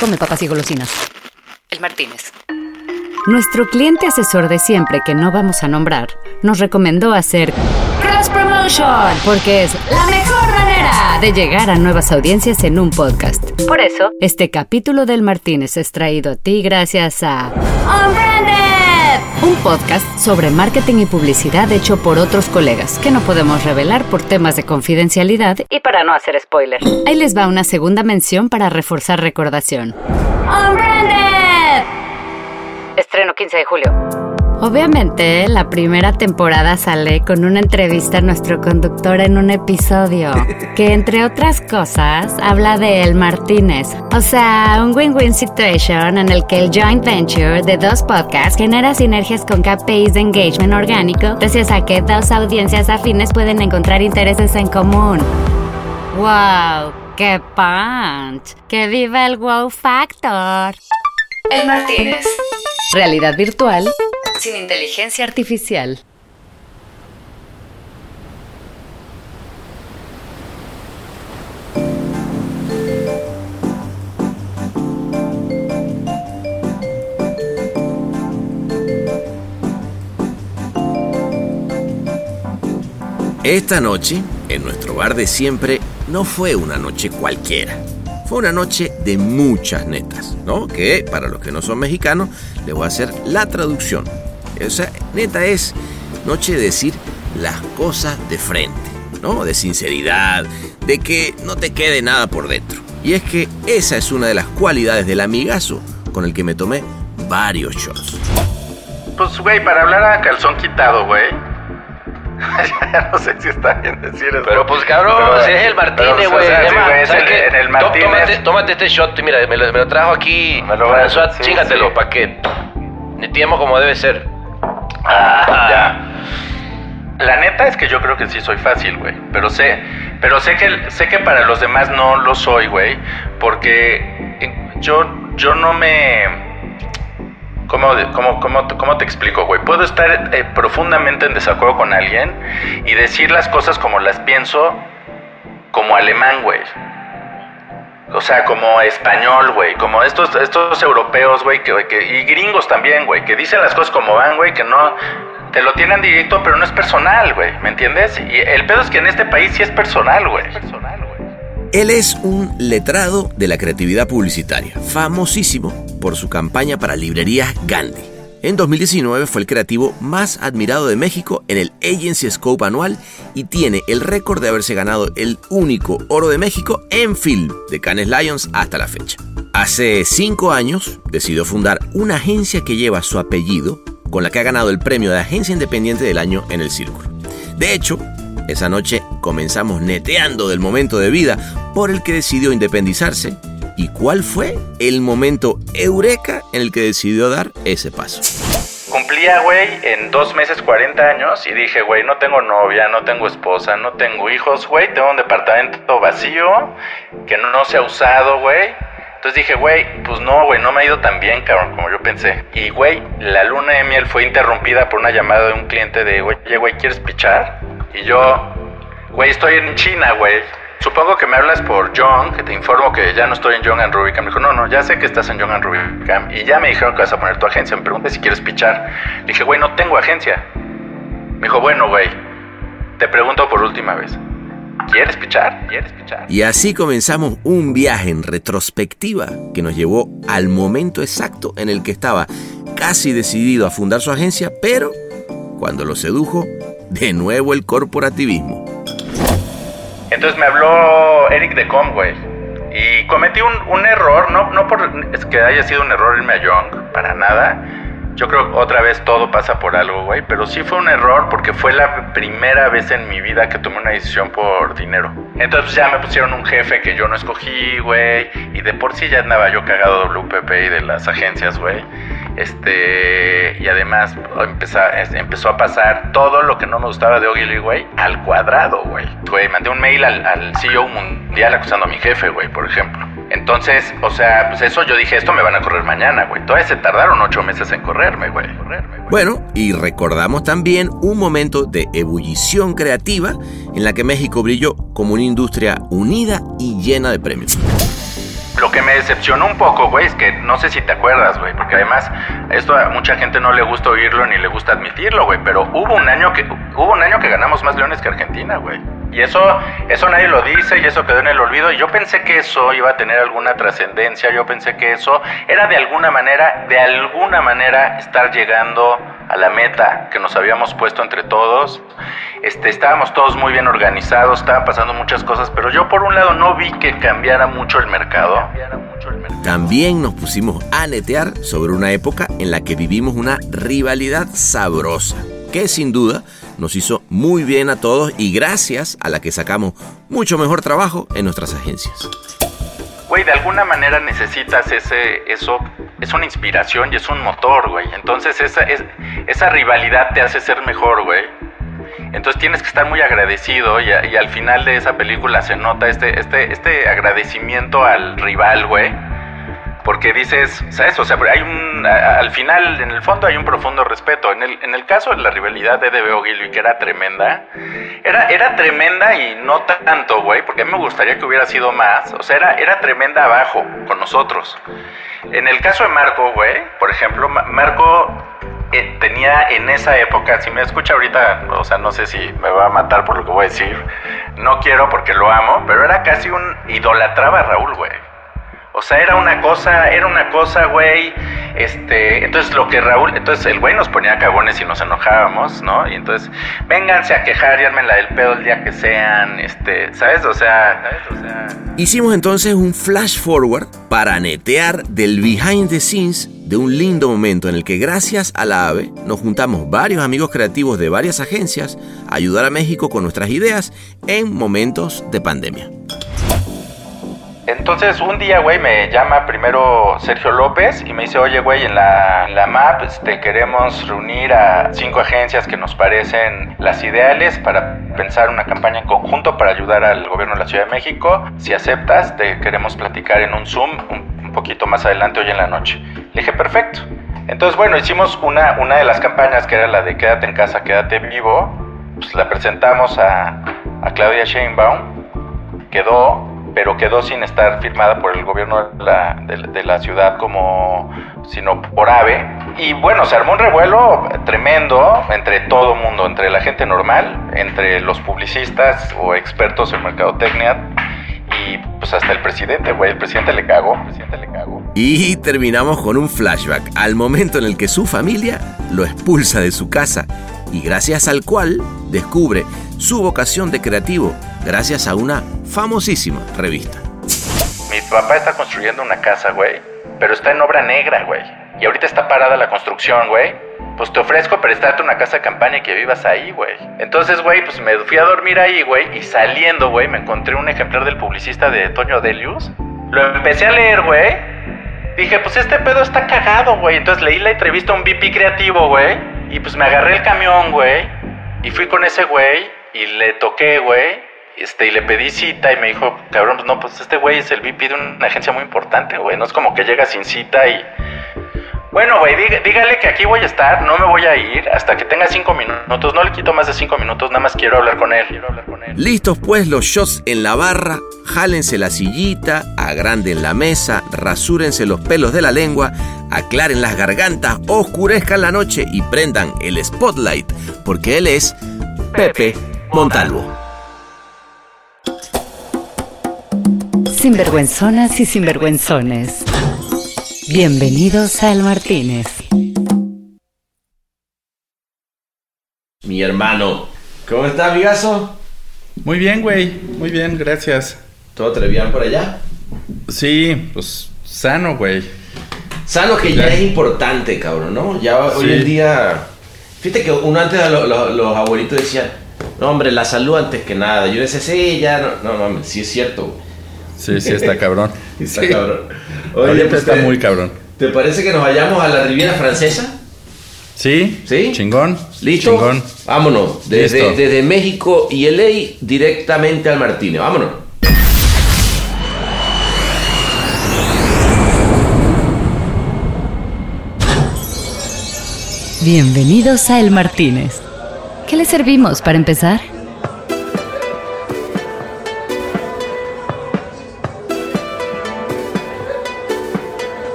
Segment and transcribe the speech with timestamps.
[0.00, 0.90] Come papas y golosinas.
[1.68, 2.32] El Martínez.
[3.26, 6.08] Nuestro cliente asesor de siempre, que no vamos a nombrar,
[6.42, 7.52] nos recomendó hacer
[8.00, 13.44] Cross Promotion porque es la mejor manera de llegar a nuevas audiencias en un podcast.
[13.68, 17.52] Por eso, este capítulo del Martínez es traído a ti gracias a
[17.84, 18.59] Unbranded,
[19.42, 24.22] un podcast sobre marketing y publicidad hecho por otros colegas que no podemos revelar por
[24.22, 26.80] temas de confidencialidad y para no hacer spoiler.
[27.06, 29.94] Ahí les va una segunda mención para reforzar recordación.
[30.42, 31.84] Unbranded.
[32.96, 34.19] Estreno 15 de julio.
[34.62, 40.32] Obviamente, la primera temporada sale con una entrevista a nuestro conductor en un episodio,
[40.76, 43.88] que entre otras cosas habla de El Martínez.
[44.14, 48.94] O sea, un win-win situation en el que el joint venture de dos podcasts genera
[48.94, 54.54] sinergias con KPIs de engagement orgánico, gracias a que dos audiencias afines pueden encontrar intereses
[54.56, 55.20] en común.
[56.18, 56.92] ¡Wow!
[57.16, 58.56] ¡Qué punch!
[58.68, 60.74] ¡Que viva el wow factor!
[61.50, 62.26] El Martínez.
[62.92, 63.90] Realidad virtual
[64.40, 66.00] sin inteligencia artificial.
[83.44, 87.76] Esta noche, en nuestro bar de siempre, no fue una noche cualquiera.
[88.26, 90.68] Fue una noche de muchas netas, ¿no?
[90.68, 92.28] Que para los que no son mexicanos,
[92.64, 94.04] les voy a hacer la traducción.
[94.66, 95.74] O sea, neta es
[96.26, 96.94] noche de decir
[97.40, 98.90] las cosas de frente,
[99.22, 99.44] ¿no?
[99.44, 100.44] De sinceridad,
[100.86, 102.80] de que no te quede nada por dentro.
[103.02, 105.80] Y es que esa es una de las cualidades del amigazo
[106.12, 106.82] con el que me tomé
[107.28, 108.18] varios shots.
[109.16, 111.24] Pues, güey, para hablar a calzón quitado, güey.
[112.92, 114.42] ya no sé si está bien decir eso.
[114.46, 116.46] Pero pues cabrón, Pero, si es el Martínez, güey.
[116.46, 116.74] sea, sí,
[117.48, 118.04] en el Martínez.
[118.10, 121.00] Tómate, tómate este shot, y mira, me lo, me lo trajo aquí Me lo voy
[121.00, 121.92] a- François, sí, chingatelo, sí.
[121.94, 122.40] para que
[123.58, 124.26] como debe ser.
[125.04, 127.24] Ah, ya.
[127.24, 129.14] La neta es que yo creo que sí soy fácil, güey.
[129.32, 129.78] Pero sé,
[130.20, 132.96] pero sé que sé que para los demás no lo soy, güey.
[133.38, 133.96] Porque
[134.40, 135.06] eh, yo,
[135.36, 136.24] yo no me.
[137.66, 139.60] ¿Cómo, cómo, cómo, cómo te explico, güey?
[139.64, 142.32] Puedo estar eh, profundamente en desacuerdo con alguien
[142.84, 144.74] y decir las cosas como las pienso,
[145.70, 146.60] como alemán, güey.
[148.12, 149.74] O sea, como español, güey.
[149.74, 151.62] Como estos, estos europeos, güey.
[151.62, 153.24] Que, que- y gringos también, güey.
[153.24, 154.52] Que dicen las cosas como van, güey.
[154.52, 154.76] Que no.
[155.52, 157.52] Te lo tienen directo, pero no es personal, güey.
[157.60, 158.18] ¿Me entiendes?
[158.20, 160.44] Y el pedo es que en este país sí es personal, güey.
[160.52, 161.30] Personal, güey.
[161.72, 168.09] Él es un letrado de la creatividad publicitaria, famosísimo por su campaña para librerías Gandhi.
[168.42, 172.98] En 2019 fue el creativo más admirado de México en el Agency Scope anual
[173.34, 177.80] y tiene el récord de haberse ganado el único oro de México en film de
[177.80, 179.18] Cannes Lions hasta la fecha.
[179.52, 184.44] Hace cinco años decidió fundar una agencia que lleva su apellido, con la que ha
[184.44, 187.10] ganado el premio de Agencia Independiente del Año en el Círculo.
[187.58, 187.98] De hecho,
[188.48, 193.36] esa noche comenzamos neteando del momento de vida por el que decidió independizarse
[193.80, 198.20] y cuál fue el momento eureka en el que decidió dar ese paso.
[198.92, 203.26] Cumplía, güey, en dos meses 40 años y dije, güey, no tengo novia, no tengo
[203.26, 206.76] esposa, no tengo hijos, güey, tengo un departamento vacío
[207.26, 208.68] que no se ha usado, güey.
[209.14, 212.02] Entonces dije, güey, pues no, güey, no me ha ido tan bien, cabrón, como yo
[212.02, 212.44] pensé.
[212.52, 216.20] Y, güey, la luna de miel fue interrumpida por una llamada de un cliente de,
[216.20, 217.60] güey, güey, ¿quieres pichar?
[217.94, 218.54] Y yo,
[219.12, 220.42] güey, estoy en China, güey.
[220.80, 223.80] Supongo que me hablas por John, que te informo que ya no estoy en John
[223.80, 224.24] and Rubicam.
[224.24, 226.30] Me dijo, no, no, ya sé que estás en John and Rubicam.
[226.30, 227.76] Y ya me dijeron que vas a poner tu agencia.
[227.76, 228.90] Me pregunté si quieres pichar.
[229.26, 230.42] Dije, güey, no tengo agencia.
[230.54, 232.08] Me dijo, bueno, güey,
[232.98, 234.18] te pregunto por última vez.
[234.90, 235.66] ¿Quieres pichar?
[235.68, 236.24] ¿Quieres pichar?
[236.30, 241.82] Y así comenzamos un viaje en retrospectiva que nos llevó al momento exacto en el
[241.82, 242.26] que estaba
[242.74, 244.92] casi decidido a fundar su agencia, pero
[245.58, 246.46] cuando lo sedujo,
[246.88, 248.79] de nuevo el corporativismo.
[250.20, 252.14] Entonces me habló Eric de güey.
[252.74, 254.82] Y cometí un, un error, no, no por
[255.14, 257.64] es que haya sido un error irme a Young, para nada.
[258.16, 260.20] Yo creo que otra vez todo pasa por algo, güey.
[260.28, 263.78] Pero sí fue un error porque fue la primera vez en mi vida que tomé
[263.78, 265.10] una decisión por dinero.
[265.38, 268.28] Entonces ya me pusieron un jefe que yo no escogí, güey.
[268.52, 271.82] Y de por sí ya andaba yo cagado WPP y de las agencias, güey.
[272.36, 274.16] Este, y además
[275.12, 279.06] empezó, a pasar todo lo que no me gustaba de Ogilvy, al cuadrado, güey.
[279.28, 283.06] Güey, mandé un mail al, al CEO mundial acusando a mi jefe, güey, por ejemplo.
[283.30, 286.44] Entonces, o sea, pues eso yo dije, esto me van a correr mañana, güey.
[286.46, 287.80] Todavía se tardaron ocho meses en.
[287.80, 288.46] Correrme, güey.
[289.10, 293.32] Bueno, y recordamos también un momento de ebullición creativa
[293.74, 297.58] en la que México brilló como una industria unida y llena de premios.
[298.60, 301.54] Lo que me decepcionó un poco, güey, es que no sé si te acuerdas, güey,
[301.54, 302.10] porque además
[302.50, 305.94] esto a mucha gente no le gusta oírlo ni le gusta admitirlo, güey, pero hubo
[305.94, 308.99] un año que hubo un año que ganamos más leones que Argentina, güey.
[309.12, 309.40] Y eso
[309.88, 312.72] eso nadie lo dice y eso quedó en el olvido y yo pensé que eso
[312.72, 317.40] iba a tener alguna trascendencia, yo pensé que eso era de alguna manera, de alguna
[317.40, 318.96] manera estar llegando
[319.28, 321.82] a la meta que nos habíamos puesto entre todos.
[322.42, 326.34] Este, estábamos todos muy bien organizados, estaban pasando muchas cosas, pero yo por un lado
[326.34, 328.48] no vi que cambiara mucho el mercado.
[329.42, 335.16] También nos pusimos a netear sobre una época en la que vivimos una rivalidad sabrosa,
[335.52, 336.22] que sin duda
[336.60, 339.74] nos hizo muy bien a todos y gracias a la que sacamos
[340.08, 342.08] mucho mejor trabajo en nuestras agencias.
[343.08, 345.58] Güey, de alguna manera necesitas ese, eso,
[346.00, 347.86] es una inspiración y es un motor, güey.
[347.94, 348.84] Entonces esa, es,
[349.26, 351.24] esa rivalidad te hace ser mejor, güey.
[352.12, 355.88] Entonces tienes que estar muy agradecido y, y, al final de esa película se nota
[355.88, 358.92] este, este, este agradecimiento al rival, güey
[359.84, 360.98] porque dices, ¿sabes?
[360.98, 364.32] O sea, hay un, al final, en el fondo hay un profundo respeto.
[364.32, 367.44] En el, en el caso de la rivalidad de DBO Gilby, que era tremenda,
[368.04, 371.72] era, era tremenda y no tanto, güey, porque a mí me gustaría que hubiera sido
[371.72, 372.12] más.
[372.14, 374.56] O sea, era, era tremenda abajo, con nosotros.
[375.32, 378.06] En el caso de Marco, güey, por ejemplo, Marco
[378.72, 382.48] eh, tenía en esa época, si me escucha ahorita, o sea, no sé si me
[382.50, 383.84] va a matar por lo que voy a decir,
[384.36, 388.09] no quiero porque lo amo, pero era casi un idolatraba a Raúl, güey.
[388.72, 391.12] O sea, era una cosa, era una cosa, güey.
[391.56, 395.88] Este, entonces lo que Raúl, entonces el güey nos ponía cagones y nos enojábamos, ¿no?
[395.88, 396.30] Y entonces,
[396.68, 400.24] vénganse a quejar y la del pedo el día que sean, este, ¿sabes?
[400.24, 401.02] O sea, ¿sabes?
[401.10, 401.48] O sea.
[401.76, 407.48] Hicimos entonces un flash forward para netear del behind the scenes de un lindo momento
[407.48, 411.76] en el que gracias a la AVE nos juntamos varios amigos creativos de varias agencias
[412.08, 413.72] a ayudar a México con nuestras ideas
[414.06, 415.70] en momentos de pandemia.
[417.58, 421.74] Entonces un día, güey, me llama primero Sergio López y me dice, oye, güey, en
[421.74, 427.76] la, la MAP este, queremos reunir a cinco agencias que nos parecen las ideales para
[427.96, 431.24] pensar una campaña en conjunto para ayudar al gobierno de la Ciudad de México.
[431.38, 435.36] Si aceptas, te queremos platicar en un Zoom un, un poquito más adelante hoy en
[435.36, 435.78] la noche.
[435.78, 436.80] Le dije, perfecto.
[437.26, 440.62] Entonces, bueno, hicimos una, una de las campañas que era la de Quédate en casa,
[440.62, 441.52] quédate vivo.
[441.96, 443.42] Pues la presentamos a,
[443.82, 445.00] a Claudia Sheinbaum.
[445.70, 450.18] Quedó, pero quedó sin estar firmada por el gobierno de la, de, de la, ciudad
[450.18, 450.90] como,
[451.28, 452.26] sino por AVE.
[452.58, 457.80] Y bueno, se armó un revuelo tremendo entre todo mundo, entre la gente normal, entre
[457.80, 460.56] los publicistas o expertos en mercadotecnia
[461.30, 464.62] y pues hasta el presidente, güey, el presidente le cagó, el presidente le cagó.
[464.74, 468.40] Y terminamos con un flashback al momento en el que su familia
[468.72, 470.06] lo expulsa de su casa
[470.52, 471.58] y gracias al cual
[471.90, 472.44] descubre
[472.78, 474.14] su vocación de creativo
[474.44, 476.78] gracias a una famosísima revista.
[477.70, 479.60] Mi papá está construyendo una casa, güey,
[479.98, 481.20] pero está en obra negra, güey.
[481.60, 483.34] Y ahorita está parada la construcción, güey.
[483.76, 486.54] Pues te ofrezco prestarte una casa de campaña y que vivas ahí, güey.
[486.78, 488.96] Entonces, güey, pues me fui a dormir ahí, güey.
[488.96, 492.50] Y saliendo, güey, me encontré un ejemplar del publicista de Toño Delius.
[492.90, 494.16] Lo empecé a leer, güey.
[494.96, 496.76] Dije, pues este pedo está cagado, güey.
[496.76, 498.98] Entonces leí la entrevista a un VP creativo, güey.
[499.30, 500.88] Y pues me agarré el camión, güey.
[501.42, 502.50] Y fui con ese güey.
[502.74, 504.02] Y le toqué, güey.
[504.36, 507.30] Este, y le pedí cita y me dijo, cabrón, pues no, pues este güey es
[507.30, 509.16] el VP de una agencia muy importante, güey.
[509.16, 510.64] No es como que llega sin cita y.
[511.72, 514.84] Bueno, güey, dígale que aquí voy a estar, no me voy a ir hasta que
[514.86, 515.94] tenga cinco minutos.
[515.94, 518.04] No le quito más de cinco minutos, nada más quiero hablar con él.
[518.08, 518.72] Quiero hablar con él.
[518.76, 524.80] Listos pues los shots en la barra, jálense la sillita, agranden la mesa, rasúrense los
[524.80, 525.70] pelos de la lengua,
[526.10, 530.26] aclaren las gargantas, oscurezcan la noche y prendan el spotlight,
[530.64, 531.36] porque él es
[531.94, 532.34] Pepe
[532.72, 533.32] Montalvo.
[536.90, 539.24] Sinvergüenzonas y sinvergüenzones.
[540.32, 542.06] Bienvenidos al Martínez.
[545.82, 546.68] Mi hermano,
[547.08, 548.16] ¿cómo estás, amigazo?
[548.84, 549.50] Muy bien, güey.
[549.76, 550.78] Muy bien, gracias.
[551.14, 552.18] ¿Todo te bien por allá?
[552.88, 554.84] Sí, pues sano, güey.
[555.66, 557.82] Sano que ya, ya es importante, cabrón, ¿no?
[557.82, 558.18] Ya sí.
[558.18, 559.02] hoy en día...
[559.60, 561.90] Fíjate que uno antes lo, lo, los abuelitos decían,
[562.38, 563.88] no, hombre, la salud antes que nada.
[563.88, 566.30] Yo decía, sí, ya, no, no, no, sí es cierto, güey.
[566.78, 567.72] Sí, sí, está cabrón.
[568.00, 568.28] está sí.
[568.28, 568.68] cabrón.
[569.14, 570.30] Oye, pues está te, muy cabrón.
[570.58, 572.80] ¿Te parece que nos vayamos a la Riviera Francesa?
[573.56, 574.02] Sí.
[574.06, 574.30] ¿Sí?
[574.32, 574.78] Chingón.
[575.02, 575.32] ¿Listo?
[575.32, 575.62] Chingón.
[575.86, 576.48] Vámonos.
[576.48, 576.96] Desde, Listo.
[576.96, 580.00] desde México y LA directamente al Martínez.
[580.00, 580.30] Vámonos.
[588.62, 590.40] Bienvenidos a El Martínez.
[591.08, 592.49] ¿Qué le servimos para empezar?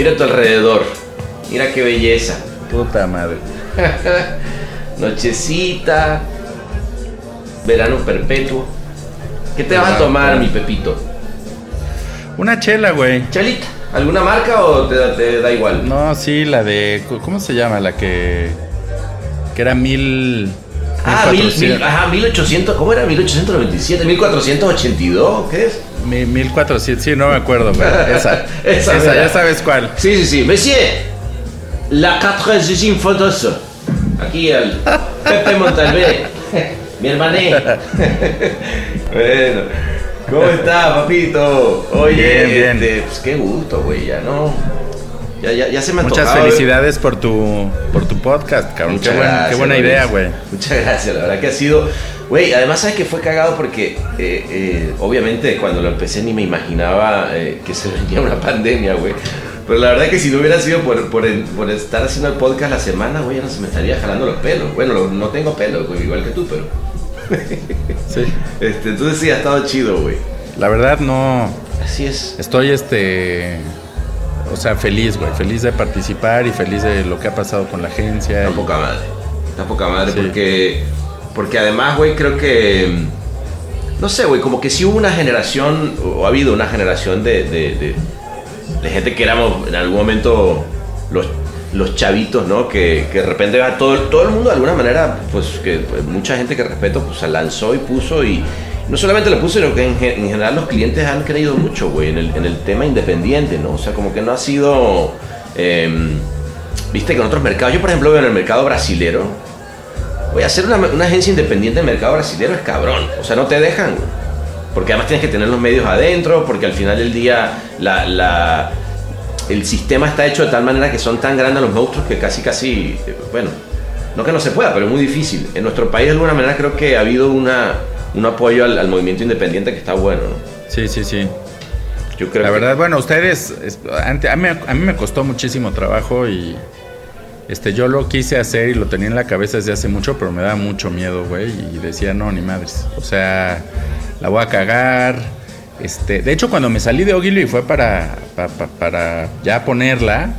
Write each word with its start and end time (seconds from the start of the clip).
Mira 0.00 0.12
a 0.12 0.16
tu 0.16 0.22
alrededor. 0.22 0.82
Mira 1.50 1.74
qué 1.74 1.82
belleza. 1.82 2.38
Puta 2.70 3.06
madre. 3.06 3.36
Nochecita. 4.98 6.22
Verano 7.66 7.96
perpetuo. 7.96 8.64
¿Qué 9.58 9.64
te 9.64 9.76
vas 9.76 9.92
a 9.92 9.98
tomar, 9.98 10.38
mi. 10.38 10.46
Pepito? 10.46 10.96
Una 12.38 12.58
chela, 12.58 12.92
güey. 12.92 13.28
Chalita. 13.30 13.66
¿Alguna 13.92 14.22
marca 14.22 14.64
o 14.64 14.86
te, 14.88 14.94
da- 14.94 15.14
te 15.14 15.42
da 15.42 15.52
igual? 15.52 15.86
No, 15.86 16.14
sí, 16.14 16.46
la 16.46 16.64
de. 16.64 17.04
¿Cómo 17.22 17.38
se 17.38 17.52
llama? 17.52 17.78
La 17.78 17.94
que. 17.94 18.48
Que 19.54 19.60
era 19.60 19.74
mil. 19.74 20.50
Ah, 21.04 21.26
mil, 21.30 21.42
1400. 21.44 21.60
mil, 21.60 21.82
ajá, 21.82 22.06
1800, 22.06 22.76
¿cómo 22.76 22.92
era? 22.94 23.04
1897, 23.04 24.06
1482, 24.06 25.50
¿qué 25.50 25.66
es? 25.66 25.78
Mi- 26.06 26.26
1400, 26.26 27.04
sí, 27.04 27.14
no 27.16 27.28
me 27.28 27.36
acuerdo, 27.36 27.72
güey. 27.74 27.88
Esa. 28.16 28.44
Esa 28.64 28.96
esa, 28.96 29.14
ya 29.14 29.28
sabes 29.28 29.62
cuál. 29.62 29.90
Sí, 29.96 30.16
sí, 30.16 30.26
sí. 30.26 30.42
Monsieur, 30.44 30.78
la 31.90 32.18
4 32.20 32.60
fotos. 32.98 33.48
Aquí 34.20 34.50
el 34.50 34.78
Pepe 35.24 35.56
Montalvé, 35.56 36.26
mi 37.00 37.08
hermané. 37.08 37.50
bueno, 39.12 39.60
¿cómo 40.28 40.44
está, 40.44 40.94
papito? 40.96 41.88
Oye, 41.92 42.44
Bien, 42.44 42.50
bien. 42.50 42.82
este, 42.82 43.02
pues 43.06 43.18
qué 43.20 43.36
gusto, 43.36 43.82
güey, 43.82 44.06
ya 44.06 44.20
no. 44.20 44.52
Ya, 45.42 45.52
ya, 45.52 45.68
ya 45.68 45.80
se 45.80 45.92
me 45.94 46.02
Muchas 46.02 46.18
antojaba, 46.18 46.44
felicidades 46.44 46.98
por 46.98 47.16
tu 47.18 47.70
por 47.92 48.06
tu 48.06 48.18
podcast, 48.18 48.76
cabrón. 48.76 48.98
Qué, 49.00 49.08
buen- 49.08 49.20
gracias, 49.20 49.48
qué 49.48 49.54
buena 49.54 49.78
idea, 49.78 50.04
güey. 50.06 50.28
Muchas 50.52 50.80
gracias, 50.82 51.14
la 51.16 51.22
verdad 51.22 51.40
que 51.40 51.46
ha 51.46 51.52
sido. 51.52 51.88
Güey, 52.28 52.52
además, 52.52 52.80
¿sabes 52.80 52.94
que 52.96 53.04
fue 53.04 53.20
cagado? 53.20 53.56
Porque, 53.56 53.96
eh, 54.18 54.46
eh, 54.50 54.94
obviamente, 55.00 55.56
cuando 55.56 55.82
lo 55.82 55.88
empecé 55.88 56.22
ni 56.22 56.32
me 56.32 56.42
imaginaba 56.42 57.30
eh, 57.32 57.60
que 57.66 57.74
se 57.74 57.88
venía 58.04 58.20
una 58.20 58.38
pandemia, 58.40 58.94
güey. 58.94 59.14
Pero 59.66 59.78
la 59.80 59.90
verdad 59.92 60.08
que 60.10 60.18
si 60.18 60.30
no 60.30 60.38
hubiera 60.40 60.60
sido 60.60 60.80
por, 60.80 61.10
por, 61.10 61.24
estar 61.70 62.02
haciendo 62.02 62.28
el 62.28 62.34
podcast 62.34 62.72
la 62.72 62.78
semana, 62.80 63.20
güey, 63.20 63.36
ya 63.38 63.42
no 63.42 63.48
se 63.48 63.60
me 63.60 63.68
estaría 63.68 63.98
jalando 64.00 64.26
los 64.26 64.36
pelos. 64.36 64.74
Bueno, 64.74 64.94
lo- 64.94 65.08
no 65.10 65.28
tengo 65.28 65.54
pelo, 65.56 65.84
güey, 65.86 66.02
igual 66.02 66.22
que 66.24 66.30
tú, 66.30 66.46
pero. 66.48 66.64
Sí. 68.08 68.24
Este, 68.60 68.88
entonces 68.90 69.18
sí, 69.18 69.30
ha 69.30 69.36
estado 69.38 69.64
chido, 69.64 70.00
güey. 70.02 70.16
La 70.58 70.68
verdad 70.68 70.98
no. 70.98 71.48
Así 71.82 72.04
es. 72.06 72.34
Estoy 72.38 72.70
este. 72.70 73.58
O 74.52 74.56
sea, 74.56 74.74
feliz, 74.76 75.16
güey. 75.16 75.30
Feliz 75.32 75.62
de 75.62 75.72
participar 75.72 76.46
y 76.46 76.50
feliz 76.50 76.82
de 76.82 77.04
lo 77.04 77.18
que 77.20 77.28
ha 77.28 77.34
pasado 77.34 77.66
con 77.68 77.82
la 77.82 77.88
agencia. 77.88 78.40
Está 78.40 78.50
y- 78.50 78.54
poca 78.54 78.78
madre. 78.78 79.06
Está 79.50 79.64
poca 79.64 79.88
madre 79.88 80.12
Sí. 80.12 80.18
porque. 80.20 80.84
Porque 81.34 81.58
además, 81.58 81.96
güey, 81.96 82.16
creo 82.16 82.36
que. 82.36 83.04
No 84.00 84.08
sé, 84.08 84.24
güey, 84.24 84.40
como 84.40 84.60
que 84.60 84.70
sí 84.70 84.84
hubo 84.84 84.96
una 84.96 85.10
generación, 85.12 85.94
o 86.04 86.24
ha 86.24 86.28
habido 86.28 86.52
una 86.54 86.66
generación 86.66 87.22
de, 87.22 87.44
de, 87.44 87.74
de- 87.76 87.94
de 88.82 88.90
gente 88.90 89.14
que 89.14 89.22
éramos 89.22 89.68
en 89.68 89.74
algún 89.74 89.96
momento 89.98 90.64
los, 91.10 91.26
los 91.74 91.94
chavitos, 91.96 92.46
¿no? 92.48 92.66
Que, 92.68 93.06
que 93.12 93.20
de 93.20 93.26
repente 93.26 93.62
a 93.62 93.76
todo, 93.76 93.94
todo 94.04 94.22
el 94.22 94.30
mundo 94.30 94.48
de 94.48 94.54
alguna 94.54 94.72
manera, 94.74 95.18
pues 95.30 95.60
que 95.62 95.80
pues, 95.80 96.02
mucha 96.04 96.36
gente 96.36 96.56
que 96.56 96.64
respeto, 96.64 97.02
pues 97.02 97.18
se 97.18 97.28
lanzó 97.28 97.74
y 97.74 97.78
puso 97.78 98.24
y. 98.24 98.42
No 98.90 98.96
solamente 98.96 99.30
lo 99.30 99.38
puso, 99.40 99.60
sino 99.60 99.74
que 99.74 99.86
en, 99.86 99.98
gen- 99.98 100.18
en 100.20 100.28
general 100.30 100.56
los 100.56 100.66
clientes 100.66 101.06
han 101.06 101.22
creído 101.22 101.54
mucho, 101.54 101.90
güey, 101.90 102.08
en 102.10 102.18
el, 102.18 102.34
en 102.34 102.44
el 102.44 102.58
tema 102.60 102.84
independiente, 102.84 103.56
¿no? 103.58 103.72
O 103.74 103.78
sea, 103.78 103.92
como 103.92 104.12
que 104.12 104.20
no 104.20 104.32
ha 104.32 104.36
sido. 104.36 105.12
em, 105.56 106.18
Viste 106.92 107.14
que 107.14 107.20
en 107.20 107.26
otros 107.26 107.40
mercados, 107.42 107.72
yo 107.72 107.80
por 107.80 107.88
ejemplo 107.90 108.10
veo 108.10 108.18
en 108.18 108.26
el 108.26 108.32
mercado 108.32 108.64
brasilero, 108.64 109.22
voy 110.32 110.42
a 110.42 110.46
hacer 110.46 110.64
una, 110.66 111.04
agencia 111.04 111.30
independiente 111.30 111.78
en 111.78 111.86
el 111.86 111.92
mercado 111.92 112.14
brasilero 112.14 112.52
es 112.52 112.60
cabrón, 112.62 113.06
o 113.20 113.22
sea, 113.22 113.36
no 113.36 113.46
te 113.46 113.60
dejan, 113.60 113.94
porque 114.74 114.92
además 114.92 115.06
tienes 115.06 115.24
que 115.24 115.30
tener 115.30 115.46
los 115.46 115.60
medios 115.60 115.86
adentro, 115.86 116.44
porque 116.44 116.66
al 116.66 116.72
final 116.72 116.96
del 116.98 117.12
día 117.12 117.52
la, 117.78 118.06
la- 118.06 118.70
el 119.48 119.64
sistema 119.64 120.08
está 120.08 120.26
hecho 120.26 120.44
de 120.44 120.50
tal 120.50 120.64
manera 120.64 120.90
que 120.90 120.98
son 120.98 121.18
tan 121.18 121.36
grandes 121.36 121.62
los 121.62 121.72
monstruos 121.72 122.06
que 122.08 122.18
casi, 122.18 122.42
casi, 122.42 122.96
eh, 123.06 123.16
bueno, 123.30 123.50
no 124.16 124.24
que 124.24 124.32
no 124.32 124.40
se 124.40 124.50
pueda, 124.50 124.72
pero 124.74 124.86
es 124.86 124.90
muy 124.92 125.00
difícil. 125.00 125.48
En 125.54 125.62
nuestro 125.62 125.92
país 125.92 126.06
de 126.06 126.12
alguna 126.12 126.34
manera 126.34 126.56
creo 126.56 126.76
que 126.76 126.96
ha 126.96 127.00
habido 127.00 127.30
una, 127.30 127.74
un 128.14 128.26
apoyo 128.26 128.64
al, 128.64 128.78
al 128.78 128.88
movimiento 128.88 129.22
independiente 129.22 129.72
que 129.72 129.78
está 129.78 129.94
bueno, 129.94 130.22
¿no? 130.22 130.36
Sí, 130.68 130.88
sí, 130.88 131.04
sí. 131.04 131.26
Yo 132.18 132.28
creo 132.30 132.42
La 132.42 132.48
que- 132.48 132.54
verdad, 132.60 132.76
bueno, 132.76 132.98
ustedes, 132.98 133.54
a 134.02 134.12
mí, 134.36 134.48
a 134.48 134.74
mí 134.74 134.80
me 134.80 134.94
costó 134.96 135.24
muchísimo 135.24 135.72
trabajo 135.72 136.28
y 136.28 136.54
este, 137.48 137.72
yo 137.72 137.88
lo 137.88 138.08
quise 138.08 138.36
hacer 138.38 138.68
y 138.68 138.74
lo 138.74 138.86
tenía 138.86 139.06
en 139.08 139.14
la 139.14 139.24
cabeza 139.24 139.56
desde 139.56 139.72
hace 139.72 139.88
mucho, 139.88 140.18
pero 140.18 140.30
me 140.30 140.42
daba 140.42 140.56
mucho 140.56 140.90
miedo, 140.90 141.24
güey, 141.24 141.50
y 141.50 141.78
decía, 141.82 142.12
no, 142.14 142.30
ni 142.30 142.40
madres. 142.42 142.86
O 142.96 143.00
sea, 143.00 143.62
la 144.20 144.28
voy 144.28 144.42
a 144.42 144.46
cagar. 144.46 145.16
Este, 145.82 146.20
de 146.20 146.32
hecho, 146.32 146.50
cuando 146.50 146.68
me 146.68 146.78
salí 146.78 147.04
de 147.04 147.14
Ogilvy 147.14 147.46
fue 147.46 147.62
para, 147.62 148.16
pa- 148.36 148.48
pa- 148.48 148.66
para 148.66 149.28
ya 149.42 149.64
ponerla 149.64 150.30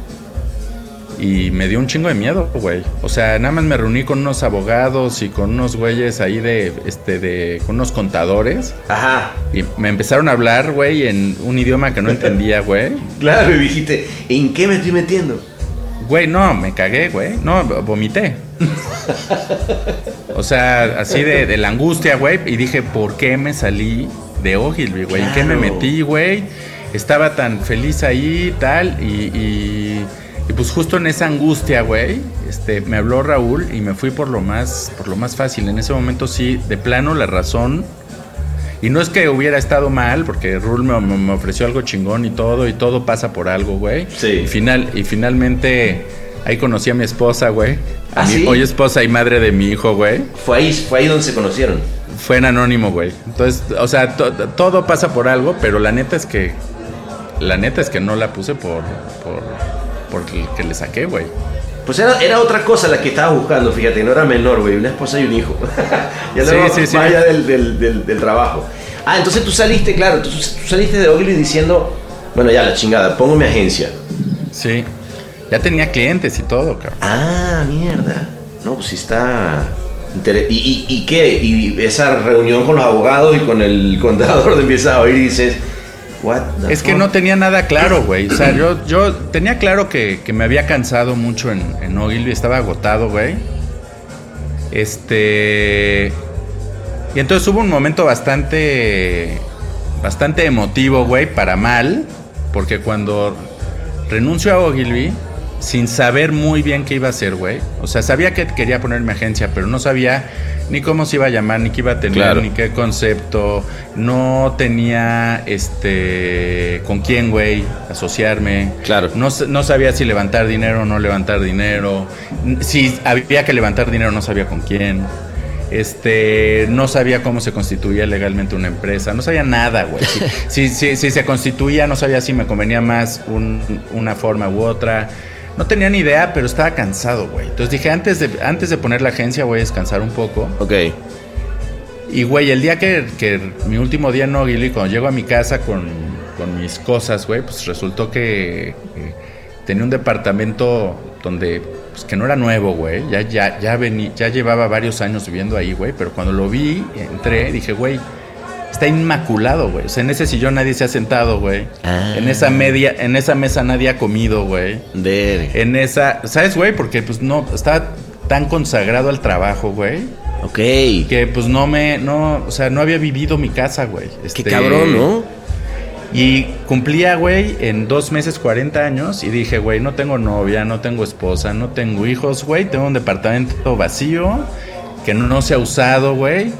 y 1.22 1.52
me 1.52 1.68
dio 1.68 1.80
un 1.80 1.88
chingo 1.88 2.08
de 2.10 2.16
miedo, 2.16 2.50
güey. 2.56 2.82
O 3.02 3.08
sea, 3.10 3.40
nada 3.40 3.52
más 3.54 3.64
me 3.64 3.78
reuní 3.78 4.04
con 4.04 4.20
unos 4.20 4.44
abogados 4.44 5.22
y 5.22 5.30
con 5.30 5.52
unos 5.52 5.76
güeyes 5.78 6.20
ahí 6.20 6.40
de, 6.40 6.74
este, 6.86 7.20
de, 7.20 7.62
con 7.66 7.76
unos 7.76 7.92
contadores. 7.92 8.74
Ajá, 8.90 9.32
Y 9.54 9.64
me 9.78 9.90
empezaron 9.90 10.28
a 10.28 10.32
hablar, 10.34 10.72
güey, 10.72 11.08
en 11.08 11.38
un 11.44 11.58
idioma 11.60 11.94
que 11.94 12.02
no 12.02 12.10
entendía, 12.12 12.60
güey. 12.62 12.92
claro, 13.20 13.56
y 13.56 13.60
dijiste, 13.60 14.08
¿en 14.30 14.54
qué 14.54 14.68
me 14.68 14.76
estoy 14.76 14.92
metiendo? 14.92 15.42
Güey, 16.10 16.28
no, 16.28 16.54
me 16.54 16.74
cagué, 16.74 17.08
güey. 17.10 17.38
No, 17.44 17.64
vomité. 17.64 18.36
O 20.36 20.44
sea, 20.44 21.00
así 21.00 21.24
de, 21.24 21.46
de 21.46 21.58
la 21.58 21.70
angustia, 21.70 22.16
güey. 22.18 22.40
Y 22.46 22.58
dije, 22.58 22.82
¿por 22.82 23.16
qué 23.18 23.38
me 23.38 23.54
salí 23.54 24.08
de 24.44 24.58
Ogilvy, 24.58 25.04
güey? 25.06 25.22
¿En 25.22 25.32
qué 25.34 25.44
me 25.44 25.56
Claro. 25.58 25.74
metí, 25.76 26.02
güey? 26.02 26.44
Estaba 26.94 27.36
tan 27.36 27.62
feliz 27.62 28.04
ahí, 28.04 28.54
tal. 28.60 28.98
Y, 29.02 29.06
y, 29.38 30.06
y 30.50 30.54
pues 30.54 30.72
justo 30.72 30.98
en 30.98 31.08
esa 31.08 31.28
angustia, 31.28 31.82
güey, 31.82 32.22
este, 32.50 32.82
me 32.82 32.98
habló 32.98 33.24
Raúl 33.24 33.68
y 33.74 33.82
me 33.82 33.94
fui 33.94 34.12
por 34.12 34.28
lo 34.28 34.42
más, 34.42 34.92
por 34.98 35.08
lo 35.08 35.16
más 35.16 35.36
fácil. 35.36 35.70
En 35.70 35.80
ese 35.80 35.94
momento 35.94 36.28
sí, 36.28 36.60
de 36.68 36.78
plano, 36.78 37.14
la 37.14 37.26
razón 37.26 37.86
y 38.82 38.90
no 38.90 39.00
es 39.00 39.10
que 39.10 39.30
hubiera 39.30 39.58
estado 39.60 39.90
mal, 39.92 40.26
porque 40.26 40.58
Rule 40.58 40.84
me, 40.84 41.00
me- 41.00 41.34
ofreció 41.34 41.68
algo 41.68 41.84
chingón 41.84 42.26
y 42.26 42.32
todo, 42.32 42.68
y 42.68 42.74
todo 42.74 43.06
pasa 43.06 43.32
por 43.32 43.48
algo, 43.48 43.78
güey. 43.78 44.08
Sí. 44.10 44.42
Y, 44.44 44.48
final, 44.48 44.90
y 44.96 45.04
finalmente 45.04 46.04
ahí 46.46 46.58
conocí 46.58 46.90
a 46.90 46.96
mi 46.96 47.04
esposa, 47.04 47.50
güey. 47.50 47.78
¿Ah, 48.16 48.26
mi- 48.26 48.34
sí? 48.34 48.46
Hoy 48.48 48.62
esposa 48.64 49.04
y 49.04 49.08
madre 49.08 49.40
de 49.40 49.52
mi 49.52 49.68
hijo, 49.68 49.96
güey. 49.96 50.24
Fue 50.46 50.58
ahí, 50.58 50.74
fue 50.74 51.00
ahí 51.00 51.08
donde 51.08 51.24
se 51.24 51.36
conocieron. 51.36 51.80
Fue 52.18 52.38
en 52.38 52.46
anónimo, 52.46 52.90
güey. 52.92 53.12
Entonces, 53.28 53.62
o 53.80 53.88
sea, 53.88 54.18
to- 54.18 54.32
todo 54.34 54.88
pasa 54.88 55.14
por 55.14 55.28
algo, 55.28 55.56
pero 55.62 55.78
la 55.80 55.92
neta 55.92 56.16
es 56.16 56.26
que. 56.26 56.52
La 57.40 57.58
neta 57.58 57.82
es 57.82 57.90
que 57.92 58.00
no 58.00 58.16
la 58.16 58.34
puse 58.34 58.56
por. 58.56 58.82
por. 59.24 59.42
Por 60.12 60.22
el 60.22 60.48
que 60.56 60.64
le 60.64 60.74
saqué, 60.76 61.06
güey. 61.06 61.26
Pues 61.86 61.98
era, 61.98 62.22
era 62.22 62.40
otra 62.40 62.64
cosa 62.64 62.88
la 62.88 63.02
que 63.02 63.10
estaba 63.10 63.34
buscando, 63.34 63.72
fíjate, 63.72 64.04
no 64.04 64.12
era 64.12 64.24
menor, 64.24 64.62
güey, 64.62 64.76
una 64.76 64.90
esposa 64.90 65.20
y 65.20 65.26
un 65.26 65.34
hijo. 65.34 65.56
ya 66.36 66.46
Sí, 66.46 66.52
sí, 66.76 66.88
sí. 66.88 66.96
más 66.98 67.08
allá 67.08 67.22
del, 67.24 67.48
del, 67.48 67.80
del- 67.80 68.06
del 68.06 68.20
trabajo. 68.20 68.66
Ah, 69.06 69.18
entonces 69.18 69.44
tú 69.44 69.50
saliste, 69.52 69.96
claro, 69.96 70.22
tú, 70.22 70.30
tú 70.30 70.68
saliste 70.68 71.00
de 71.00 71.10
Ogilvy 71.10 71.34
diciendo, 71.34 71.98
bueno, 72.36 72.52
ya 72.52 72.62
la 72.64 72.76
chingada, 72.76 73.18
pongo 73.18 73.36
mi 73.36 73.46
agencia. 73.46 73.90
Sí. 74.52 74.84
Ya 75.50 75.58
tenía 75.60 75.92
clientes 75.92 76.38
y 76.38 76.44
todo, 76.44 76.76
cabrón. 76.78 77.00
Ah, 77.02 77.64
mierda. 77.68 78.30
No, 78.64 78.76
pues 78.76 78.86
sí 78.88 78.96
está... 78.96 79.64
inter- 80.16 80.46
¿Y, 80.52 80.56
y, 80.58 80.86
y 80.98 81.06
qué? 81.08 81.34
Y 81.42 81.82
esa 81.84 82.18
reunión 82.20 82.64
con 82.66 82.76
los 82.76 82.86
abogados 82.86 83.36
y 83.36 83.40
con 83.40 83.62
el 83.62 83.98
contador 84.02 84.54
te 84.54 84.62
empiezas 84.62 84.94
a 84.94 85.02
oír 85.02 85.16
y 85.16 85.20
dices, 85.24 85.56
what 86.24 86.42
the 86.62 86.72
Es 86.74 86.84
que 86.84 86.92
fuck? 86.92 87.00
no 87.00 87.10
tenía 87.10 87.36
nada 87.36 87.68
claro, 87.68 88.04
güey. 88.04 88.28
O 88.28 88.36
sea, 88.36 88.52
yo, 88.52 88.86
yo 88.86 89.14
tenía 89.16 89.58
claro 89.58 89.90
que, 89.90 90.20
que 90.24 90.34
me 90.34 90.44
había 90.44 90.66
cansado 90.68 91.16
mucho 91.16 91.52
en, 91.52 91.62
en 91.82 91.98
Ogilvy, 91.98 92.32
estaba 92.32 92.58
agotado, 92.58 93.10
güey. 93.10 93.36
Este. 94.72 96.12
Y 97.16 97.20
entonces 97.20 97.48
hubo 97.48 97.60
un 97.60 97.70
momento 97.70 98.06
bastante. 98.06 99.38
bastante 100.02 100.46
emotivo, 100.46 101.06
güey, 101.06 101.34
para 101.34 101.56
mal. 101.56 102.06
Porque 102.54 102.80
cuando 102.80 103.36
renuncio 104.10 104.54
a 104.54 104.60
Ogilvy, 104.60 105.12
sin 105.62 105.88
saber 105.88 106.34
muy 106.34 106.62
bien 106.62 106.84
qué 106.84 106.96
iba 106.96 107.08
a 107.08 107.12
hacer, 107.12 107.36
güey. 107.36 107.60
O 107.82 107.88
sea, 107.88 108.02
sabía 108.02 108.34
que 108.34 108.46
quería 108.48 108.82
poner 108.82 109.00
mi 109.02 109.12
agencia, 109.12 109.50
pero 109.54 109.68
no 109.68 109.80
sabía 109.80 110.30
ni 110.70 110.82
cómo 110.82 111.06
se 111.06 111.16
iba 111.18 111.28
a 111.28 111.30
llamar, 111.30 111.60
ni 111.62 111.70
qué 111.70 111.80
iba 111.82 111.94
a 111.94 112.00
tener, 112.00 112.14
Claro. 112.18 112.42
ni 112.42 112.50
qué 112.50 112.72
concepto. 112.72 113.66
No 113.96 114.56
tenía, 114.58 115.44
este, 115.46 116.82
con 116.86 117.00
quién, 117.02 117.30
güey, 117.32 117.64
asociarme. 117.90 118.72
Claro. 118.84 119.12
No, 119.16 119.30
no 119.48 119.64
sabía 119.64 119.92
si 119.94 120.04
levantar 120.06 120.48
dinero 120.48 120.82
o 120.82 120.86
no 120.86 120.98
levantar 121.00 121.40
dinero. 121.42 122.08
Si 122.62 122.98
había 123.04 123.46
que 123.46 123.54
levantar 123.54 123.92
dinero, 123.92 124.12
no 124.12 124.22
sabía 124.22 124.46
con 124.48 124.62
quién. 124.62 125.02
Este, 125.70 126.66
no 126.70 126.88
sabía 126.90 127.24
cómo 127.24 127.40
se 127.40 127.54
constituía 127.54 128.06
legalmente 128.06 128.56
una 128.56 128.68
empresa, 128.68 129.14
no 129.14 129.22
sabía 129.22 129.44
nada, 129.44 129.84
güey. 129.84 130.04
Si, 130.50 130.68
si, 130.70 130.70
si- 130.70 130.96
si 130.98 131.12
se 131.12 131.24
constituía, 131.24 131.88
no 131.88 131.96
sabía 131.96 132.20
si 132.20 132.34
me 132.34 132.46
convenía 132.46 132.82
más 132.82 133.22
un- 133.28 133.62
una 133.94 134.16
forma 134.16 134.50
u 134.50 134.62
otra. 134.64 135.10
No 135.58 135.68
tenía 135.68 135.90
ni 135.90 136.00
idea, 136.00 136.34
pero 136.34 136.46
estaba 136.46 136.72
cansado, 136.72 137.28
güey. 137.28 137.48
Entonces 137.48 137.70
dije, 137.70 137.90
antes 137.90 138.20
de, 138.20 138.30
antes 138.42 138.70
de 138.70 138.78
poner 138.78 139.02
la 139.02 139.10
agencia 139.10 139.46
voy 139.46 139.60
a 139.60 139.62
descansar 139.62 140.02
un 140.02 140.10
poco. 140.10 140.48
Ok. 140.60 140.74
Y, 142.12 142.24
güey, 142.24 142.52
el 142.52 142.62
día 142.62 142.78
que, 142.78 143.06
que 143.18 143.40
mi 143.68 143.78
último 143.78 144.12
día 144.12 144.26
en 144.26 144.36
Ogilvy, 144.36 144.72
cuando 144.72 144.92
llego 144.92 145.08
a 145.08 145.12
mi 145.12 145.24
casa 145.24 145.60
con, 145.62 145.88
con 146.38 146.60
mis 146.60 146.80
cosas, 146.80 147.26
güey, 147.26 147.42
pues 147.42 147.66
resultó 147.66 148.12
que 148.12 148.74
tenía 149.66 149.84
un 149.84 149.90
departamento 149.90 151.00
donde, 151.24 151.62
pues 151.92 152.04
que 152.04 152.16
no 152.16 152.26
era 152.26 152.36
nuevo, 152.36 152.74
güey. 152.74 153.04
Ya, 153.10 153.22
ya, 153.22 153.60
ya, 153.60 153.78
vení, 153.78 154.12
ya 154.16 154.28
llevaba 154.28 154.68
varios 154.68 155.02
años 155.02 155.26
viviendo 155.26 155.56
ahí, 155.56 155.74
güey. 155.74 155.94
Pero 155.98 156.12
cuando 156.12 156.34
lo 156.34 156.50
vi, 156.50 156.84
entré, 156.96 157.52
dije, 157.52 157.74
güey, 157.74 158.00
está 158.72 158.88
inmaculado, 158.88 159.70
güey. 159.70 159.86
O 159.86 159.90
sea, 159.90 160.04
en 160.04 160.10
ese 160.10 160.26
sillón 160.26 160.56
nadie 160.56 160.74
se 160.74 160.84
ha 160.84 160.88
sentado, 160.88 161.40
güey. 161.40 161.68
Ah. 161.84 162.16
En 162.18 162.28
esa 162.28 162.50
media, 162.50 162.96
en 162.98 163.16
esa 163.16 163.36
mesa 163.36 163.64
nadie 163.64 163.90
ha 163.90 163.98
comido, 163.98 164.46
güey. 164.46 164.80
De... 164.94 165.52
En 165.62 165.76
esa, 165.76 166.22
¿sabes, 166.26 166.56
güey? 166.56 166.76
Porque 166.76 167.02
pues 167.04 167.22
no, 167.22 167.46
estaba 167.54 167.90
tan 168.28 168.46
consagrado 168.46 169.10
al 169.10 169.20
trabajo, 169.20 169.72
güey. 169.72 170.04
Ok. 170.44 170.56
Que 170.56 171.30
pues 171.32 171.48
no 171.48 171.68
me, 171.68 171.98
no, 171.98 172.44
o 172.48 172.52
sea, 172.52 172.70
no 172.70 172.82
había 172.82 172.98
vivido 172.98 173.38
mi 173.38 173.50
casa, 173.50 173.86
güey. 173.86 174.08
Qué 174.08 174.28
Este, 174.28 174.44
cabrón, 174.50 174.94
¿no? 174.96 175.42
Y 176.14 176.44
cumplía, 176.68 177.16
güey, 177.16 177.56
en 177.62 177.88
dos 177.88 178.12
meses 178.12 178.38
40 178.38 178.86
años 178.86 179.24
y 179.24 179.30
dije, 179.30 179.60
güey, 179.60 179.80
no 179.80 179.94
tengo 179.94 180.18
novia, 180.18 180.66
no 180.66 180.82
tengo 180.82 181.06
esposa, 181.06 181.54
no 181.54 181.70
tengo 181.70 182.06
hijos, 182.06 182.44
güey, 182.44 182.66
tengo 182.66 182.86
un 182.88 182.94
departamento 182.94 183.78
vacío 183.78 184.40
que 185.06 185.14
no, 185.14 185.28
no 185.28 185.42
se 185.42 185.54
ha 185.54 185.58
usado, 185.58 186.16
güey. 186.16 186.52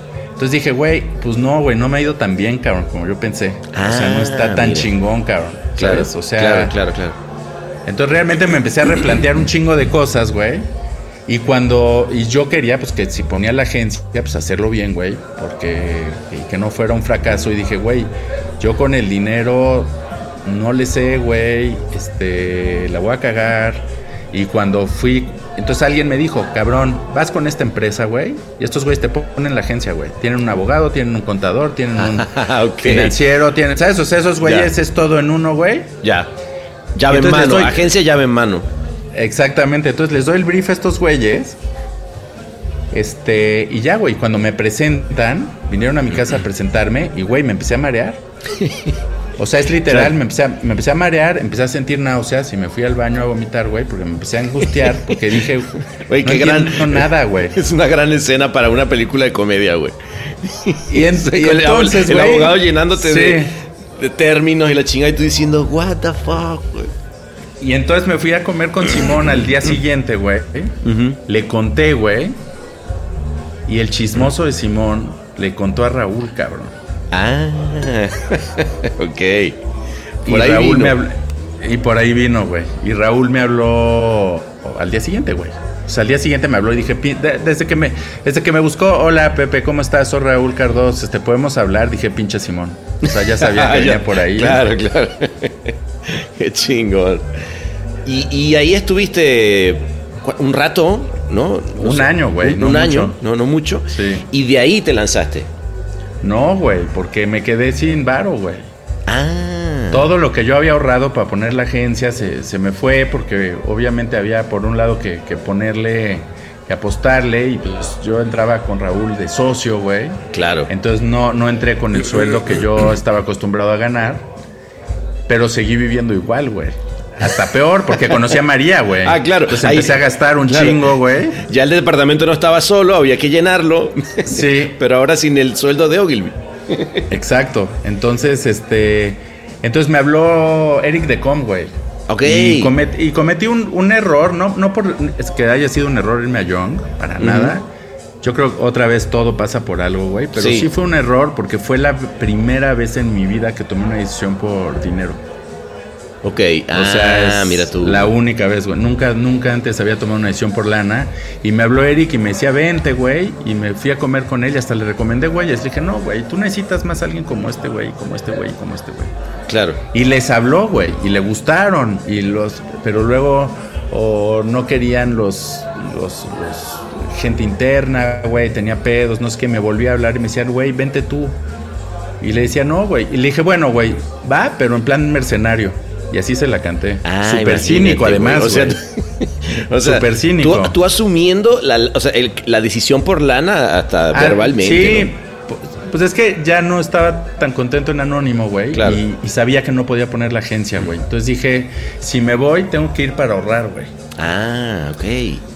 Entonces 0.42 0.60
dije, 0.60 0.72
güey, 0.72 1.04
pues 1.22 1.38
no, 1.38 1.62
güey, 1.62 1.78
no 1.78 1.88
me 1.88 2.00
ha 2.00 2.02
ido 2.02 2.16
tan 2.16 2.36
bien, 2.36 2.58
cabrón, 2.58 2.88
como 2.92 3.06
yo 3.06 3.20
pensé. 3.20 3.50
o 3.70 3.74
sea, 3.76 4.10
no 4.10 4.18
Ah, 4.18 4.22
está 4.24 4.56
tan 4.56 4.70
mira. 4.70 4.82
chingón, 4.82 5.22
cabrón. 5.22 5.52
Claro, 5.78 6.04
¿sabes? 6.04 6.16
O 6.16 6.22
sea, 6.24 6.40
claro, 6.40 6.70
claro, 6.72 6.94
claro. 6.94 7.12
entonces 7.86 8.12
realmente 8.12 8.48
me 8.48 8.58
empecé 8.58 8.82
a 8.82 8.86
replantear 8.86 9.38
un 9.38 9.46
chingo 9.46 9.76
de 9.76 9.88
cosas, 9.88 10.32
güey. 10.32 10.60
Y 11.28 11.38
cuando, 11.38 12.10
y 12.12 12.26
yo 12.26 12.50
quería, 12.50 12.80
pues 12.80 12.92
que 12.92 13.06
si 13.12 13.22
ponía 13.22 13.54
la 13.54 13.62
agencia, 13.62 14.02
pues 14.14 14.36
hacerlo 14.36 14.72
bien, 14.72 14.96
güey. 14.96 15.16
Porque, 15.40 16.06
y 16.32 16.38
que 16.50 16.58
no 16.58 16.72
fuera 16.72 16.96
un 16.96 17.04
fracaso. 17.04 17.52
Y 17.52 17.56
dije, 17.56 17.78
güey, 17.78 18.04
yo 18.60 18.76
con 18.76 18.96
el 18.96 19.10
dinero 19.10 19.86
no 20.48 20.74
le 20.74 20.88
sé, 20.88 21.20
güey, 21.20 21.78
este, 21.96 22.90
la 22.90 22.98
voy 22.98 23.14
a 23.14 23.18
cagar. 23.20 23.76
Y 24.34 24.46
cuando 24.46 24.88
fui, 24.88 25.28
entonces 25.58 25.84
alguien 25.84 26.08
me 26.08 26.18
dijo, 26.18 26.46
cabrón, 26.54 27.00
vas 27.14 27.30
con 27.32 27.46
esta 27.48 27.64
empresa, 27.64 28.06
güey. 28.06 28.36
Y 28.60 28.64
estos 28.64 28.84
güeyes 28.86 29.02
te 29.02 29.10
ponen 29.10 29.54
la 29.54 29.62
agencia, 29.62 29.92
güey. 29.94 30.10
Tienen 30.22 30.40
un 30.42 30.50
abogado, 30.50 30.92
tienen 30.92 31.16
un 31.16 31.22
contador, 31.22 31.76
tienen 31.76 32.00
un 32.00 32.20
Ok. 32.66 32.80
financiero, 32.80 33.54
tienen, 33.54 33.78
¿sabes? 33.78 34.00
O 34.00 34.06
sea, 34.06 34.20
esos 34.20 34.40
güeyes 34.40 34.78
es 34.78 34.92
todo 34.94 35.20
en 35.20 35.30
uno, 35.30 35.56
güey. 35.56 35.84
Ya. 36.04 36.28
Llave 36.98 37.20
en 37.20 37.30
mano. 37.32 37.48
doy- 37.48 37.64
Agencia 37.64 38.02
llave 38.02 38.24
en 38.24 38.30
mano. 38.32 38.62
Exactamente, 39.14 39.90
entonces 39.90 40.14
les 40.14 40.26
doy 40.26 40.38
el 40.38 40.46
brief 40.46 40.70
a 40.70 40.74
estos 40.74 40.98
güeyes. 41.00 41.58
Este, 42.94 43.68
y 43.72 43.82
ya, 43.82 43.96
güey, 43.98 44.16
cuando 44.16 44.38
me 44.38 44.52
presentan, 44.54 45.50
vinieron 45.70 45.98
a 45.98 46.02
mi 46.02 46.12
casa 46.12 46.38
a 46.38 46.40
presentarme 46.40 47.12
y, 47.16 47.22
güey, 47.22 47.44
me 47.44 47.52
empecé 47.52 47.76
a 47.76 47.78
marear. 47.78 48.14
O 49.40 49.46
sea, 49.46 49.60
es 49.60 49.72
literal, 49.72 50.02
Claro. 50.04 50.16
me, 50.16 50.22
empecé 50.22 50.44
a, 50.44 50.48
me 50.62 50.72
empecé 50.72 50.92
a 50.92 50.96
marear, 50.96 51.38
empecé 51.40 51.64
a 51.64 51.68
sentir 51.68 51.98
náuseas 52.00 52.52
y 52.54 52.58
me 52.58 52.70
fui 52.70 52.84
al 52.84 52.94
baño 52.96 53.22
a 53.22 53.26
vomitar, 53.26 53.70
güey, 53.70 53.86
porque 53.86 54.06
me 54.06 54.12
empecé 54.12 54.38
a 54.38 54.42
angustiar, 54.42 54.96
porque 55.08 55.30
dije, 55.30 55.60
Güey, 56.08 56.24
no 56.24 56.32
qué 56.32 56.38
gran. 56.38 56.58
entiendo 56.68 56.88
nada, 56.88 57.24
güey. 57.24 57.50
Es 57.56 57.72
una 57.72 57.88
gran 57.88 58.12
escena 58.12 58.52
para 58.54 58.70
una 58.70 58.88
película 58.88 59.26
de 59.26 59.32
comedia, 59.34 59.76
güey. 59.76 59.94
Y, 60.92 61.06
en- 61.06 61.16
y 61.34 61.42
Con 61.42 61.50
el, 61.52 61.60
entonces, 61.62 62.10
el 62.10 62.20
abogado 62.20 62.58
llenándote 62.58 63.14
sí. 63.14 63.20
de, 63.20 63.46
de 64.02 64.10
términos 64.10 64.70
y 64.70 64.74
la 64.76 64.84
chingada 64.84 65.10
y 65.10 65.14
tú 65.14 65.24
diciendo, 65.24 65.68
what 65.72 65.98
the 65.98 66.14
fuck, 66.14 66.62
güey. 66.74 66.86
Y 67.64 67.74
entonces 67.74 68.08
me 68.08 68.18
fui 68.18 68.34
a 68.34 68.44
comer 68.44 68.72
con 68.72 68.88
Simón 68.88 69.30
al 69.30 69.46
día 69.46 69.62
siguiente, 69.62 70.16
güey. 70.16 70.40
Le 71.28 71.48
conté, 71.48 71.94
güey. 71.94 72.32
Y 73.68 73.78
el 73.80 73.90
chismoso 73.92 74.46
de 74.46 74.52
Simón 74.52 75.12
le 75.38 75.54
contó 75.54 75.86
a 75.86 75.90
Raúl, 75.90 76.32
cabrón. 76.36 76.64
Ah, 77.12 77.50
ok. 79.00 79.22
Y 79.22 80.32
Por 80.32 80.42
ahí 80.42 80.52
Raúl 80.52 80.66
vino. 80.76 80.78
me 80.80 80.90
habló. 80.90 81.10
Y 81.70 81.78
por 81.78 81.98
ahí 81.98 82.14
vino, 82.14 82.46
güey. 82.48 82.64
Y 82.86 82.94
Raúl 82.94 83.30
me 83.30 83.40
habló 83.42 84.42
al 84.80 84.90
día 84.92 85.00
siguiente, 85.00 85.34
güey. 85.34 85.50
O 85.86 85.90
sea, 85.90 86.02
al 86.04 86.08
día 86.08 86.18
siguiente 86.20 86.48
me 86.48 86.58
habló 86.58 86.72
y 86.74 86.78
dije, 86.78 86.96
"Pi- 86.96 87.16
de- 87.16 87.38
desde 87.40 87.68
que 87.68 87.76
me, 87.76 87.92
desde 88.24 88.42
que 88.42 88.52
me 88.52 88.60
buscó, 88.62 88.88
hola 88.98 89.36
Pepe, 89.36 89.62
¿cómo 89.62 89.82
estás? 89.82 90.10
Soy 90.10 90.22
Raúl 90.22 90.54
Cardos, 90.56 91.04
este, 91.04 91.20
podemos 91.20 91.58
hablar, 91.58 91.90
dije, 91.90 92.10
pinche 92.10 92.40
Simón. 92.40 92.72
O 93.02 93.08
sea, 93.08 93.24
ya 93.24 93.36
sabía 93.38 93.64
que 93.68 93.68
Ah, 93.68 93.80
venía 93.80 94.04
por 94.04 94.18
ahí. 94.18 94.38
Claro, 94.38 94.78
claro. 94.78 95.10
Qué 96.38 96.52
chingón. 96.54 97.20
Y, 98.06 98.26
y 98.36 98.56
ahí 98.56 98.74
estuviste 98.74 99.76
un 100.40 100.54
rato, 100.54 101.02
¿no? 101.30 101.62
No 101.76 101.90
Un 101.90 102.02
año, 102.02 102.32
güey, 102.32 102.54
Un, 102.54 102.60
no 102.62 102.68
un 102.68 102.78
año, 102.78 103.14
no, 103.22 103.36
no 103.36 103.46
mucho. 103.46 103.82
Sí. 103.88 104.16
Y 104.32 104.48
de 104.48 104.60
ahí 104.60 104.82
te 104.82 104.94
lanzaste. 104.94 105.44
No, 106.24 106.56
güey, 106.56 106.82
porque 106.94 107.26
me 107.28 107.44
quedé 107.44 107.72
sin 107.72 108.06
varo, 108.06 108.32
güey. 108.34 108.56
Ah. 109.08 109.90
Todo 109.92 110.18
lo 110.18 110.32
que 110.32 110.46
yo 110.46 110.56
había 110.56 110.72
ahorrado 110.72 111.14
para 111.14 111.28
poner 111.28 111.54
la 111.54 111.64
agencia 111.64 112.12
se, 112.12 112.44
se 112.44 112.60
me 112.60 112.72
fue 112.72 113.06
porque 113.12 113.56
obviamente 113.68 114.16
había 114.16 114.44
por 114.44 114.66
un 114.66 114.78
lado 114.78 115.00
que, 115.00 115.20
que 115.28 115.36
ponerle, 115.36 116.20
que 116.68 116.74
apostarle 116.74 117.50
y 117.50 117.58
pues 117.58 118.00
yo 118.04 118.22
entraba 118.22 118.60
con 118.60 118.80
Raúl 118.80 119.18
de 119.18 119.28
socio, 119.28 119.80
güey. 119.80 120.10
Claro. 120.32 120.68
Entonces 120.70 121.02
no, 121.02 121.34
no 121.34 121.50
entré 121.50 121.78
con 121.78 121.96
el 121.96 122.06
sueldo 122.06 122.46
que 122.46 122.60
yo 122.62 122.94
estaba 122.94 123.20
acostumbrado 123.20 123.72
a 123.72 123.78
ganar, 123.78 124.16
pero 125.28 125.50
seguí 125.50 125.76
viviendo 125.76 126.14
igual, 126.14 126.50
güey. 126.50 126.70
Hasta 127.22 127.52
peor, 127.52 127.84
porque 127.86 128.10
conocí 128.10 128.38
a 128.38 128.42
María, 128.42 128.82
güey. 128.82 129.06
Ah, 129.06 129.22
claro. 129.24 129.46
Entonces 129.46 129.66
Ahí- 129.66 129.78
empecé 129.78 129.94
a 129.94 129.98
gastar 129.98 130.38
un 130.38 130.48
claro. 130.48 130.66
chingo, 130.66 130.98
güey. 130.98 131.30
Ya 131.50 131.64
el 131.64 131.70
departamento 131.70 132.26
no 132.26 132.34
estaba 132.34 132.60
solo, 132.62 132.96
había 132.96 133.18
que 133.18 133.30
llenarlo. 133.30 133.92
Sí. 134.26 134.72
Pero 134.80 134.98
ahora 134.98 135.16
sin 135.16 135.38
el 135.38 135.56
sueldo 135.56 135.88
de 135.90 136.00
Ogilvy. 136.00 136.32
Exacto. 137.12 137.68
Entonces, 137.84 138.46
este. 138.46 139.16
Entonces 139.64 139.90
me 139.92 139.98
habló 140.00 140.82
Eric 140.84 141.06
de 141.06 141.20
Com, 141.20 141.44
güey. 141.44 141.66
Ok. 142.08 142.24
Y, 142.24 142.62
comet- 142.62 142.98
y 143.00 143.12
cometí 143.12 143.48
un, 143.48 143.70
un 143.72 143.92
error, 143.92 144.34
no, 144.34 144.54
no 144.58 144.74
por 144.74 144.96
es 145.18 145.32
que 145.32 145.46
haya 145.50 145.70
sido 145.70 145.88
un 145.88 145.98
error 145.98 146.22
irme 146.22 146.40
a 146.40 146.42
Young, 146.42 146.80
para 147.00 147.20
nada. 147.20 147.62
Yo 148.22 148.34
creo 148.34 148.56
que 148.56 148.62
otra 148.64 148.86
vez 148.88 149.10
todo 149.10 149.38
pasa 149.38 149.62
por 149.62 149.82
algo, 149.82 150.10
güey. 150.10 150.28
Pero 150.28 150.42
Sí. 150.42 150.60
sí. 150.60 150.70
fue 150.70 150.84
un 150.84 150.94
error 150.94 151.34
porque 151.36 151.58
fue 151.58 151.78
la 151.78 151.96
primera 151.98 152.74
vez 152.74 152.98
en 152.98 153.16
mi 153.16 153.26
vida 153.26 153.56
que 153.56 153.64
tomé 153.64 153.86
una 153.86 153.96
decisión 153.96 154.36
por 154.36 154.82
dinero. 154.82 155.12
Ok. 156.24 156.40
O 156.40 156.86
sea, 156.86 157.40
ah, 157.40 157.42
es 157.42 157.48
mira 157.48 157.66
tú. 157.66 157.88
la 157.88 158.06
única 158.06 158.46
vez, 158.48 158.68
güey. 158.68 158.80
Nunca, 158.80 159.14
nunca 159.14 159.54
antes 159.54 159.80
había 159.80 159.98
tomado 159.98 160.20
una 160.20 160.28
decisión 160.28 160.52
por 160.52 160.68
lana. 160.68 161.08
Y 161.42 161.52
me 161.52 161.64
habló 161.64 161.84
Eric 161.84 162.14
y 162.14 162.18
me 162.20 162.30
decía, 162.30 162.52
vente, 162.52 162.94
güey. 162.94 163.34
Y 163.46 163.56
me 163.56 163.74
fui 163.74 163.90
a 163.90 163.98
comer 163.98 164.26
con 164.26 164.44
él 164.44 164.54
y 164.54 164.58
hasta 164.60 164.76
le 164.76 164.86
recomendé, 164.86 165.26
güey. 165.28 165.48
Y 165.48 165.56
le 165.56 165.58
dije, 165.58 165.82
no, 165.82 166.00
güey, 166.00 166.22
tú 166.28 166.38
necesitas 166.38 166.86
más 166.86 167.02
alguien 167.02 167.24
como 167.24 167.50
este, 167.50 167.70
güey, 167.70 167.90
como 167.92 168.16
este, 168.16 168.32
güey, 168.34 168.52
como 168.52 168.76
este, 168.76 168.92
güey. 168.92 169.08
Claro. 169.48 169.74
Y 169.96 170.04
les 170.04 170.30
habló, 170.30 170.68
güey, 170.68 170.92
y 171.04 171.10
le 171.10 171.20
gustaron, 171.20 172.00
y 172.08 172.22
los, 172.22 172.62
pero 172.84 173.04
luego 173.04 173.50
o 173.92 174.44
no 174.46 174.68
querían 174.68 175.16
los, 175.18 175.60
los, 175.96 176.26
los- 176.40 177.18
gente 177.20 177.44
interna, 177.44 178.22
güey, 178.26 178.50
tenía 178.52 178.78
pedos, 178.84 179.20
no 179.20 179.30
sé 179.30 179.38
qué, 179.38 179.48
me 179.50 179.60
volví 179.60 179.86
a 179.88 179.92
hablar 179.94 180.16
y 180.16 180.20
me 180.20 180.28
decían, 180.30 180.52
güey, 180.52 180.72
vente 180.72 181.02
tú. 181.02 181.28
Y 182.22 182.32
le 182.34 182.42
decía, 182.42 182.64
no, 182.64 182.88
güey. 182.88 183.08
Y 183.12 183.18
le 183.18 183.28
dije, 183.28 183.42
bueno, 183.42 183.72
güey, 183.72 183.96
va, 184.32 184.54
pero 184.58 184.76
en 184.76 184.84
plan 184.84 185.12
mercenario. 185.12 185.72
Y 186.14 186.18
así 186.18 186.36
se 186.36 186.48
la 186.48 186.62
canté. 186.62 186.98
Ah, 187.04 187.34
Súper 187.38 187.60
cínico, 187.60 188.06
además, 188.06 188.44
O 188.44 188.50
sea, 188.50 188.66
güey. 188.66 188.78
o 189.70 189.80
sea, 189.80 189.96
Súper 189.96 190.16
cínico. 190.16 190.62
Tú, 190.64 190.70
tú 190.72 190.86
asumiendo 190.86 191.60
la, 191.62 191.80
o 191.94 192.00
sea, 192.00 192.12
el- 192.12 192.32
la 192.46 192.62
decisión 192.62 193.04
por 193.04 193.22
lana 193.22 193.78
hasta 193.78 194.10
Ah, 194.10 194.22
verbalmente. 194.22 195.04
Sí, 195.06 195.12
pues 195.92 196.04
es 196.04 196.14
que 196.14 196.40
ya 196.44 196.62
no 196.62 196.80
estaba 196.80 197.26
tan 197.40 197.52
contento 197.52 197.92
en 197.92 198.00
Anónimo, 198.00 198.50
güey. 198.50 198.72
Claro. 198.72 198.96
Y, 198.98 199.16
y 199.24 199.28
sabía 199.28 199.62
que 199.64 199.72
no 199.74 199.86
podía 199.86 200.10
poner 200.10 200.32
la 200.32 200.40
agencia, 200.40 200.80
güey. 200.80 201.00
Entonces 201.00 201.26
dije, 201.26 201.68
si 202.00 202.22
me 202.22 202.36
voy, 202.36 202.64
tengo 202.64 202.94
que 202.94 203.04
ir 203.04 203.14
para 203.14 203.34
ahorrar, 203.34 203.70
güey. 203.70 203.86
Ah, 204.18 204.92
ok. 204.96 205.04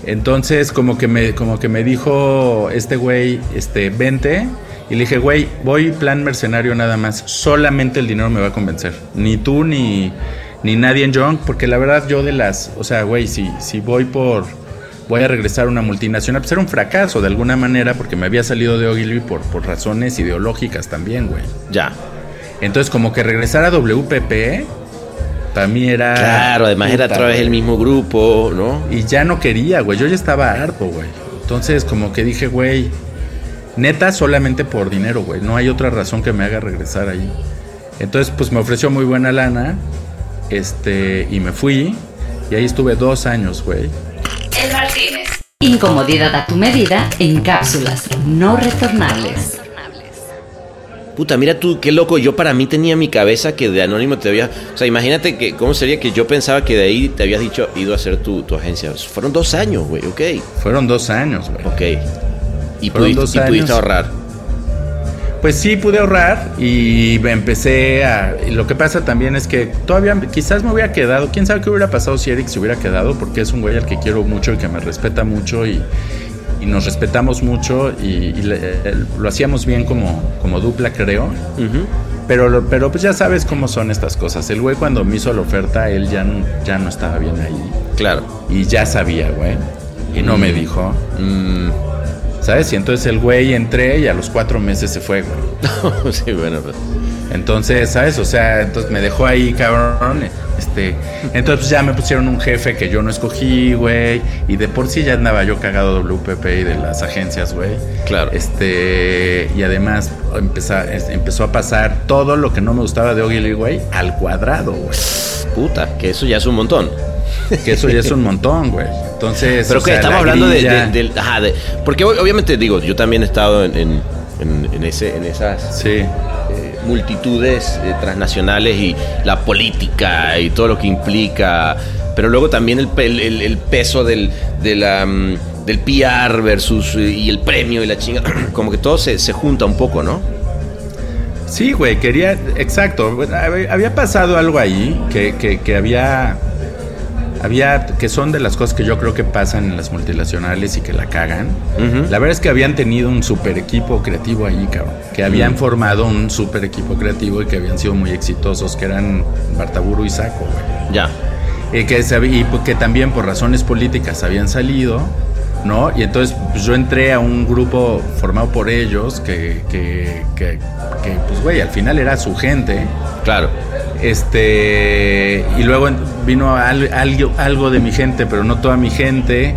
Entonces, 0.06 0.72
como 0.72 0.98
que 0.98 1.08
me, 1.08 1.34
como 1.36 1.60
que 1.60 1.70
me 1.70 1.84
dijo 1.84 2.70
este 2.74 2.96
güey, 2.98 3.40
este, 3.56 3.90
vente. 3.90 4.48
Y 4.90 4.96
le 4.96 5.02
dije, 5.02 5.18
güey, 5.18 5.48
voy 5.64 5.92
plan 5.92 6.24
mercenario 6.24 6.76
nada 6.76 6.98
más. 6.98 7.24
Solamente 7.26 8.00
el 8.02 8.08
dinero 8.08 8.30
me 8.30 8.42
va 8.42 8.48
a 8.48 8.54
convencer. 8.54 8.94
Ni 9.16 9.38
tú 9.38 9.64
ni, 9.64 10.12
ni 10.66 10.76
nadie 10.76 11.06
en 11.06 11.14
Young. 11.14 11.38
Porque 11.46 11.68
la 11.68 11.78
verdad, 11.78 12.08
yo 12.08 12.24
de 12.24 12.34
las. 12.34 12.72
O 12.78 12.84
sea, 12.84 13.04
güey, 13.04 13.28
si, 13.28 13.50
si 13.60 13.80
voy 13.80 14.06
por. 14.06 14.46
Voy 15.08 15.22
a 15.22 15.28
regresar 15.28 15.68
a 15.68 15.70
una 15.70 15.84
multinacional, 15.84 16.42
pues 16.42 16.52
era 16.52 16.60
un 16.60 16.68
fracaso 16.68 17.22
de 17.22 17.28
alguna 17.28 17.56
manera, 17.56 17.94
porque 17.94 18.16
me 18.16 18.26
había 18.26 18.42
salido 18.44 18.80
de 18.80 18.88
Ogilvy 18.88 19.20
por, 19.20 19.42
por 19.42 19.64
razones 19.64 20.18
ideológicas 20.18 20.88
también, 20.88 21.28
güey. 21.28 21.44
Ya. 21.70 21.94
Entonces, 22.60 22.90
como 22.90 23.14
que 23.14 23.22
regresar 23.22 23.66
a 23.66 23.70
WPP, 23.70 24.66
para 25.54 25.68
mí 25.68 25.88
era. 25.88 26.16
Claro, 26.16 26.66
además 26.66 26.92
era 26.92 27.06
a 27.06 27.08
puta, 27.08 27.18
través 27.20 27.38
del 27.38 27.50
güey. 27.50 27.62
mismo 27.62 27.78
grupo, 27.78 28.52
¿no? 28.56 28.82
Y 28.90 29.04
ya 29.04 29.24
no 29.24 29.40
quería, 29.40 29.82
güey. 29.82 30.00
Yo 30.00 30.08
ya 30.08 30.16
estaba 30.16 30.52
harto, 30.52 30.86
güey. 30.86 31.08
Entonces, 31.44 31.86
como 31.86 32.12
que 32.12 32.24
dije, 32.24 32.48
güey, 32.48 32.90
neta, 33.78 34.12
solamente 34.12 34.66
por 34.66 34.90
dinero, 34.90 35.22
güey. 35.22 35.40
No 35.40 35.56
hay 35.56 35.70
otra 35.70 35.92
razón 35.92 36.24
que 36.24 36.34
me 36.34 36.44
haga 36.46 36.60
regresar 36.60 37.10
ahí. 37.10 37.32
Entonces, 38.00 38.34
pues 38.36 38.52
me 38.52 38.60
ofreció 38.60 38.90
muy 38.90 39.06
buena 39.06 39.32
lana. 39.32 39.76
Este, 40.50 41.28
y 41.30 41.40
me 41.40 41.52
fui. 41.52 41.96
Y 42.52 42.56
ahí 42.56 42.66
estuve 42.66 42.96
dos 42.96 43.26
años, 43.26 43.64
güey. 43.64 43.90
El 44.64 44.72
Martínez. 44.72 45.30
Incomodidad 45.60 46.36
a 46.36 46.46
tu 46.46 46.56
medida 46.56 47.10
en 47.20 47.42
cápsulas 47.42 48.08
no 48.26 48.58
retornables. 48.58 49.60
Puta, 51.16 51.38
mira 51.38 51.60
tú, 51.60 51.80
qué 51.80 51.94
loco. 51.94 52.18
Yo 52.18 52.36
para 52.36 52.54
mí 52.54 52.68
tenía 52.68 52.94
en 52.94 53.00
mi 53.00 53.08
cabeza 53.08 53.56
que 53.56 53.70
de 53.70 53.82
Anónimo 53.82 54.20
te 54.20 54.30
había. 54.30 54.50
O 54.74 54.78
sea, 54.78 54.86
imagínate 54.86 55.38
que 55.38 55.56
cómo 55.56 55.74
sería 55.74 56.00
que 56.00 56.12
yo 56.12 56.28
pensaba 56.28 56.66
que 56.66 56.76
de 56.76 56.84
ahí 56.84 57.08
te 57.08 57.24
habías 57.24 57.40
dicho 57.40 57.70
ido 57.76 57.94
a 57.94 57.96
hacer 57.96 58.18
tu, 58.18 58.44
tu 58.44 58.56
agencia. 58.56 58.92
Fueron 58.94 59.32
dos 59.32 59.54
años, 59.54 59.88
güey, 59.88 60.06
ok. 60.06 60.22
Fueron 60.62 60.88
dos 60.88 61.10
años, 61.10 61.50
güey. 61.50 61.66
Ok. 61.66 62.02
Y, 62.82 62.92
pudiste, 62.92 63.38
y 63.38 63.42
pudiste 63.48 63.72
ahorrar. 63.72 64.25
Pues 65.42 65.56
sí, 65.58 65.76
pude 65.76 66.00
ahorrar 66.00 66.54
y 66.58 67.20
me 67.22 67.32
empecé 67.32 68.04
a... 68.04 68.36
y 68.48 68.52
Lo 68.52 68.66
que 68.66 68.74
pasa 68.74 69.02
también 69.06 69.36
es 69.36 69.48
que 69.48 69.68
todavía 69.86 70.20
quizás 70.32 70.64
me 70.64 70.72
hubiera 70.72 70.92
quedado, 70.92 71.30
quién 71.32 71.46
sabe 71.46 71.62
qué 71.62 71.70
hubiera 71.70 71.92
pasado 71.92 72.18
si 72.18 72.32
Eric 72.32 72.48
se 72.48 72.60
hubiera 72.60 72.78
quedado, 72.78 73.14
porque 73.16 73.42
es 73.42 73.52
un 73.54 73.62
güey 73.62 73.78
al 73.78 73.86
que 73.86 74.00
quiero 74.00 74.24
mucho 74.24 74.54
y 74.54 74.58
que 74.58 74.68
me 74.68 74.80
respeta 74.80 75.24
mucho 75.24 75.68
y, 75.68 75.82
y 76.62 76.66
nos 76.66 76.86
respetamos 76.86 77.44
mucho 77.44 77.92
y, 78.02 78.06
y 78.08 78.42
le- 78.42 78.80
lo 79.20 79.30
hacíamos 79.30 79.68
bien 79.68 79.86
como, 79.86 80.24
como 80.42 80.60
dupla, 80.60 80.92
creo. 80.94 81.26
Ujú. 81.26 81.86
Pero, 82.28 82.50
lo- 82.50 82.66
pero 82.66 82.90
pues 82.90 83.04
ya 83.04 83.14
sabes 83.14 83.46
cómo 83.46 83.68
son 83.68 83.92
estas 83.92 84.18
cosas. 84.18 84.50
El 84.50 84.62
güey 84.62 84.76
cuando 84.76 85.04
me 85.06 85.18
hizo 85.18 85.32
la 85.32 85.42
oferta, 85.42 85.92
él 85.92 86.10
ya 86.10 86.24
no, 86.24 86.44
ya 86.66 86.80
no 86.80 86.90
estaba 86.90 87.20
bien 87.20 87.40
ahí. 87.40 87.72
Claro. 87.98 88.24
Y 88.50 88.64
ya 88.64 88.88
sabía, 88.88 89.30
güey. 89.30 89.56
Y 90.16 90.24
no 90.24 90.38
me 90.40 90.52
dijo. 90.52 90.92
Mm. 91.20 91.70
¿Sabes? 92.46 92.72
Y 92.74 92.76
entonces 92.76 93.08
el 93.08 93.18
güey 93.18 93.56
entré 93.56 93.98
y 93.98 94.08
a 94.08 94.14
los 94.14 94.30
cuatro 94.30 94.60
meses 94.60 94.92
se 94.92 95.02
fue, 95.02 95.24
güey. 95.24 96.14
sí, 96.14 96.32
bueno, 96.32 96.62
pues. 96.62 96.76
Entonces, 97.32 97.90
¿sabes? 97.90 98.18
O 98.20 98.26
sea, 98.26 98.62
entonces 98.62 98.92
me 98.92 99.02
dejó 99.02 99.26
ahí, 99.26 99.54
cabrón. 99.54 100.20
Este, 100.58 100.96
entonces 101.34 101.60
pues, 101.66 101.70
ya 101.70 101.84
me 101.84 101.94
pusieron 101.94 102.28
un 102.30 102.40
jefe 102.40 102.78
que 102.78 102.90
yo 102.90 103.02
no 103.02 103.10
escogí, 103.10 103.74
güey. 103.74 104.22
Y 104.48 104.56
de 104.56 104.68
por 104.68 104.88
sí 104.88 105.04
ya 105.04 105.14
andaba 105.14 105.44
yo 105.44 105.58
cagado 105.60 106.02
WPP 106.02 106.46
y 106.46 106.64
de 106.64 106.76
las 106.76 107.02
agencias, 107.02 107.54
güey. 107.54 107.72
Claro. 108.06 108.32
Este, 108.32 109.50
y 109.56 109.64
además 109.64 110.12
empezó, 110.38 111.44
a 111.44 111.52
pasar 111.52 111.98
todo 112.08 112.36
lo 112.38 112.54
que 112.54 112.62
no 112.62 112.74
me 112.74 112.82
gustaba 112.82 113.14
de 113.16 113.22
Ogilvy, 113.22 113.54
güey, 113.54 113.82
al 113.92 114.16
cuadrado, 114.18 114.72
güey. 114.72 114.98
Puta, 115.56 115.98
que 115.98 116.12
eso 116.12 116.26
ya 116.26 116.38
es 116.38 116.46
un 116.46 116.56
montón. 116.56 116.90
Que 117.64 117.74
eso 117.74 117.90
ya 117.90 118.00
es 118.00 118.12
un 118.12 118.24
montón, 118.24 118.72
güey. 118.72 118.88
Entonces, 119.14 119.68
Pero 119.68 119.80
que 119.82 119.92
sea, 119.92 119.96
estamos 119.96 120.26
la 120.26 120.32
hablando 120.34 120.48
de, 120.48 120.62
de- 120.64 121.12
ajá, 121.20 121.42
de- 121.42 121.54
porque 121.84 122.04
ob- 122.06 122.20
obviamente 122.20 122.58
digo, 122.58 122.80
yo 122.80 122.96
también 122.96 123.22
he 123.22 123.26
estado 123.26 123.64
en, 123.66 123.76
en, 123.78 124.02
en- 124.40 124.70
en 124.74 124.84
ese, 124.84 125.16
en 125.16 125.24
esas 125.26 125.80
Sí. 125.80 126.04
Multitudes 126.86 127.80
eh, 127.84 127.94
transnacionales 128.02 128.76
y 128.78 128.96
la 129.24 129.40
política 129.42 130.40
y 130.40 130.50
todo 130.52 130.68
lo 130.70 130.78
que 130.78 130.88
implica, 130.88 131.76
pero 132.16 132.30
luego 132.30 132.50
también 132.50 132.80
el, 132.80 132.88
pe- 132.88 133.08
el- 133.08 133.20
el- 133.20 133.42
el 133.42 133.58
peso 133.58 134.04
del, 134.04 134.32
de 134.62 135.06
mm, 135.06 135.36
PR 135.84 136.42
versus 136.42 136.96
eh, 136.96 137.10
y 137.10 137.30
el 137.30 137.40
premio 137.40 137.84
y 137.84 137.88
la 137.88 137.98
chinga, 137.98 138.22
como 138.54 138.72
que 138.72 138.78
todo 138.78 138.98
se, 138.98 139.18
se 139.20 139.34
junta 139.34 139.66
un 139.66 139.76
poco, 139.78 140.04
¿no? 140.04 140.22
Sí, 141.48 141.74
güey, 141.74 142.00
quería, 142.00 142.32
exacto, 142.58 143.18
había 143.70 143.94
pasado 143.94 144.38
algo 144.38 144.58
ahí 144.58 145.00
que, 145.12 145.36
que 145.64 145.76
había, 145.76 146.38
había, 147.46 147.86
que 147.86 148.10
son 148.10 148.32
de 148.32 148.40
las 148.40 148.58
cosas 148.58 148.76
que 148.76 148.84
yo 148.84 148.98
creo 149.00 149.14
que 149.14 149.24
pasan 149.24 149.66
en 149.66 149.78
las 149.78 149.92
multinacionales 149.92 150.76
y 150.78 150.82
que 150.82 150.94
la 150.94 151.06
cagan. 151.06 151.48
La 152.10 152.20
verdad 152.20 152.32
es 152.32 152.40
que 152.40 152.50
habían 152.50 152.76
tenido 152.76 153.10
un 153.10 153.24
super 153.24 153.58
equipo 153.58 154.02
creativo 154.04 154.46
ahí, 154.46 154.68
cabrón, 154.72 154.96
que 155.14 155.24
habían 155.24 155.56
formado 155.56 156.06
un 156.06 156.30
super 156.30 156.64
equipo 156.66 156.96
creativo 156.96 157.42
y 157.42 157.46
que 157.46 157.58
habían 157.58 157.80
sido 157.80 157.94
muy 157.94 158.12
exitosos, 158.12 158.76
que 158.76 158.86
eran 158.86 159.24
Bartaburo 159.58 160.04
y 160.06 160.10
Saco, 160.10 160.40
güey. 160.40 160.94
Ya. 160.94 161.10
Eh, 161.72 161.86
que, 161.86 162.00
y 162.00 162.44
pues, 162.46 162.62
que 162.64 162.76
también 162.76 163.12
por 163.12 163.26
razones 163.26 163.64
políticas 163.64 164.24
habían 164.24 164.48
salido, 164.48 165.02
¿no? 165.66 165.92
Y 165.98 166.04
entonces 166.04 166.36
pues, 166.52 166.64
yo 166.64 166.74
entré 166.76 167.12
a 167.12 167.20
un 167.20 167.46
grupo 167.48 168.02
formado 168.22 168.48
por 168.50 168.70
ellos 168.70 169.20
que, 169.20 169.64
que, 169.70 170.24
que, 170.36 170.60
que, 171.04 171.18
pues, 171.28 171.42
güey, 171.44 171.60
al 171.62 171.70
final 171.70 172.00
era 172.00 172.16
su 172.18 172.36
gente. 172.36 172.86
Claro. 173.24 173.50
Este, 174.02 175.46
y 175.58 175.64
luego 175.64 175.90
vino 176.26 176.56
al- 176.56 176.92
algo, 176.94 177.32
algo 177.38 177.70
de 177.70 177.80
mi 177.80 177.92
gente, 177.92 178.26
pero 178.26 178.44
no 178.44 178.58
toda 178.58 178.78
mi 178.78 178.90
gente. 178.90 179.56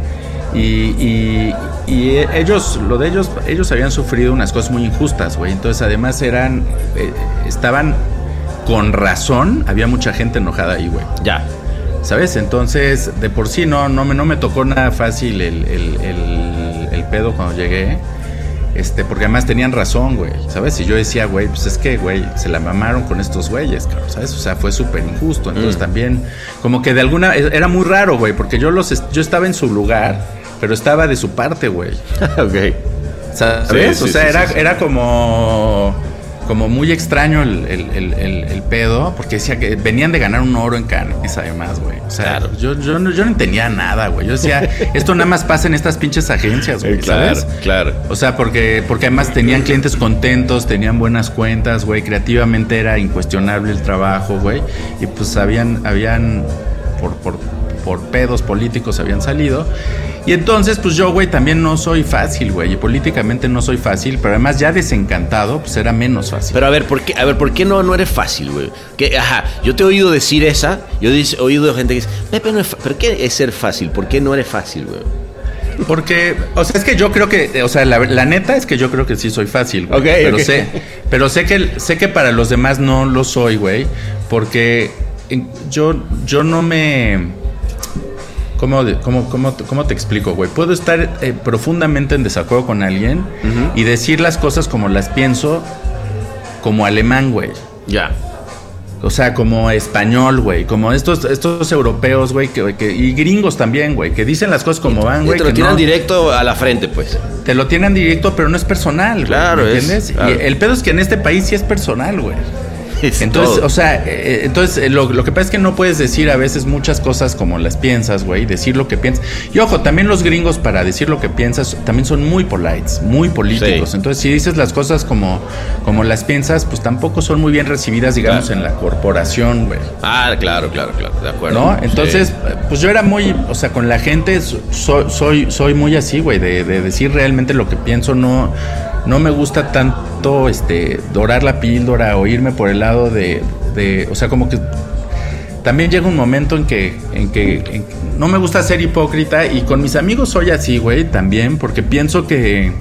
Y, 0.55 0.59
y- 0.99 1.55
y 1.87 2.18
ellos, 2.35 2.79
lo 2.87 2.99
de 2.99 3.09
ellos, 3.09 3.31
ellos 3.47 3.73
habían 3.73 3.90
sufrido 3.90 4.33
unas 4.33 4.53
cosas 4.53 4.71
muy 4.71 4.85
injustas, 4.85 5.37
güey. 5.38 5.53
Entonces, 5.53 5.81
además 5.83 6.21
eran, 6.21 6.62
eh, 6.97 7.11
estaban 7.47 7.94
con 8.66 8.92
razón, 8.92 9.64
había 9.68 9.87
mucha 9.87 10.12
gente 10.12 10.38
enojada 10.38 10.75
ahí, 10.75 10.88
güey. 10.88 11.05
Ya. 11.25 11.44
¿Sabes? 12.09 12.37
Entonces, 12.37 13.11
de 13.21 13.29
por 13.29 13.49
sí 13.49 13.66
no, 13.66 13.88
no, 13.90 14.05
me, 14.07 14.14
no 14.14 14.25
me 14.25 14.37
tocó 14.37 14.64
nada 14.64 14.90
fácil 14.92 15.42
el, 15.42 15.64
el- 15.66 16.01
el- 16.01 16.88
el 16.90 17.05
pedo 17.11 17.33
cuando 17.35 17.55
llegué. 17.55 17.99
Este, 18.75 19.05
porque 19.05 19.25
además 19.25 19.44
tenían 19.44 19.73
razón, 19.73 20.16
güey. 20.16 20.31
¿Sabes? 20.49 20.81
Y 20.81 20.85
yo 20.87 20.94
decía, 20.97 21.27
güey, 21.27 21.49
pues 21.49 21.66
es 21.66 21.77
que, 21.77 21.97
güey, 21.99 22.25
se 22.37 22.49
la 22.49 22.61
mamaron 22.61 23.03
con 23.03 23.21
estos 23.21 23.51
güeyes, 23.51 23.87
cabrón. 23.87 24.09
¿Sabes? 24.09 24.33
O 24.33 24.38
sea, 24.38 24.57
fue 24.57 24.73
súper 24.73 25.03
injusto. 25.05 25.51
Entonces 25.51 25.77
Mm. 25.77 25.81
también, 25.81 26.23
como 26.62 26.81
que 26.81 26.94
de 26.94 27.01
alguna. 27.03 27.35
Era 27.35 27.68
muy 27.68 27.85
raro, 27.85 28.16
güey, 28.16 28.33
porque 28.33 28.59
yo, 28.59 28.71
los, 28.71 28.90
est- 28.92 29.11
yo 29.12 29.21
estaba 29.21 29.47
en 29.47 29.53
su 29.55 29.66
lugar, 29.68 30.25
pero 30.61 30.73
estaba 30.73 31.07
de 31.09 31.16
su 31.16 31.31
parte, 31.31 31.68
güey. 31.68 31.90
ok. 32.38 32.75
¿Sabes? 33.35 33.99
Sí, 33.99 34.05
o 34.05 34.07
sea, 34.09 34.23
sí, 34.23 34.29
era, 34.29 34.44
era 34.53 34.79
como. 34.79 35.94
Como 36.49 36.69
muy 36.69 36.91
extraño 36.91 37.43
el, 37.43 37.67
el- 37.67 37.91
el- 37.95 38.15
el- 38.15 38.45
el 38.45 38.63
pedo, 38.63 39.15
porque 39.17 39.37
decía 39.37 39.59
que 39.61 39.77
venían 39.77 40.11
de 40.13 40.19
ganar 40.19 40.41
un 40.41 40.57
oro 40.57 40.77
en 40.77 40.85
Cannes, 40.85 41.37
además, 41.39 41.79
güey. 41.79 41.99
O 42.07 42.11
sea, 42.11 42.39
Claro. 42.39 42.51
yo, 42.59 42.73
yo, 42.81 42.99
no, 42.99 43.11
yo 43.11 43.25
no 43.27 43.33
entendía 43.33 43.69
nada, 43.69 44.09
güey. 44.09 44.27
Yo 44.27 44.33
decía, 44.33 44.63
esto 44.95 45.15
nada 45.15 45.27
más 45.27 45.45
pasa 45.45 45.69
en 45.69 45.75
estas 45.75 45.99
pinches 45.99 46.31
agencias, 46.31 46.83
güey, 46.83 46.99
Claro, 46.99 47.37
¿sabes? 47.37 47.45
claro. 47.63 47.93
O 48.09 48.17
sea, 48.17 48.35
porque, 48.37 48.83
porque 48.89 49.07
además 49.07 49.33
tenían 49.35 49.61
clientes 49.63 49.95
contentos, 49.95 50.67
tenían 50.67 50.99
buenas 50.99 51.29
cuentas, 51.31 51.85
güey. 51.85 52.03
Creativamente 52.03 52.79
era 52.81 52.99
incuestionable 52.99 53.71
el 53.71 53.83
trabajo, 53.83 54.39
güey. 54.41 54.63
Y 55.03 55.07
pues 55.07 55.37
habían, 55.37 55.87
habían, 55.87 56.45
por, 56.99 57.15
por, 57.17 57.39
por 57.85 58.01
pedos 58.07 58.41
políticos 58.41 58.99
habían 59.01 59.21
salido. 59.21 59.67
Y 60.26 60.33
entonces, 60.33 60.78
pues 60.78 60.94
yo, 60.94 61.12
güey, 61.12 61.26
también 61.26 61.62
no 61.62 61.76
soy 61.76 62.02
fácil, 62.02 62.52
güey. 62.52 62.72
Y 62.72 62.76
políticamente 62.76 63.48
no 63.48 63.62
soy 63.62 63.76
fácil, 63.76 64.18
pero 64.18 64.35
además 64.35 64.59
ya 64.59 64.72
desencantado, 64.72 65.61
pues 65.61 65.76
era 65.76 65.92
menos 65.92 66.31
fácil. 66.31 66.52
Pero 66.52 66.66
a 66.66 66.70
ver, 66.70 66.85
¿por 66.85 67.00
qué, 67.00 67.14
a 67.16 67.24
ver, 67.24 67.38
¿por 67.38 67.52
qué 67.52 67.64
no, 67.64 67.83
no 67.83 67.94
eres 67.94 68.09
fácil, 68.09 68.50
güey? 68.50 68.70
Que, 68.96 69.16
ajá, 69.16 69.44
yo 69.64 69.74
te 69.74 69.83
he 69.83 69.87
oído 69.87 70.11
decir 70.11 70.44
esa, 70.44 70.81
yo 71.00 71.11
he 71.11 71.40
oído 71.40 71.74
gente 71.74 71.94
que 71.94 72.00
dice, 72.00 72.11
Pepe, 72.31 72.52
no 72.52 72.61
es 72.61 72.76
¿pero 72.83 72.98
qué 72.98 73.24
es 73.24 73.33
ser 73.33 73.52
fácil? 73.52 73.90
¿Por 73.90 74.09
qué 74.09 74.20
no 74.20 74.35
eres 74.35 74.46
fácil, 74.46 74.87
güey? 74.87 75.00
Porque, 75.87 76.35
o 76.54 76.64
sea, 76.64 76.78
es 76.78 76.85
que 76.85 76.96
yo 76.96 77.12
creo 77.12 77.28
que, 77.28 77.62
o 77.62 77.68
sea, 77.68 77.85
la, 77.85 77.98
la 78.00 78.24
neta 78.24 78.57
es 78.57 78.66
que 78.66 78.76
yo 78.76 78.90
creo 78.90 79.07
que 79.07 79.16
sí 79.16 79.31
soy 79.31 79.46
fácil, 79.46 79.87
güey. 79.87 80.00
Ok, 80.00 80.07
pero 80.07 80.38
sé, 80.38 80.66
pero 81.09 81.28
sé 81.28 81.44
que 81.44 81.78
sé 81.78 81.96
que 81.96 82.09
para 82.09 82.33
los 82.33 82.48
demás 82.48 82.81
no 82.81 83.07
lo 83.07 83.22
soy, 83.22 83.57
güey, 83.57 83.87
porque 84.28 84.90
yo 85.70 85.94
yo 86.26 86.42
no 86.42 86.62
me 86.62 87.38
¿Cómo, 88.59 88.83
cómo, 89.03 89.31
cómo, 89.31 89.57
cómo 89.66 89.87
te 89.87 89.94
explico, 89.94 90.35
güey? 90.35 90.51
Puedo 90.51 90.73
estar 90.73 91.16
eh, 91.23 91.33
profundamente 91.33 92.14
en 92.16 92.23
desacuerdo 92.25 92.66
con 92.66 92.83
alguien 92.83 93.25
y 93.75 93.85
decir 93.85 94.21
las 94.21 94.37
cosas 94.37 94.68
como 94.68 94.88
las 94.88 95.09
pienso, 95.09 95.62
como 96.62 96.85
alemán, 96.85 97.31
güey. 97.33 97.51
Ya. 97.87 98.11
O 99.01 99.11
sea, 99.11 99.33
como 99.33 99.71
español, 99.71 100.40
güey. 100.40 100.64
Como 100.64 100.92
estos, 100.92 101.25
estos 101.25 101.71
europeos, 101.71 102.33
güey, 102.33 102.49
que, 102.49 102.75
que- 102.75 102.92
y 102.92 103.12
gringos 103.12 103.57
también, 103.57 103.94
güey, 103.94 104.12
que 104.12 104.25
dicen 104.25 104.51
las 104.51 104.64
cosas 104.64 104.81
como 104.81 105.03
van, 105.05 105.25
güey. 105.25 105.38
te 105.38 105.44
lo 105.44 105.71
no- 105.71 105.77
directo 105.77 106.33
a 106.33 106.42
la 106.42 106.57
frente, 106.57 106.88
pues. 106.88 107.16
te 107.44 107.55
lo 107.55 107.68
tienen 107.68 107.94
directo, 107.94 108.35
pero 108.35 108.49
no 108.49 108.57
es 108.57 108.64
personal, 108.64 109.18
güey. 109.18 109.27
Claro, 109.27 109.62
¿me 109.62 109.71
es- 109.71 109.85
entiendes? 109.85 110.12
claro. 110.12 110.31
Y 110.35 110.44
el 110.44 110.57
pedo 110.57 110.73
es 110.73 110.83
que 110.83 110.90
en 110.90 110.99
este 110.99 111.16
país 111.16 111.44
sí 111.47 111.55
es 111.55 111.62
personal, 111.62 112.21
güey. 112.21 112.35
Es 113.03 113.23
Entonces, 113.23 113.57
todo. 113.57 113.67
o 113.67 113.69
sea, 113.71 114.03
eh, 114.07 114.41
entonces 114.45 114.79
eh, 114.79 114.89
lo, 114.91 115.13
lo 115.13 115.23
que 115.25 115.31
pasa 115.31 115.43
es 115.47 115.51
que 115.51 115.59
no 115.59 115.77
puedes 115.77 115.99
decir 115.99 116.31
a 116.31 116.37
veces 116.37 116.67
muchas 116.67 117.01
cosas 117.01 117.37
como 117.37 117.59
las 117.59 117.77
piensas, 117.77 118.25
güey, 118.25 118.45
decir 118.47 118.77
lo 118.77 118.89
que 118.89 118.97
piensas. 118.97 119.25
Y 119.53 119.59
ojo, 119.61 119.81
también 119.83 120.09
los 120.09 120.23
gringos 120.23 120.59
para 120.59 120.83
decir 120.85 121.09
lo 121.09 121.21
que 121.21 121.29
piensas 121.29 121.77
también 121.85 122.05
son 122.07 122.25
muy 122.29 122.45
polites, 122.45 123.01
muy 123.03 123.29
políticos. 123.29 123.91
Sí. 123.91 123.97
Entonces, 123.97 124.21
si 124.23 124.31
dices 124.33 124.57
las 124.57 124.73
cosas 124.73 125.05
como, 125.05 125.41
como 125.85 126.03
las 126.05 126.25
piensas, 126.25 126.65
pues 126.65 126.81
tampoco 126.83 127.23
son 127.23 127.41
muy 127.41 127.53
bien 127.53 127.67
recibidas, 127.67 128.15
digamos, 128.17 128.47
Claro. 128.47 128.61
en 128.61 128.65
la 128.67 128.75
corporación, 128.81 129.67
güey. 129.67 129.79
Ah, 130.03 130.35
claro, 130.39 130.71
claro, 130.71 130.93
claro, 130.99 131.15
de 131.23 131.29
acuerdo. 131.29 131.61
¿No? 131.61 131.77
Entonces, 131.83 132.29
Sí. 132.29 132.35
pues 132.69 132.81
yo 132.81 132.91
era 132.91 133.03
muy, 133.03 133.35
o 133.49 133.55
sea, 133.55 133.71
con 133.71 133.89
la 133.89 133.99
gente 133.99 134.41
so- 134.41 135.09
soy, 135.09 135.51
soy 135.51 135.75
muy 135.75 135.95
así, 135.97 136.21
güey, 136.21 136.39
de, 136.39 136.65
de 136.65 136.81
decir 136.83 137.13
realmente 137.13 137.55
lo 137.55 137.69
que 137.69 137.77
pienso, 137.77 138.15
no, 138.15 138.53
no 139.09 139.18
me 139.18 139.31
gusta 139.31 139.73
tanto 139.73 140.49
este 140.49 141.01
dorar 141.12 141.42
la 141.42 141.59
píldora 141.61 142.16
o 142.16 142.27
irme 142.27 142.53
por 142.53 142.68
el 142.68 142.79
lado 142.81 143.11
de, 143.11 143.42
de- 143.75 144.07
o 144.11 144.14
sea, 144.14 144.29
como 144.29 144.49
que 144.49 144.59
también 145.64 145.90
llega 145.90 146.07
un 146.07 146.16
momento 146.16 146.57
en 146.57 146.64
que, 146.66 146.94
en 147.12 147.31
que, 147.31 147.55
en 147.59 147.83
que 147.83 147.94
no 148.16 148.29
me 148.29 148.38
gusta 148.38 148.62
ser 148.62 148.81
hipócrita 148.81 149.47
y 149.47 149.62
con 149.62 149.83
mis 149.83 149.97
amigos 149.97 150.29
soy 150.31 150.51
así, 150.51 150.79
güey, 150.79 151.05
también, 151.05 151.59
porque 151.59 151.83
pienso 151.83 152.27
que, 152.27 152.73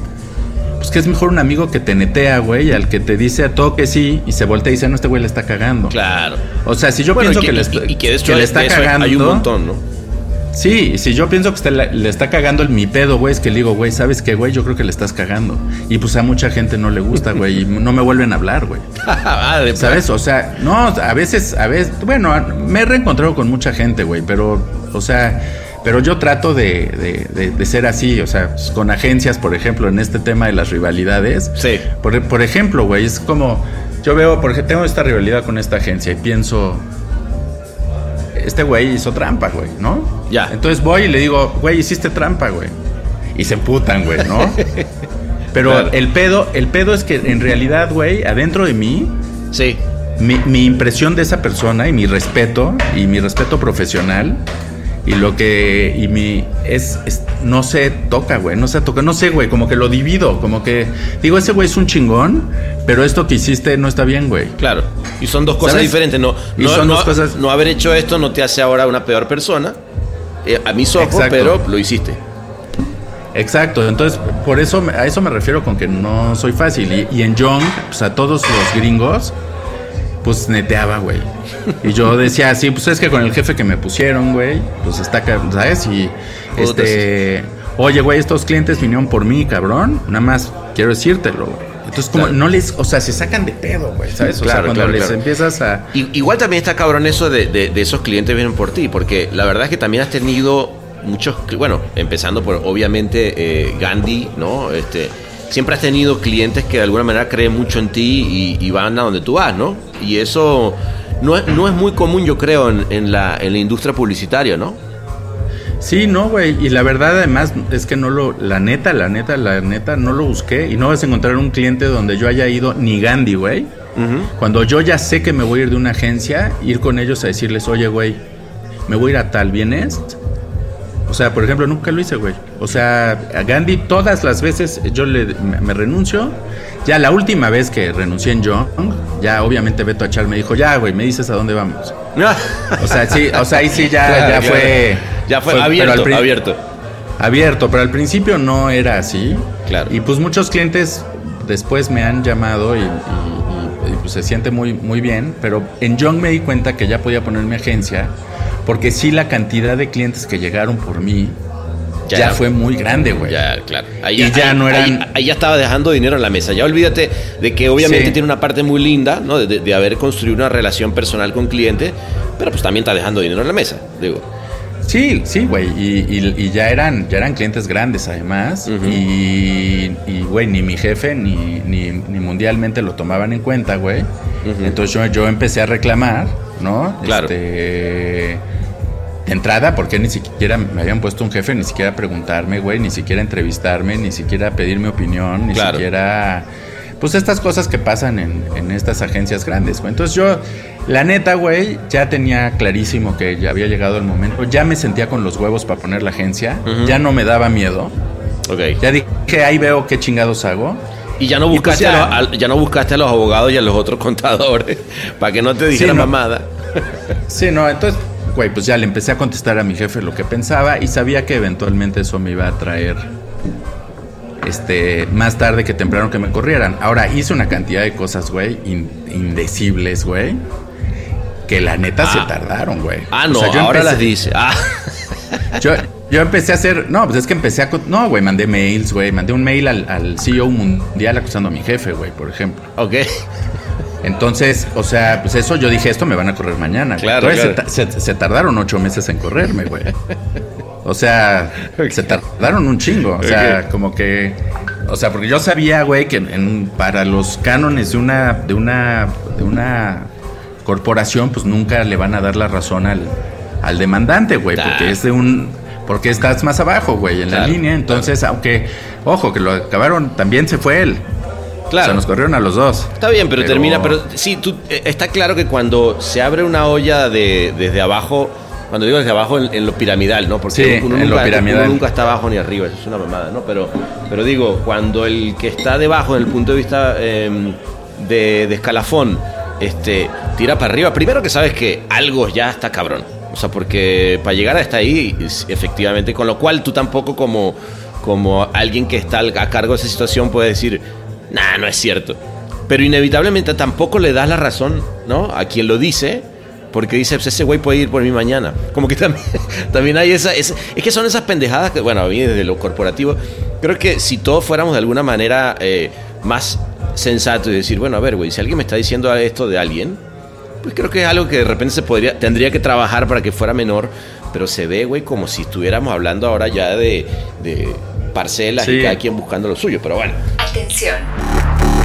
pues 0.78 0.92
que 0.92 1.00
es 1.00 1.08
mejor 1.08 1.30
un 1.30 1.40
amigo 1.40 1.70
que 1.72 1.80
te 1.80 1.96
netea, 1.96 2.38
güey, 2.40 2.72
al 2.72 2.88
que 2.88 3.00
te 3.00 3.18
dice 3.18 3.44
a 3.44 3.56
todo 3.56 3.76
que 3.76 3.88
sí 3.88 4.22
y 4.26 4.32
se 4.34 4.46
voltea 4.46 4.72
y 4.72 4.76
dice, 4.76 4.88
no, 4.88 4.96
este 4.96 5.08
güey 5.08 5.22
le 5.22 5.28
está 5.28 5.44
cagando. 5.44 5.90
Claro. 5.90 6.36
O 6.66 6.76
sea, 6.76 6.92
si 6.92 7.04
yo 7.04 7.13
Bueno, 7.13 7.32
pienso 7.32 7.44
y 7.44 7.46
que, 7.48 7.80
le, 7.80 7.88
y- 7.88 7.92
y 7.94 7.96
que 7.96 8.13
hecho 8.16 8.36
le 8.36 8.44
está 8.44 8.66
cagando. 8.68 9.06
hay 9.06 9.16
un 9.16 9.26
montón, 9.26 9.68
¿no? 9.68 9.74
Sí, 10.58 10.98
si 10.98 11.13
yo 11.13 11.30
pienso 11.30 11.50
que 11.52 11.56
usted 11.56 11.72
le, 11.93 12.10
está 12.10 12.32
cagando 12.32 12.63
el 12.63 12.70
mi 12.70 12.88
pedo, 12.88 13.20
güey, 13.20 13.32
es 13.32 13.39
que 13.39 13.52
le 13.52 13.58
digo, 13.58 13.74
güey, 13.76 13.91
¿sabes 13.91 14.24
qué, 14.24 14.34
güey? 14.34 14.52
Yo 14.52 14.63
creo 14.63 14.76
que 14.76 14.84
le 14.84 14.89
estás 14.89 15.13
cagando. 15.13 15.56
Y 15.88 16.00
pues 16.00 16.15
a 16.15 16.24
mucha 16.24 16.50
gente 16.50 16.80
no 16.80 16.89
le 16.89 17.00
gusta, 17.00 17.34
güey, 17.34 17.62
y 17.62 17.65
no 17.65 17.93
me 17.93 18.02
vuelven 18.02 18.34
a 18.34 18.38
hablar, 18.38 18.65
güey. 18.65 18.82
Ah, 19.06 19.60
de- 19.63 19.76
¿Sabes? 19.76 20.10
O 20.10 20.17
sea, 20.17 20.58
no, 20.63 20.76
a 20.88 21.13
veces, 21.13 21.54
a 21.56 21.67
veces, 21.67 21.91
bueno, 22.04 22.34
me 22.65 22.82
he 22.82 22.86
reencontrado 22.86 23.36
con 23.36 23.48
mucha 23.50 23.72
gente, 23.72 24.02
güey, 24.04 24.24
pero, 24.24 24.60
o 24.93 25.00
sea, 25.00 25.39
pero 25.84 26.00
yo 26.00 26.17
trato 26.17 26.56
de, 26.56 26.88
de- 26.88 27.28
de- 27.39 27.52
de 27.52 27.65
ser 27.67 27.86
así, 27.86 28.20
o 28.20 28.26
sea, 28.26 28.50
pues, 28.56 28.72
con 28.72 28.89
agencias, 28.89 29.38
por 29.38 29.54
ejemplo, 29.54 29.88
en 29.89 30.00
este 30.00 30.17
tema 30.17 30.48
de 30.48 30.54
las 30.54 30.72
rivalidades. 30.72 31.52
Sí. 31.54 31.80
Por, 32.02 32.20
por 32.24 32.41
ejemplo, 32.41 32.84
güey, 32.88 33.06
es 33.06 33.20
como, 33.20 33.63
yo 34.04 34.15
veo, 34.15 34.41
porque 34.41 34.63
tengo 34.63 34.86
esta 34.86 35.04
rivalidad 35.04 35.43
con 35.43 35.60
esta 35.60 35.76
agencia 35.76 36.13
y 36.13 36.15
pienso, 36.15 36.76
este 38.43 38.63
güey 38.63 38.96
hizo 38.96 39.12
trampa, 39.12 39.50
güey, 39.50 39.70
¿no? 39.80 40.17
Ya. 40.32 40.50
Entonces 40.52 40.84
voy 40.84 41.04
y 41.04 41.08
le 41.08 41.20
digo, 41.20 41.56
güey, 41.62 41.80
hiciste 41.80 42.10
trampa, 42.10 42.50
güey. 42.50 42.70
Y 43.38 43.44
se 43.44 43.54
emputan, 43.56 44.04
güey, 44.06 44.20
¿no? 44.28 44.40
Pero 45.54 45.72
Claro. 45.72 45.90
el 45.94 46.08
pedo, 46.10 46.48
el 46.54 46.68
pedo 46.68 46.94
es 46.94 47.04
que 47.04 47.16
en 47.16 47.40
realidad, 47.40 47.92
güey, 47.92 48.24
adentro 48.24 48.66
de 48.66 48.74
mí, 48.74 49.08
Sí. 49.52 49.78
mi, 50.20 50.36
mi 50.46 50.66
impresión 50.66 51.16
de 51.16 51.22
esa 51.22 51.42
persona 51.42 51.88
y 51.88 51.94
mi 51.94 52.06
respeto 52.06 52.76
y 52.96 53.08
mi 53.08 53.20
respeto 53.20 53.60
profesional 53.60 54.36
y 55.06 55.12
lo 55.16 55.36
que 55.38 55.96
y 55.98 56.08
mi 56.10 56.44
es, 56.66 57.00
es- 57.06 57.22
no 57.44 57.63
se 57.63 57.90
toca, 57.92 58.38
güey, 58.38 58.58
no 58.58 58.68
se 58.68 58.82
toca, 58.82 59.02
no 59.02 59.13
sé, 59.13 59.30
güey, 59.30 59.48
como 59.48 59.70
que 59.70 59.76
lo 59.78 59.88
divido, 59.90 60.42
como 60.42 60.63
que 60.63 60.86
digo 61.22 61.38
ese 61.38 61.54
güey 61.54 61.68
es 61.68 61.78
un 61.78 61.86
chingón, 61.88 62.50
pero 62.86 63.04
esto 63.06 63.26
que 63.26 63.36
hiciste 63.36 63.78
no 63.78 63.88
está 63.88 64.04
bien, 64.04 64.28
güey. 64.28 64.48
Claro. 64.58 64.84
Y 65.22 65.28
son 65.28 65.46
dos 65.46 65.56
cosas 65.56 65.74
¿Sabes? 65.76 65.88
diferentes. 65.88 66.20
No, 66.20 66.36
Y 66.58 66.63
no, 66.63 66.70
son 66.70 66.88
no- 66.88 66.96
dos 66.96 67.06
cosas- 67.06 67.36
no 67.38 67.50
haber 67.52 67.68
hecho 67.70 67.94
esto 67.94 68.18
no 68.20 68.32
te 68.32 68.44
hace 68.44 68.62
ahora 68.62 68.86
una 68.86 69.06
peor 69.06 69.28
persona. 69.28 69.74
Eh, 70.48 70.62
a 70.64 70.74
mis 70.74 70.96
ojos, 70.96 71.14
Exacto. 71.14 71.36
pero 71.36 71.62
lo 71.68 71.78
hiciste. 71.78 72.14
Exacto, 73.34 73.88
entonces 73.88 74.20
por 74.46 74.60
eso 74.60 74.84
a 74.98 75.06
eso 75.06 75.22
me 75.22 75.30
refiero 75.30 75.64
con 75.64 75.78
que 75.78 75.88
no 75.88 76.36
soy 76.36 76.54
fácil 76.54 76.92
y, 76.92 77.08
y 77.16 77.22
en 77.22 77.36
Young, 77.36 77.62
pues 77.88 78.02
a 78.02 78.16
todos 78.16 78.42
los 78.42 78.76
gringos 78.76 79.32
pues 80.28 80.50
neteaba, 80.50 80.98
güey. 80.98 81.22
Y 81.86 81.94
yo 81.94 82.18
decía, 82.18 82.54
sí, 82.54 82.70
pues 82.70 82.86
es 82.90 83.00
que 83.00 83.10
con 83.10 83.22
el 83.22 83.34
jefe 83.34 83.56
que 83.56 83.64
me 83.64 83.78
pusieron, 83.78 84.34
güey, 84.34 84.60
pues 84.84 85.00
está, 85.00 85.24
¿sabes? 85.52 85.88
Y 85.88 86.10
este, 86.58 87.44
oye, 87.78 88.02
güey, 88.02 88.20
estos 88.20 88.44
clientes 88.44 88.82
vinieron 88.82 89.08
por 89.08 89.24
mí, 89.24 89.46
cabrón, 89.46 90.02
nada 90.08 90.20
más 90.20 90.52
quiero 90.76 90.90
decírtelo, 90.90 91.46
güey. 91.46 91.67
Entonces, 91.88 92.10
como 92.10 92.26
Claro. 92.26 92.38
no 92.38 92.47
les, 92.50 92.73
o 92.78 92.84
sea, 92.84 93.02
se 93.02 93.12
sacan 93.13 93.45
de 93.45 93.52
pedo, 93.54 93.93
güey, 93.97 94.12
¿sabes? 94.12 94.36
O 94.38 94.43
sea, 94.43 94.54
Claro, 94.54 94.67
cuando 94.67 94.84
claro, 94.86 94.91
les 95.00 95.10
empiezas 95.12 95.62
a... 95.62 95.88
Igual 95.93 96.38
también 96.38 96.62
está 96.62 96.76
cabrón 96.76 97.06
eso 97.08 97.30
de, 97.30 97.47
de- 97.47 97.69
de 97.69 97.82
esos 97.82 98.02
clientes 98.02 98.36
vienen 98.36 98.54
por 98.54 98.71
ti, 98.71 98.88
porque 98.88 99.30
la 99.34 99.45
verdad 99.45 99.63
es 99.63 99.69
que 99.69 99.78
también 99.78 100.04
has 100.04 100.10
tenido 100.10 100.71
muchos, 101.04 101.36
bueno, 101.58 101.80
empezando 101.95 102.43
por 102.43 102.62
obviamente 102.65 103.34
eh, 103.38 103.76
Gandhi, 103.80 104.28
¿no? 104.38 104.71
Este, 104.71 105.10
siempre 105.50 105.76
has 105.76 105.82
tenido 105.82 106.19
clientes 106.19 106.65
que 106.65 106.78
de 106.78 106.84
alguna 106.84 107.04
manera 107.04 107.30
creen 107.30 107.58
mucho 107.58 107.80
en 107.80 107.89
ti 107.89 108.58
y, 108.60 108.65
y 108.65 108.71
van 108.71 109.00
a 109.00 109.04
donde 109.04 109.21
tú 109.21 109.34
vas, 109.34 109.56
¿no? 109.56 109.76
Y 110.02 110.17
eso 110.17 110.76
no 111.21 111.38
es, 111.38 111.47
no 111.47 111.67
es 111.67 111.73
muy 111.73 111.93
común, 111.93 112.26
yo 112.26 112.38
creo, 112.38 112.69
en, 112.69 112.86
en 112.89 113.12
la, 113.12 113.38
en 113.39 113.54
la 113.54 113.58
industria 113.60 113.93
publicitaria, 113.93 114.58
¿no? 114.58 114.73
Sí, 115.80 116.08
no, 116.08 116.30
güey. 116.30 116.58
Y 116.66 116.70
la 116.70 116.82
verdad, 116.82 117.18
además, 117.18 117.54
es 117.72 117.86
que 117.86 117.96
no 117.96 118.10
lo. 118.10 118.36
La 118.40 118.60
neta, 118.60 118.94
la 118.94 119.10
neta, 119.10 119.38
la 119.38 119.62
neta, 119.62 119.96
no 119.96 120.12
lo 120.12 120.26
busqué. 120.26 120.68
Y 120.68 120.76
no 120.78 120.88
vas 120.88 121.04
a 121.04 121.06
encontrar 121.06 121.38
un 121.38 121.52
cliente 121.52 121.86
donde 121.86 122.18
yo 122.18 122.28
haya 122.28 122.48
ido 122.48 122.74
ni 122.74 123.00
Gandhi, 123.00 123.36
güey. 123.36 123.66
Cuando 124.38 124.63
yo 124.63 124.80
ya 124.82 125.00
sé 125.00 125.24
que 125.24 125.34
me 125.34 125.44
voy 125.44 125.62
a 125.62 125.63
ir 125.63 125.70
de 125.72 125.76
una 125.76 125.90
agencia, 125.90 126.52
ir 126.63 126.80
con 126.80 127.00
ellos 127.00 127.24
a 127.24 127.28
decirles, 127.28 127.68
oye, 127.68 127.88
güey, 127.88 128.16
me 128.88 128.96
voy 128.96 129.10
a 129.10 129.13
ir 129.13 129.18
a 129.18 129.32
tal, 129.32 129.52
¿vienes? 129.52 130.00
O 131.10 131.16
sea, 131.16 131.34
por 131.34 131.44
ejemplo, 131.44 131.66
nunca 131.66 131.90
lo 131.92 132.00
hice, 132.00 132.16
güey. 132.16 132.36
O 132.60 132.68
sea, 132.68 133.12
a 133.34 133.42
Gandhi 133.42 133.78
todas 133.78 134.24
las 134.24 134.44
veces 134.44 134.82
yo 134.94 135.06
le, 135.06 135.26
me, 135.26 135.60
me 135.62 135.74
renuncio. 135.74 136.30
Ya 136.86 137.00
la 137.00 137.10
última 137.10 137.50
vez 137.50 137.72
que 137.72 137.92
renuncié 137.92 138.34
en 138.34 138.44
Young, 138.44 138.68
ya 139.20 139.42
obviamente 139.44 139.84
Beto 139.84 140.06
Achal 140.06 140.28
me 140.28 140.36
dijo, 140.36 140.54
ya, 140.54 140.76
güey, 140.78 140.94
me 140.94 141.04
dices 141.04 141.30
a 141.32 141.34
dónde 141.34 141.54
vamos. 141.56 141.92
O 142.84 142.88
sea, 142.88 143.08
sí, 143.08 143.30
o 143.30 143.46
sea, 143.46 143.60
ahí 143.60 143.70
sí 143.70 143.90
ya, 143.90 144.06
Claro, 144.08 144.22
ya 144.34 144.40
claro. 144.42 144.56
fue. 144.56 144.98
Ya 145.28 145.42
fue, 145.42 145.54
pero 145.54 145.66
abierto, 145.66 145.92
al 145.94 146.04
prin- 146.04 146.16
abierto. 146.18 146.56
Abierto, 147.20 147.70
pero 147.72 147.84
al 147.84 147.90
principio 147.92 148.38
no 148.38 148.70
era 148.70 148.98
así. 149.00 149.36
Claro. 149.68 149.90
Y 149.94 150.00
pues 150.02 150.20
muchos 150.20 150.50
clientes 150.50 151.04
después 151.48 151.90
me 151.90 152.04
han 152.04 152.24
llamado 152.24 152.76
y, 152.76 152.80
y- 152.80 152.84
y- 152.84 153.92
y, 153.92 153.96
pues 154.02 154.12
se 154.13 154.24
siente 154.24 154.52
muy, 154.52 154.74
muy 154.74 155.02
bien. 155.02 155.34
Pero 155.42 155.63
en 155.82 155.98
Young 155.98 156.18
me 156.18 156.30
di 156.30 156.40
cuenta 156.40 156.78
que 156.78 156.88
ya 156.88 157.00
podía 157.00 157.22
poner 157.22 157.44
mi 157.44 157.56
agencia. 157.56 158.08
Porque 158.66 158.92
sí 158.92 159.12
la 159.12 159.28
cantidad 159.30 159.76
de 159.78 159.90
clientes 159.90 160.28
que 160.28 160.40
llegaron 160.40 160.78
por 160.78 161.00
mí 161.00 161.30
ya, 162.10 162.30
fue 162.32 162.50
muy 162.50 162.76
grande, 162.76 163.12
güey. 163.13 163.32
Ya, 163.32 163.58
claro. 163.66 163.88
Ahí, 164.04 164.22
Y 164.22 164.32
ya 164.32 164.52
ahí- 164.52 164.58
no 164.58 164.70
eran- 164.70 165.02
ahí- 165.02 165.10
ahí 165.16 165.26
ya 165.26 165.34
estaba 165.34 165.58
dejando 165.58 165.92
dinero 165.92 166.16
en 166.18 166.22
la 166.22 166.30
mesa. 166.30 166.54
Ya 166.54 166.63
olvídate 166.66 167.10
de 167.42 167.56
que 167.56 167.68
obviamente 167.70 168.06
Sí. 168.08 168.12
tiene 168.12 168.26
una 168.26 168.40
parte 168.40 168.63
muy 168.63 168.82
linda, 168.82 169.22
¿no? 169.24 169.40
De- 169.40 169.60
de 169.60 169.74
haber 169.74 169.98
construido 169.98 170.36
una 170.36 170.50
relación 170.50 170.92
personal 170.94 171.34
con 171.34 171.48
cliente, 171.48 171.94
pero 172.38 172.52
pues 172.52 172.62
también 172.62 172.84
está 172.84 172.94
dejando 172.94 173.22
dinero 173.22 173.42
en 173.42 173.48
la 173.48 173.54
mesa, 173.54 173.78
digo. 174.00 174.22
Sí, 174.88 175.21
sí, 175.26 175.45
güey. 175.45 175.67
Y, 175.78 176.06
y- 176.10 176.34
y 176.38 176.50
ya 176.52 176.69
eran, 176.69 177.08
ya 177.10 177.17
eran 177.19 177.34
clientes 177.34 177.67
grandes 177.67 178.08
además. 178.08 178.67
Y, 178.67 179.91
y, 180.08 180.21
güey, 180.28 180.47
ni 180.47 180.62
mi 180.63 180.78
jefe 180.78 181.13
ni, 181.13 181.62
ni, 181.65 181.91
ni 181.91 182.19
mundialmente 182.19 182.82
lo 182.82 182.95
tomaban 182.95 183.34
en 183.34 183.39
cuenta, 183.41 183.76
güey. 183.76 184.04
Entonces 184.63 184.93
yo, 184.93 185.06
yo 185.08 185.28
empecé 185.28 185.62
a 185.62 185.65
reclamar, 185.65 186.28
¿no? 186.62 186.95
Claro. 187.04 187.26
Este, 187.26 187.36
de 189.26 189.34
entrada, 189.34 189.76
porque 189.76 190.00
ni 190.00 190.10
siquiera 190.10 190.58
me 190.58 190.82
habían 190.82 191.02
puesto 191.02 191.26
un 191.26 191.32
jefe, 191.32 191.54
ni 191.54 191.65
siquiera 191.65 191.93
preguntarme, 191.93 192.60
güey, 192.60 192.80
ni 192.80 192.89
siquiera 192.89 193.21
entrevistarme, 193.21 193.97
ni 193.97 194.13
siquiera 194.13 194.52
pedir 194.52 194.80
mi 194.80 194.88
opinión, 194.88 195.47
ni 195.47 195.54
Claro. 195.54 195.78
siquiera. 195.78 196.45
Pues 197.00 197.14
estas 197.16 197.40
cosas 197.40 197.68
que 197.68 197.78
pasan 197.78 198.18
en, 198.20 198.44
en 198.56 198.72
estas 198.72 199.02
agencias 199.04 199.46
grandes, 199.46 199.82
güey. 199.82 199.92
Entonces 199.92 200.16
yo, 200.16 200.40
la 200.88 201.04
neta, 201.04 201.36
güey, 201.36 201.78
ya 201.90 202.10
tenía 202.10 202.52
clarísimo 202.58 203.16
que 203.18 203.38
ya 203.40 203.52
había 203.52 203.68
llegado 203.68 203.98
el 203.98 204.04
momento. 204.04 204.44
Ya 204.46 204.64
me 204.64 204.76
sentía 204.76 205.08
con 205.08 205.24
los 205.24 205.38
huevos 205.38 205.64
para 205.66 205.80
poner 205.80 206.02
la 206.02 206.10
agencia. 206.10 206.58
Ya 206.88 206.98
no 206.98 207.12
me 207.12 207.24
daba 207.24 207.50
miedo. 207.50 207.92
Ok. 208.50 208.60
Ya 208.82 208.92
dije, 208.92 209.44
ahí 209.46 209.58
veo 209.60 209.86
qué 209.86 210.00
chingados 210.00 210.44
hago. 210.46 210.76
Y 211.20 211.28
ya 211.28 211.38
no 211.40 211.46
pues 211.48 211.58
buscaste, 211.60 211.84
ya- 211.84 212.04
a 212.06 212.22
los, 212.24 212.38
ya 212.38 212.48
no 212.48 212.58
buscaste 212.58 212.94
a 212.94 212.98
los 212.98 213.10
abogados 213.12 213.52
y 213.52 213.58
a 213.58 213.62
los 213.62 213.76
otros 213.76 214.00
contadores 214.08 214.78
para 215.20 215.32
que 215.32 215.42
no 215.42 215.56
te 215.56 215.68
dijeran 215.68 215.98
no. 215.98 216.06
mamada. 216.06 216.42
Sí, 217.28 217.50
no, 217.52 217.68
entonces, 217.70 218.00
güey, 218.36 218.52
pues 218.54 218.66
ya 218.68 218.78
le 218.78 218.84
empecé 218.86 219.12
a 219.12 219.18
contestar 219.18 219.58
a 219.60 219.64
mi 219.64 219.76
jefe 219.76 220.02
lo 220.02 220.14
que 220.14 220.24
pensaba 220.24 220.78
y 220.82 220.88
sabía 220.88 221.26
que 221.26 221.36
eventualmente 221.36 222.02
eso 222.02 222.18
me 222.20 222.32
iba 222.32 222.48
a 222.48 222.52
traer 222.58 222.96
este 224.48 225.08
más 225.12 225.38
tarde 225.38 225.64
que 225.64 225.74
temprano 225.74 226.10
que 226.10 226.20
me 226.20 226.30
corrieran. 226.32 226.78
Ahora 226.82 227.08
hice 227.08 227.34
una 227.34 227.48
cantidad 227.48 227.82
de 227.82 227.94
cosas, 227.94 228.32
güey, 228.32 228.60
in- 228.66 228.90
indecibles, 229.14 230.04
güey, 230.06 230.36
que 231.48 231.62
la 231.62 231.78
neta 231.78 232.04
Ah. 232.08 232.14
se 232.14 232.20
tardaron, 232.34 232.82
güey. 232.82 233.00
Ah, 233.12 233.26
O 233.26 233.30
no, 233.30 233.40
sea, 233.40 233.52
yo 233.54 233.62
ahora 233.62 233.80
empecé- 233.82 233.84
las 233.92 234.00
dice. 234.00 234.32
Ah, 234.36 234.54
Yo, 235.62 235.72
yo 236.10 236.22
empecé 236.22 236.54
a 236.54 236.56
hacer, 236.56 236.86
no, 236.90 237.06
pues 237.06 237.18
es 237.18 237.28
que 237.28 237.34
empecé 237.34 237.62
a, 237.62 237.70
no, 237.88 238.08
güey, 238.10 238.22
mandé 238.24 238.48
mails, 238.48 238.94
güey, 238.94 239.12
mandé 239.12 239.34
un 239.34 239.44
mail 239.44 239.68
al, 239.68 239.86
al 239.90 240.18
CEO 240.20 240.50
mundial 240.50 241.18
acusando 241.18 241.50
a 241.50 241.52
mi 241.52 241.62
jefe, 241.62 241.92
güey, 241.94 242.12
por 242.12 242.30
ejemplo. 242.30 242.64
ok. 242.78 242.94
Entonces, 244.04 244.68
o 244.76 244.84
sea, 244.84 245.22
pues 245.22 245.36
eso 245.36 245.56
yo 245.58 245.70
dije, 245.70 245.90
esto 245.90 246.06
me 246.06 246.16
van 246.16 246.30
a 246.30 246.36
correr 246.36 246.56
mañana. 246.58 246.96
Claro, 246.98 247.30
Entonces 247.30 247.56
claro. 247.56 247.70
Se, 247.70 247.92
se- 247.92 248.00
se 248.00 248.14
tardaron 248.14 248.58
ocho 248.58 248.80
meses 248.80 249.10
en 249.10 249.18
correrme, 249.18 249.66
güey. 249.66 249.84
O 250.89 250.93
sea, 250.93 251.52
se 251.89 252.02
tardaron 252.04 252.65
un 252.65 252.78
chingo. 252.78 253.17
O 253.19 253.23
sea, 253.23 253.67
como 253.67 253.93
que, 253.93 254.34
o 254.88 254.95
sea, 254.95 255.12
porque 255.12 255.28
yo 255.28 255.38
sabía, 255.38 255.84
güey, 255.84 256.08
que 256.08 256.15
en- 256.15 256.71
para 256.78 257.04
los 257.04 257.38
cánones 257.43 257.91
de 257.91 257.97
una, 257.97 258.32
de 258.34 258.54
una, 258.54 259.10
de 259.38 259.43
una 259.43 260.04
corporación, 260.63 261.30
pues 261.30 261.45
nunca 261.45 261.84
le 261.84 261.97
van 261.97 262.15
a 262.15 262.21
dar 262.21 262.38
la 262.38 262.47
razón 262.47 262.86
al, 262.86 263.02
al 263.62 263.78
demandante, 263.78 264.38
güey, 264.38 264.56
porque 264.56 264.89
es 264.91 265.04
de 265.04 265.12
un, 265.12 265.50
porque 265.86 266.10
estás 266.10 266.43
más 266.45 266.60
abajo, 266.62 266.95
güey, 266.95 267.21
en 267.21 267.32
la 267.32 267.45
línea. 267.45 267.73
Entonces, 267.73 268.23
aunque, 268.23 268.67
ojo, 269.04 269.34
que 269.34 269.41
lo 269.41 269.52
acabaron, 269.52 270.15
también 270.15 270.47
se 270.47 270.58
fue 270.58 270.82
él. 270.84 270.91
O 270.93 271.69
sea, 271.69 271.69
Claro. 271.69 271.95
nos 271.95 272.06
corrieron 272.06 272.34
a 272.34 272.39
los 272.39 272.56
dos. 272.56 272.88
Está 272.93 273.10
bien, 273.10 273.28
pero, 273.28 273.43
termina. 273.43 273.82
Pero 273.82 274.02
sí, 274.15 274.38
tú, 274.38 274.56
eh, 274.69 274.84
está 274.86 275.10
claro 275.10 275.36
que 275.36 275.47
cuando 275.47 276.00
se 276.00 276.21
abre 276.21 276.43
una 276.43 276.65
olla 276.67 277.10
de, 277.10 277.54
desde 277.58 277.82
abajo, 277.82 278.30
cuando 278.70 278.86
digo 278.86 278.98
desde 278.98 279.12
abajo, 279.12 279.38
en, 279.40 279.54
en 279.54 279.66
lo 279.66 279.74
piramidal, 279.74 280.28
¿no? 280.28 280.40
Porque 280.40 280.56
Sí, 280.80 280.86
uno, 280.86 280.96
en 280.98 281.04
lo 281.10 281.16
nunca, 281.16 281.24
piramidal. 281.26 281.60
uno 281.62 281.70
nunca 281.70 281.88
está 281.88 282.02
abajo 282.04 282.30
ni 282.30 282.38
arriba, 282.38 282.68
eso 282.68 282.76
es 282.80 282.88
una 282.88 282.98
mamada, 282.98 283.32
¿no? 283.32 283.42
Pero, 283.42 283.70
pero 284.10 284.24
digo, 284.24 284.62
cuando 284.66 285.06
el 285.06 285.36
que 285.40 285.48
está 285.48 285.78
debajo, 285.78 286.16
en 286.16 286.24
el 286.24 286.28
punto 286.30 286.52
de 286.52 286.58
vista 286.58 286.96
eh, 286.98 287.30
de, 288.08 288.48
de 288.48 288.56
escalafón, 288.56 289.18
este, 289.60 290.10
tira 290.38 290.58
para 290.58 290.74
arriba, 290.74 290.94
primero 290.94 291.22
que 291.22 291.30
sabes 291.30 291.54
que 291.54 291.84
algo 291.90 292.28
ya 292.30 292.50
está 292.50 292.72
cabrón. 292.72 293.04
O 293.34 293.36
sea, 293.36 293.50
porque 293.50 294.20
para 294.24 294.34
llegar 294.34 294.58
hasta 294.58 294.78
ahí, 294.78 295.16
efectivamente, 295.48 296.14
con 296.14 296.26
lo 296.28 296.38
cual 296.40 296.64
tú 296.64 296.72
tampoco 296.72 297.16
como, 297.16 297.54
como 298.02 298.48
alguien 298.54 298.88
que 298.88 298.98
está 298.98 299.20
a 299.20 299.50
cargo 299.50 299.74
de 299.74 299.80
esa 299.80 299.88
situación 299.88 300.30
puedes 300.32 300.54
decir, 300.56 300.82
nah, 301.32 301.58
no 301.60 301.68
es 301.68 301.76
cierto. 301.76 302.16
Pero 302.68 302.84
inevitablemente 302.84 303.54
tampoco 303.54 304.00
le 304.00 304.12
das 304.12 304.28
la 304.28 304.38
razón, 304.38 304.82
¿no? 305.08 305.32
A 305.36 305.46
quien 305.46 305.68
lo 305.68 305.78
dice, 305.78 306.24
Porque 306.72 306.96
dice, 306.98 307.16
pues 307.16 307.28
ese 307.28 307.44
güey 307.44 307.60
puede 307.60 307.80
ir 307.80 307.90
por 307.90 308.02
mí 308.04 308.12
mañana. 308.12 308.54
Como 308.74 308.88
que 308.88 308.96
también, 308.96 309.24
también 309.72 309.98
hay 309.98 310.12
esa, 310.12 310.34
es, 310.34 310.54
es 310.76 310.84
que 310.84 310.92
son 310.92 311.06
esas 311.06 311.22
pendejadas 311.22 311.72
que, 311.72 311.80
bueno, 311.82 312.02
a 312.02 312.08
mí 312.08 312.20
desde 312.20 312.44
lo 312.44 312.58
corporativo, 312.60 313.16
creo 313.62 313.78
que 313.80 314.00
si 314.00 314.18
todos 314.18 314.44
fuéramos 314.44 314.74
de 314.74 314.80
alguna 314.80 315.02
manera 315.04 315.56
eh, 315.60 315.90
más 316.24 316.60
sensatos 316.96 317.48
y 317.54 317.56
decir, 317.56 317.80
bueno, 317.80 317.98
a 317.98 318.00
ver, 318.00 318.16
güey, 318.16 318.32
si 318.32 318.42
alguien 318.42 318.58
me 318.58 318.64
está 318.64 318.76
diciendo 318.76 319.14
esto 319.16 319.48
de 319.48 319.58
alguien, 319.58 319.98
pues 320.64 320.76
creo 320.76 320.90
que 320.90 321.04
es 321.04 321.08
algo 321.08 321.28
que 321.28 321.38
de 321.38 321.44
repente 321.46 321.74
se 321.74 321.82
podría, 321.84 322.20
tendría 322.20 322.52
que 322.52 322.60
trabajar 322.60 323.08
para 323.08 323.22
que 323.22 323.32
fuera 323.32 323.54
menor, 323.54 323.90
pero 324.34 324.46
se 324.48 324.68
ve, 324.68 324.86
güey, 324.86 325.04
como 325.04 325.28
si 325.28 325.44
estuviéramos 325.44 325.94
hablando 325.94 326.28
ahora 326.28 326.48
ya 326.50 326.76
de, 326.76 327.08
de 327.42 327.74
parcelas 328.14 328.68
y 328.68 328.78
Sí. 328.78 328.84
cada 328.84 328.98
quien 328.98 329.16
buscando 329.16 329.48
lo 329.48 329.56
suyo, 329.56 329.80
pero 329.82 329.96
bueno. 329.96 330.14
Atención. 330.38 330.96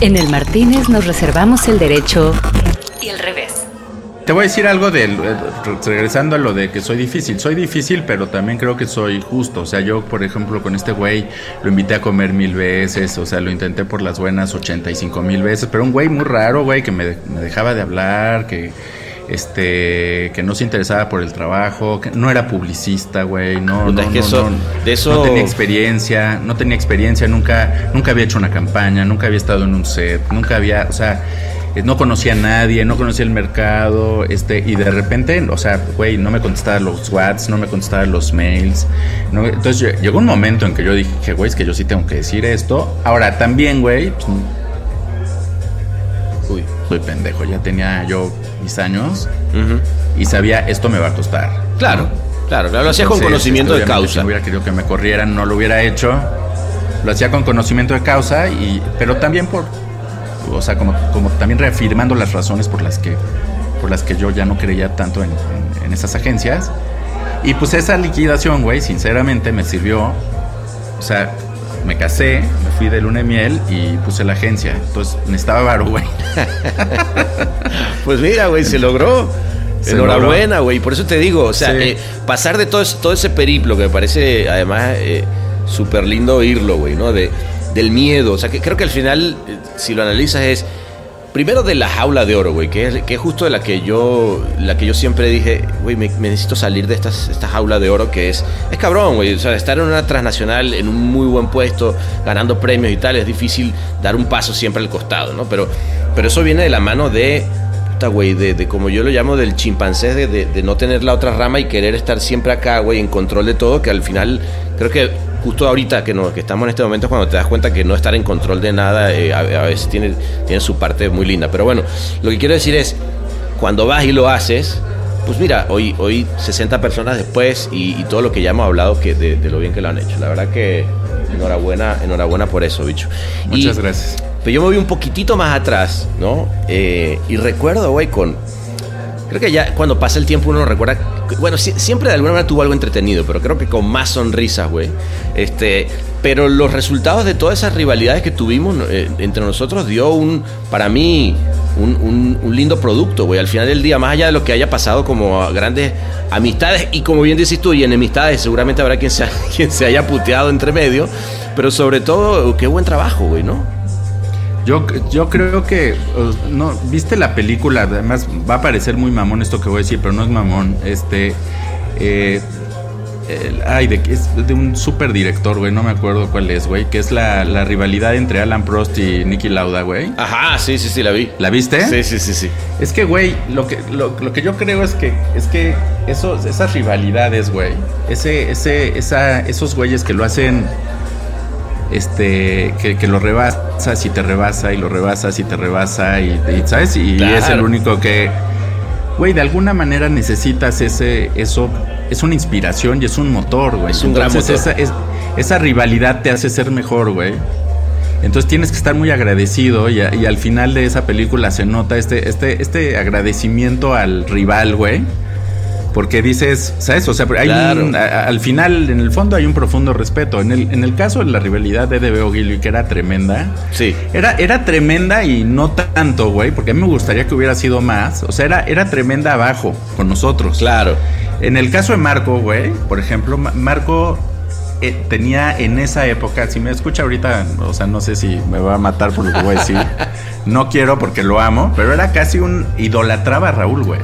En 0.00 0.16
el 0.16 0.28
Martínez 0.28 0.88
nos 0.88 1.06
reservamos 1.06 1.68
el 1.68 1.78
derecho 1.78 2.34
Y 3.00 3.08
el 3.10 3.18
revés. 3.20 3.52
Te 4.26 4.32
voy 4.32 4.40
a 4.40 4.48
decir 4.48 4.66
algo 4.66 4.90
de, 4.90 5.08
regresando 5.84 6.36
a 6.36 6.38
lo 6.38 6.52
de 6.54 6.70
que 6.70 6.80
soy 6.80 6.96
difícil. 6.96 7.40
Soy 7.40 7.54
difícil, 7.54 8.04
pero 8.06 8.28
también 8.28 8.56
creo 8.58 8.76
que 8.76 8.86
soy 8.86 9.20
justo. 9.20 9.62
O 9.62 9.66
sea, 9.66 9.80
yo, 9.80 10.02
por 10.04 10.22
ejemplo, 10.22 10.62
con 10.62 10.74
este 10.76 10.92
güey 10.92 11.26
lo 11.62 11.68
invité 11.68 11.94
a 11.96 12.00
comer 12.00 12.32
mil 12.32 12.54
veces. 12.54 13.18
O 13.18 13.26
sea, 13.26 13.40
lo 13.40 13.50
intenté 13.50 13.84
por 13.84 14.00
las 14.00 14.18
buenas 14.18 14.54
85 14.54 15.22
mil 15.22 15.42
veces. 15.42 15.68
Pero 15.70 15.82
un 15.84 15.92
güey 15.92 16.08
muy 16.08 16.24
raro, 16.24 16.62
güey, 16.64 16.82
que 16.82 16.92
me, 16.92 17.16
me 17.34 17.40
dejaba 17.40 17.74
de 17.74 17.82
hablar, 17.82 18.46
que 18.46 18.72
este 19.28 20.30
que 20.34 20.42
no 20.42 20.54
se 20.54 20.64
interesaba 20.64 21.08
por 21.08 21.22
el 21.22 21.32
trabajo, 21.32 22.00
que 22.00 22.10
no 22.10 22.30
era 22.30 22.48
publicista, 22.48 23.22
güey, 23.22 23.60
no, 23.60 23.84
no, 23.86 23.92
no, 24.20 24.26
eso- 24.26 24.50
no, 24.50 24.84
de 24.84 24.92
eso- 24.92 25.14
no 25.14 25.22
tenía 25.22 25.42
experiencia, 25.42 26.40
no 26.44 26.56
tenía 26.56 26.74
experiencia, 26.74 27.28
nunca, 27.28 27.90
nunca 27.94 28.10
había 28.10 28.24
hecho 28.24 28.38
una 28.38 28.50
campaña, 28.50 29.04
nunca 29.04 29.26
había 29.28 29.36
estado 29.38 29.64
en 29.64 29.74
un 29.74 29.84
set, 29.84 30.20
nunca 30.32 30.56
había, 30.56 30.86
o 30.88 30.92
sea, 30.92 31.14
eh, 31.14 31.61
no 31.84 31.96
conocía 31.96 32.32
a 32.32 32.36
nadie, 32.36 32.84
no 32.84 32.96
conocía 32.96 33.24
el 33.24 33.30
mercado, 33.30 34.24
este, 34.24 34.58
y 34.58 34.74
de 34.76 34.90
repente, 34.90 35.40
o 35.48 35.56
sea, 35.56 35.80
güey, 35.96 36.18
no 36.18 36.30
me 36.30 36.40
contestaba 36.40 36.78
los 36.80 37.08
WhatsApp, 37.10 37.48
no 37.50 37.56
me 37.58 37.66
contestaba 37.66 38.04
los 38.04 38.32
mails. 38.32 38.86
no- 39.32 39.46
entonces 39.46 39.80
lle- 39.82 40.00
llegó 40.00 40.18
un 40.18 40.26
momento 40.26 40.66
en 40.66 40.74
que 40.74 40.84
yo 40.84 40.92
dije, 40.94 41.32
güey, 41.32 41.48
es 41.48 41.56
que 41.56 41.64
yo 41.64 41.72
sí 41.72 41.84
tengo 41.84 42.04
que 42.06 42.16
decir 42.16 42.44
esto. 42.44 42.94
Ahora 43.04 43.38
también, 43.38 43.80
güey, 43.80 44.10
pues, 44.10 44.26
uy, 46.50 46.64
soy 46.88 46.98
pendejo, 46.98 47.44
ya 47.44 47.58
tenía 47.58 48.04
yo 48.06 48.32
mis 48.62 48.78
años 48.78 49.28
y 50.18 50.24
sabía, 50.26 50.68
esto 50.68 50.88
me 50.88 50.98
va 50.98 51.08
a 51.08 51.14
costar. 51.14 51.50
Claro, 51.78 52.08
claro, 52.48 52.68
claro, 52.68 52.84
lo 52.84 52.90
hacías 52.90 53.08
con 53.08 53.20
conocimiento 53.20 53.72
este, 53.74 53.80
de 53.80 53.86
Si 53.86 53.92
causa. 53.92 54.20
no 54.20 54.26
hubiera 54.26 54.42
querido 54.42 54.62
que 54.64 54.72
me 54.72 54.82
corrieran, 54.84 55.34
no 55.34 55.46
lo 55.46 55.56
hubiera 55.56 55.82
hecho. 55.82 56.12
Lo 57.04 57.10
hacía 57.12 57.30
con 57.30 57.42
conocimiento 57.42 57.94
de 57.94 58.00
causa, 58.00 58.48
y, 58.48 58.80
pero 58.98 59.16
también 59.16 59.46
por, 59.46 59.64
o 60.50 60.62
sea, 60.62 60.76
como, 60.76 60.94
como 61.12 61.28
también 61.30 61.58
reafirmando 61.58 62.14
las 62.14 62.32
razones 62.32 62.68
por 62.68 62.82
las 62.82 62.98
que, 62.98 63.16
por 63.80 63.90
las 63.90 64.02
que 64.02 64.16
yo 64.16 64.30
ya 64.30 64.44
no 64.44 64.56
creía 64.58 64.96
tanto 64.96 65.22
en, 65.22 65.30
en- 65.30 65.84
en 65.86 65.92
esas 65.92 66.14
agencias. 66.14 66.70
Y 67.44 67.54
pues 67.54 67.74
esa 67.74 67.96
liquidación, 67.96 68.62
güey, 68.62 68.80
sinceramente 68.80 69.52
me 69.52 69.64
sirvió. 69.64 70.12
O 70.98 71.02
sea, 71.02 71.32
me 71.84 71.96
casé, 71.96 72.40
me 72.64 72.70
fui 72.78 72.88
de 72.88 73.00
luna 73.00 73.18
de 73.18 73.24
miel 73.24 73.60
y 73.68 73.96
puse 73.98 74.22
la 74.24 74.34
agencia. 74.34 74.72
Entonces 74.86 75.16
necesitaba 75.26 75.62
varo, 75.62 75.86
güey. 75.86 76.04
Pues 78.04 78.20
mira, 78.20 78.46
güey, 78.48 78.64
se 78.64 78.78
logró. 78.78 79.28
Se 79.80 79.92
Enhorabuena, 79.92 80.60
güey. 80.60 80.78
Por 80.80 80.92
eso 80.92 81.06
te 81.06 81.18
digo, 81.18 81.44
o 81.44 81.52
sea, 81.52 81.70
Sí. 81.72 81.76
eh, 81.80 81.96
pasar 82.26 82.56
de 82.58 82.66
todo, 82.66 82.82
ese- 82.82 82.96
todo 83.00 83.12
ese 83.12 83.30
periplo 83.30 83.76
que 83.76 83.84
me 83.84 83.88
parece 83.88 84.48
además 84.48 84.90
eh, 84.96 85.24
súper 85.66 86.04
lindo 86.04 86.36
oírlo, 86.36 86.76
güey, 86.76 86.94
¿no? 86.94 87.12
De, 87.12 87.30
del 87.74 87.90
miedo. 87.90 88.32
O 88.32 88.38
sea, 88.38 88.50
que 88.50 88.60
creo 88.60 88.76
que 88.76 88.84
al 88.84 88.90
final, 88.90 89.36
eh, 89.48 89.56
si 89.76 89.94
lo 89.94 90.02
analizas, 90.02 90.42
es 90.42 90.64
primero 91.32 91.62
de 91.62 91.74
la 91.74 91.88
jaula 91.88 92.26
de 92.26 92.36
oro, 92.36 92.52
güey, 92.52 92.68
que 92.68 92.86
es, 92.86 93.18
justo 93.18 93.44
de 93.46 93.50
la 93.50 93.60
que 93.60 93.80
yo, 93.80 94.44
la 94.58 94.76
que 94.76 94.84
yo 94.84 94.92
siempre 94.92 95.30
dije, 95.30 95.64
güey, 95.82 95.96
me, 95.96 96.08
necesito 96.10 96.56
salir 96.56 96.86
de 96.86 96.94
estas, 96.94 97.28
esta 97.30 97.48
jaula 97.48 97.78
de 97.80 97.88
oro 97.88 98.10
que 98.10 98.28
es, 98.28 98.44
es 98.70 98.76
cabrón, 98.76 99.14
güey. 99.16 99.32
O 99.34 99.38
sea, 99.38 99.54
estar 99.56 99.78
en 99.78 99.84
una 99.84 100.06
transnacional, 100.06 100.74
en 100.74 100.88
un 100.88 100.96
muy 100.96 101.26
buen 101.26 101.48
puesto, 101.48 101.96
ganando 102.26 102.60
premios 102.60 102.92
y 102.92 102.98
tal, 102.98 103.16
es 103.16 103.26
difícil 103.26 103.72
dar 104.02 104.14
un 104.14 104.26
paso 104.26 104.52
siempre 104.52 104.82
al 104.82 104.90
costado, 104.90 105.32
¿no? 105.32 105.44
Pero, 105.44 105.68
pero 106.14 106.28
eso 106.28 106.42
viene 106.42 106.64
de 106.64 106.68
la 106.68 106.80
mano 106.80 107.08
de 107.08 107.46
puta, 107.94 108.08
güey, 108.08 108.34
de, 108.34 108.52
de 108.52 108.68
como 108.68 108.90
yo 108.90 109.02
lo 109.02 109.08
llamo 109.08 109.36
del 109.36 109.56
chimpancé, 109.56 110.14
de, 110.14 110.26
de- 110.26 110.44
de 110.44 110.62
no 110.62 110.76
tener 110.76 111.02
la 111.02 111.14
otra 111.14 111.30
rama 111.34 111.60
y 111.60 111.64
querer 111.64 111.94
estar 111.94 112.20
siempre 112.20 112.52
acá, 112.52 112.80
güey, 112.80 112.98
en 113.00 113.08
control 113.08 113.46
de 113.46 113.54
todo, 113.54 113.80
que 113.80 113.88
al 113.88 114.02
final 114.02 114.38
creo 114.76 114.90
que 114.90 115.10
justo 115.44 115.66
ahorita 115.68 116.04
que, 116.04 116.14
no, 116.14 116.32
que 116.32 116.40
estamos 116.40 116.64
en 116.66 116.70
este 116.70 116.82
momento 116.82 117.06
es 117.06 117.08
cuando 117.08 117.28
te 117.28 117.36
das 117.36 117.46
cuenta 117.46 117.72
que 117.72 117.84
no 117.84 117.94
estar 117.94 118.14
en 118.14 118.22
control 118.22 118.60
de 118.60 118.72
nada 118.72 119.12
eh, 119.12 119.32
a, 119.32 119.40
a 119.40 119.62
veces 119.66 119.88
tiene, 119.88 120.14
tiene 120.46 120.60
su 120.60 120.76
parte 120.76 121.08
muy 121.08 121.26
linda. 121.26 121.50
Pero 121.50 121.64
bueno, 121.64 121.82
lo 122.22 122.30
que 122.30 122.38
quiero 122.38 122.54
decir 122.54 122.74
es, 122.74 122.94
cuando 123.60 123.86
vas 123.86 124.04
y 124.04 124.12
lo 124.12 124.28
haces, 124.28 124.80
pues 125.26 125.38
mira, 125.38 125.66
hoy, 125.68 125.94
hoy 125.98 126.26
60 126.38 126.80
personas 126.80 127.16
después 127.16 127.68
y, 127.72 127.94
y 128.00 128.04
todo 128.08 128.22
lo 128.22 128.32
que 128.32 128.42
ya 128.42 128.50
hemos 128.50 128.66
hablado 128.66 128.98
que 129.00 129.14
de, 129.14 129.36
de 129.36 129.50
lo 129.50 129.58
bien 129.58 129.72
que 129.72 129.80
lo 129.80 129.88
han 129.88 129.98
hecho. 129.98 130.16
La 130.20 130.28
verdad 130.28 130.48
que 130.48 130.84
enhorabuena, 131.34 131.96
enhorabuena 132.04 132.46
por 132.46 132.64
eso, 132.64 132.84
bicho. 132.84 133.08
Y- 133.46 133.48
Muchas 133.58 133.78
gracias. 133.78 134.16
pero 134.44 134.50
yo 134.54 134.62
me 134.62 134.70
vi 134.70 134.76
un 134.76 134.86
poquitito 134.86 135.36
más 135.36 135.58
atrás, 135.58 136.08
¿no? 136.20 136.48
Eh, 136.68 137.18
y 137.28 137.36
recuerdo, 137.36 137.90
güey, 137.92 138.08
con... 138.08 138.36
Creo 139.32 139.40
que 139.40 139.52
ya 139.52 139.74
cuando 139.74 139.98
pasa 139.98 140.18
el 140.18 140.26
tiempo 140.26 140.50
uno 140.50 140.64
recuerda... 140.64 140.98
Bueno, 141.40 141.56
si- 141.56 141.72
siempre 141.78 142.08
de 142.08 142.14
alguna 142.16 142.32
manera 142.32 142.46
tuvo 142.46 142.62
algo 142.62 142.74
entretenido, 142.74 143.24
pero 143.24 143.40
creo 143.40 143.56
que 143.56 143.66
con 143.66 143.86
más 143.86 144.10
sonrisas, 144.10 144.70
güey. 144.70 144.90
Este, 145.34 145.88
pero 146.20 146.48
los 146.48 146.72
resultados 146.72 147.24
de 147.24 147.34
todas 147.34 147.58
esas 147.60 147.74
rivalidades 147.74 148.22
que 148.22 148.30
tuvimos 148.30 148.76
eh, 148.90 149.08
entre 149.18 149.42
nosotros 149.42 149.86
dio 149.86 150.10
un, 150.10 150.42
para 150.70 150.88
mí, 150.90 151.34
un 151.78 152.38
lindo 152.54 152.78
producto, 152.80 153.24
güey. 153.24 153.40
Al 153.40 153.48
final 153.48 153.66
del 153.66 153.82
día, 153.82 153.98
más 153.98 154.12
allá 154.12 154.26
de 154.26 154.32
lo 154.32 154.44
que 154.44 154.52
haya 154.52 154.68
pasado 154.68 155.04
como 155.04 155.50
grandes 155.52 155.92
amistades, 156.30 156.88
y 156.92 157.00
como 157.00 157.22
bien 157.22 157.38
dices 157.38 157.60
tú, 157.60 157.72
y 157.72 157.82
enemistades, 157.84 158.40
seguramente 158.40 158.82
habrá 158.82 158.98
quien 158.98 159.10
se, 159.10 159.24
quien 159.56 159.70
se 159.70 159.86
haya 159.86 160.06
puteado 160.06 160.50
entre 160.50 160.72
medio, 160.72 161.08
pero 161.56 161.70
sobre 161.70 162.00
todo, 162.00 162.56
qué 162.56 162.66
buen 162.66 162.84
trabajo, 162.84 163.26
güey, 163.26 163.42
¿no? 163.42 163.64
Yo, 164.64 164.86
yo 165.10 165.28
creo 165.28 165.64
que, 165.64 165.94
no, 166.50 166.72
viste 166.84 167.16
la 167.16 167.34
película, 167.34 167.82
además 167.82 168.26
va 168.48 168.56
a 168.56 168.62
parecer 168.62 168.96
muy 168.96 169.10
mamón 169.10 169.42
esto 169.42 169.60
que 169.60 169.68
voy 169.68 169.78
a 169.78 169.82
decir, 169.82 169.98
pero 170.00 170.12
no 170.12 170.22
es 170.22 170.28
mamón. 170.28 170.76
Este, 170.84 171.34
eh, 171.98 172.40
el- 173.28 173.62
ay, 173.66 173.86
de, 173.88 174.00
es 174.12 174.28
de 174.46 174.54
un 174.54 174.76
super 174.76 175.12
director, 175.12 175.58
güey, 175.58 175.72
no 175.72 175.82
me 175.82 175.90
acuerdo 175.90 176.28
cuál 176.30 176.50
es, 176.50 176.66
güey, 176.68 176.88
que 176.90 176.98
es 176.98 177.10
la, 177.10 177.44
la 177.44 177.64
rivalidad 177.64 178.14
entre 178.14 178.40
Alan 178.40 178.64
Prost 178.64 178.96
y 178.98 179.24
Nicky 179.24 179.48
Lauda, 179.48 179.82
güey. 179.82 180.12
Ajá, 180.16 180.58
sí, 180.58 180.78
sí, 180.78 180.88
sí, 180.88 181.02
la 181.02 181.10
vi. 181.10 181.30
¿La 181.38 181.50
viste? 181.50 181.84
Sí, 181.88 182.02
sí, 182.04 182.18
sí, 182.20 182.32
sí. 182.34 182.48
Es 182.80 182.92
que, 182.92 183.04
güey, 183.04 183.34
lo 183.48 183.66
que, 183.66 183.78
lo, 183.90 184.16
lo 184.20 184.32
que 184.32 184.42
yo 184.42 184.56
creo 184.56 184.82
es 184.84 184.94
que, 184.94 185.12
es 185.34 185.46
que 185.48 185.74
esos, 186.06 186.44
esas 186.44 186.72
rivalidades, 186.74 187.50
güey, 187.50 187.72
ese, 188.08 188.50
ese, 188.50 188.96
esa, 188.98 189.40
esos 189.40 189.74
güeyes 189.74 190.04
que 190.04 190.12
lo 190.14 190.24
hacen, 190.24 190.66
este, 191.92 192.74
que, 192.80 192.96
que 192.96 193.06
lo 193.08 193.18
rebasas 193.18 194.04
y 194.06 194.10
te 194.10 194.22
rebasa 194.22 194.72
y 194.72 194.76
lo 194.76 194.88
rebasas 194.88 195.38
y 195.38 195.44
te 195.44 195.56
rebasa 195.56 196.20
y, 196.20 196.30
y, 196.30 196.62
¿sabes? 196.66 196.96
Y 196.96 197.16
Claro. 197.16 197.36
es 197.36 197.48
el 197.48 197.60
único 197.60 198.00
que, 198.00 198.30
güey, 199.18 199.32
de 199.32 199.40
alguna 199.40 199.74
manera 199.74 200.08
necesitas 200.08 200.80
ese, 200.80 201.30
eso, 201.34 201.68
es 202.10 202.22
una 202.22 202.34
inspiración 202.34 203.02
y 203.02 203.06
es 203.06 203.18
un 203.18 203.30
motor, 203.32 203.76
güey. 203.76 203.92
Es 203.92 204.02
un 204.04 204.14
gran 204.14 204.28
Entonces, 204.28 204.58
motor. 204.60 204.72
Esa, 204.80 204.82
es- 204.82 204.92
esa 205.36 205.58
rivalidad 205.58 206.20
te 206.22 206.30
hace 206.30 206.50
ser 206.50 206.70
mejor, 206.70 207.10
güey. 207.10 207.32
Entonces 208.22 208.48
tienes 208.48 208.70
que 208.70 208.76
estar 208.76 208.94
muy 208.94 209.10
agradecido 209.10 209.88
y, 209.88 210.00
a- 210.00 210.14
y 210.14 210.26
al 210.26 210.36
final 210.36 210.74
de 210.74 210.84
esa 210.84 211.06
película 211.06 211.50
se 211.50 211.64
nota 211.66 211.96
este, 211.96 212.28
este, 212.28 212.62
este 212.62 212.96
agradecimiento 212.98 213.94
al 213.94 214.26
rival, 214.28 214.76
güey. 214.76 215.02
Porque 215.92 216.22
dices, 216.22 216.74
¿sabes? 216.78 217.06
O 217.08 217.14
sea, 217.14 217.26
hay 217.38 217.46
Claro. 217.48 217.84
un- 217.84 217.94
a- 217.94 218.24
al 218.26 218.40
final, 218.40 218.88
en 218.88 219.00
el 219.00 219.10
fondo 219.12 219.36
hay 219.36 219.44
un 219.46 219.52
profundo 219.54 219.92
respeto. 219.92 220.40
En 220.40 220.50
el, 220.52 220.62
en 220.72 220.84
el 220.84 220.94
caso 220.94 221.18
de 221.18 221.26
la 221.26 221.38
rivalidad 221.38 221.86
de 221.88 222.00
DB 222.00 222.22
O'Gilly, 222.22 222.58
que 222.60 222.68
era 222.68 222.88
tremenda, 222.88 223.46
Sí. 223.72 223.94
era, 224.12 224.32
era 224.32 224.64
tremenda 224.64 225.24
y 225.24 225.44
no 225.44 225.70
tanto, 225.72 226.30
güey, 226.30 226.50
porque 226.50 226.70
a 226.70 226.74
mí 226.74 226.80
me 226.80 226.86
gustaría 226.86 227.26
que 227.26 227.34
hubiera 227.34 227.54
sido 227.54 227.80
más. 227.80 228.22
O 228.22 228.32
sea, 228.32 228.46
era, 228.46 228.60
era 228.66 228.88
tremenda 228.90 229.34
abajo 229.34 229.74
con 229.96 230.08
nosotros. 230.08 230.58
Claro. 230.58 230.96
En 231.40 231.56
el 231.56 231.70
caso 231.70 231.92
de 231.92 231.98
Marco, 231.98 232.38
güey, 232.38 232.70
por 232.88 232.98
ejemplo, 232.98 233.36
Ma- 233.36 233.52
Marco 233.54 234.18
eh, 234.80 234.96
tenía 235.08 235.56
en 235.56 235.78
esa 235.78 236.06
época, 236.06 236.48
si 236.48 236.58
me 236.58 236.70
escucha 236.72 237.02
ahorita, 237.04 237.46
o 237.60 237.72
sea, 237.72 237.86
no 237.86 238.00
sé 238.00 238.16
si 238.16 238.40
me 238.50 238.58
va 238.58 238.74
a 238.74 238.78
matar 238.78 239.12
por 239.12 239.24
lo 239.26 239.32
que 239.32 239.40
voy 239.42 239.56
a 239.56 239.58
decir. 239.60 239.76
No 240.44 240.68
quiero 240.70 240.98
porque 240.98 241.22
lo 241.22 241.40
amo, 241.40 241.72
pero 241.76 241.92
era 241.94 242.10
casi 242.10 242.40
un 242.40 242.66
idolatraba 242.76 243.50
a 243.50 243.52
Raúl, 243.52 243.84
güey. 243.84 244.00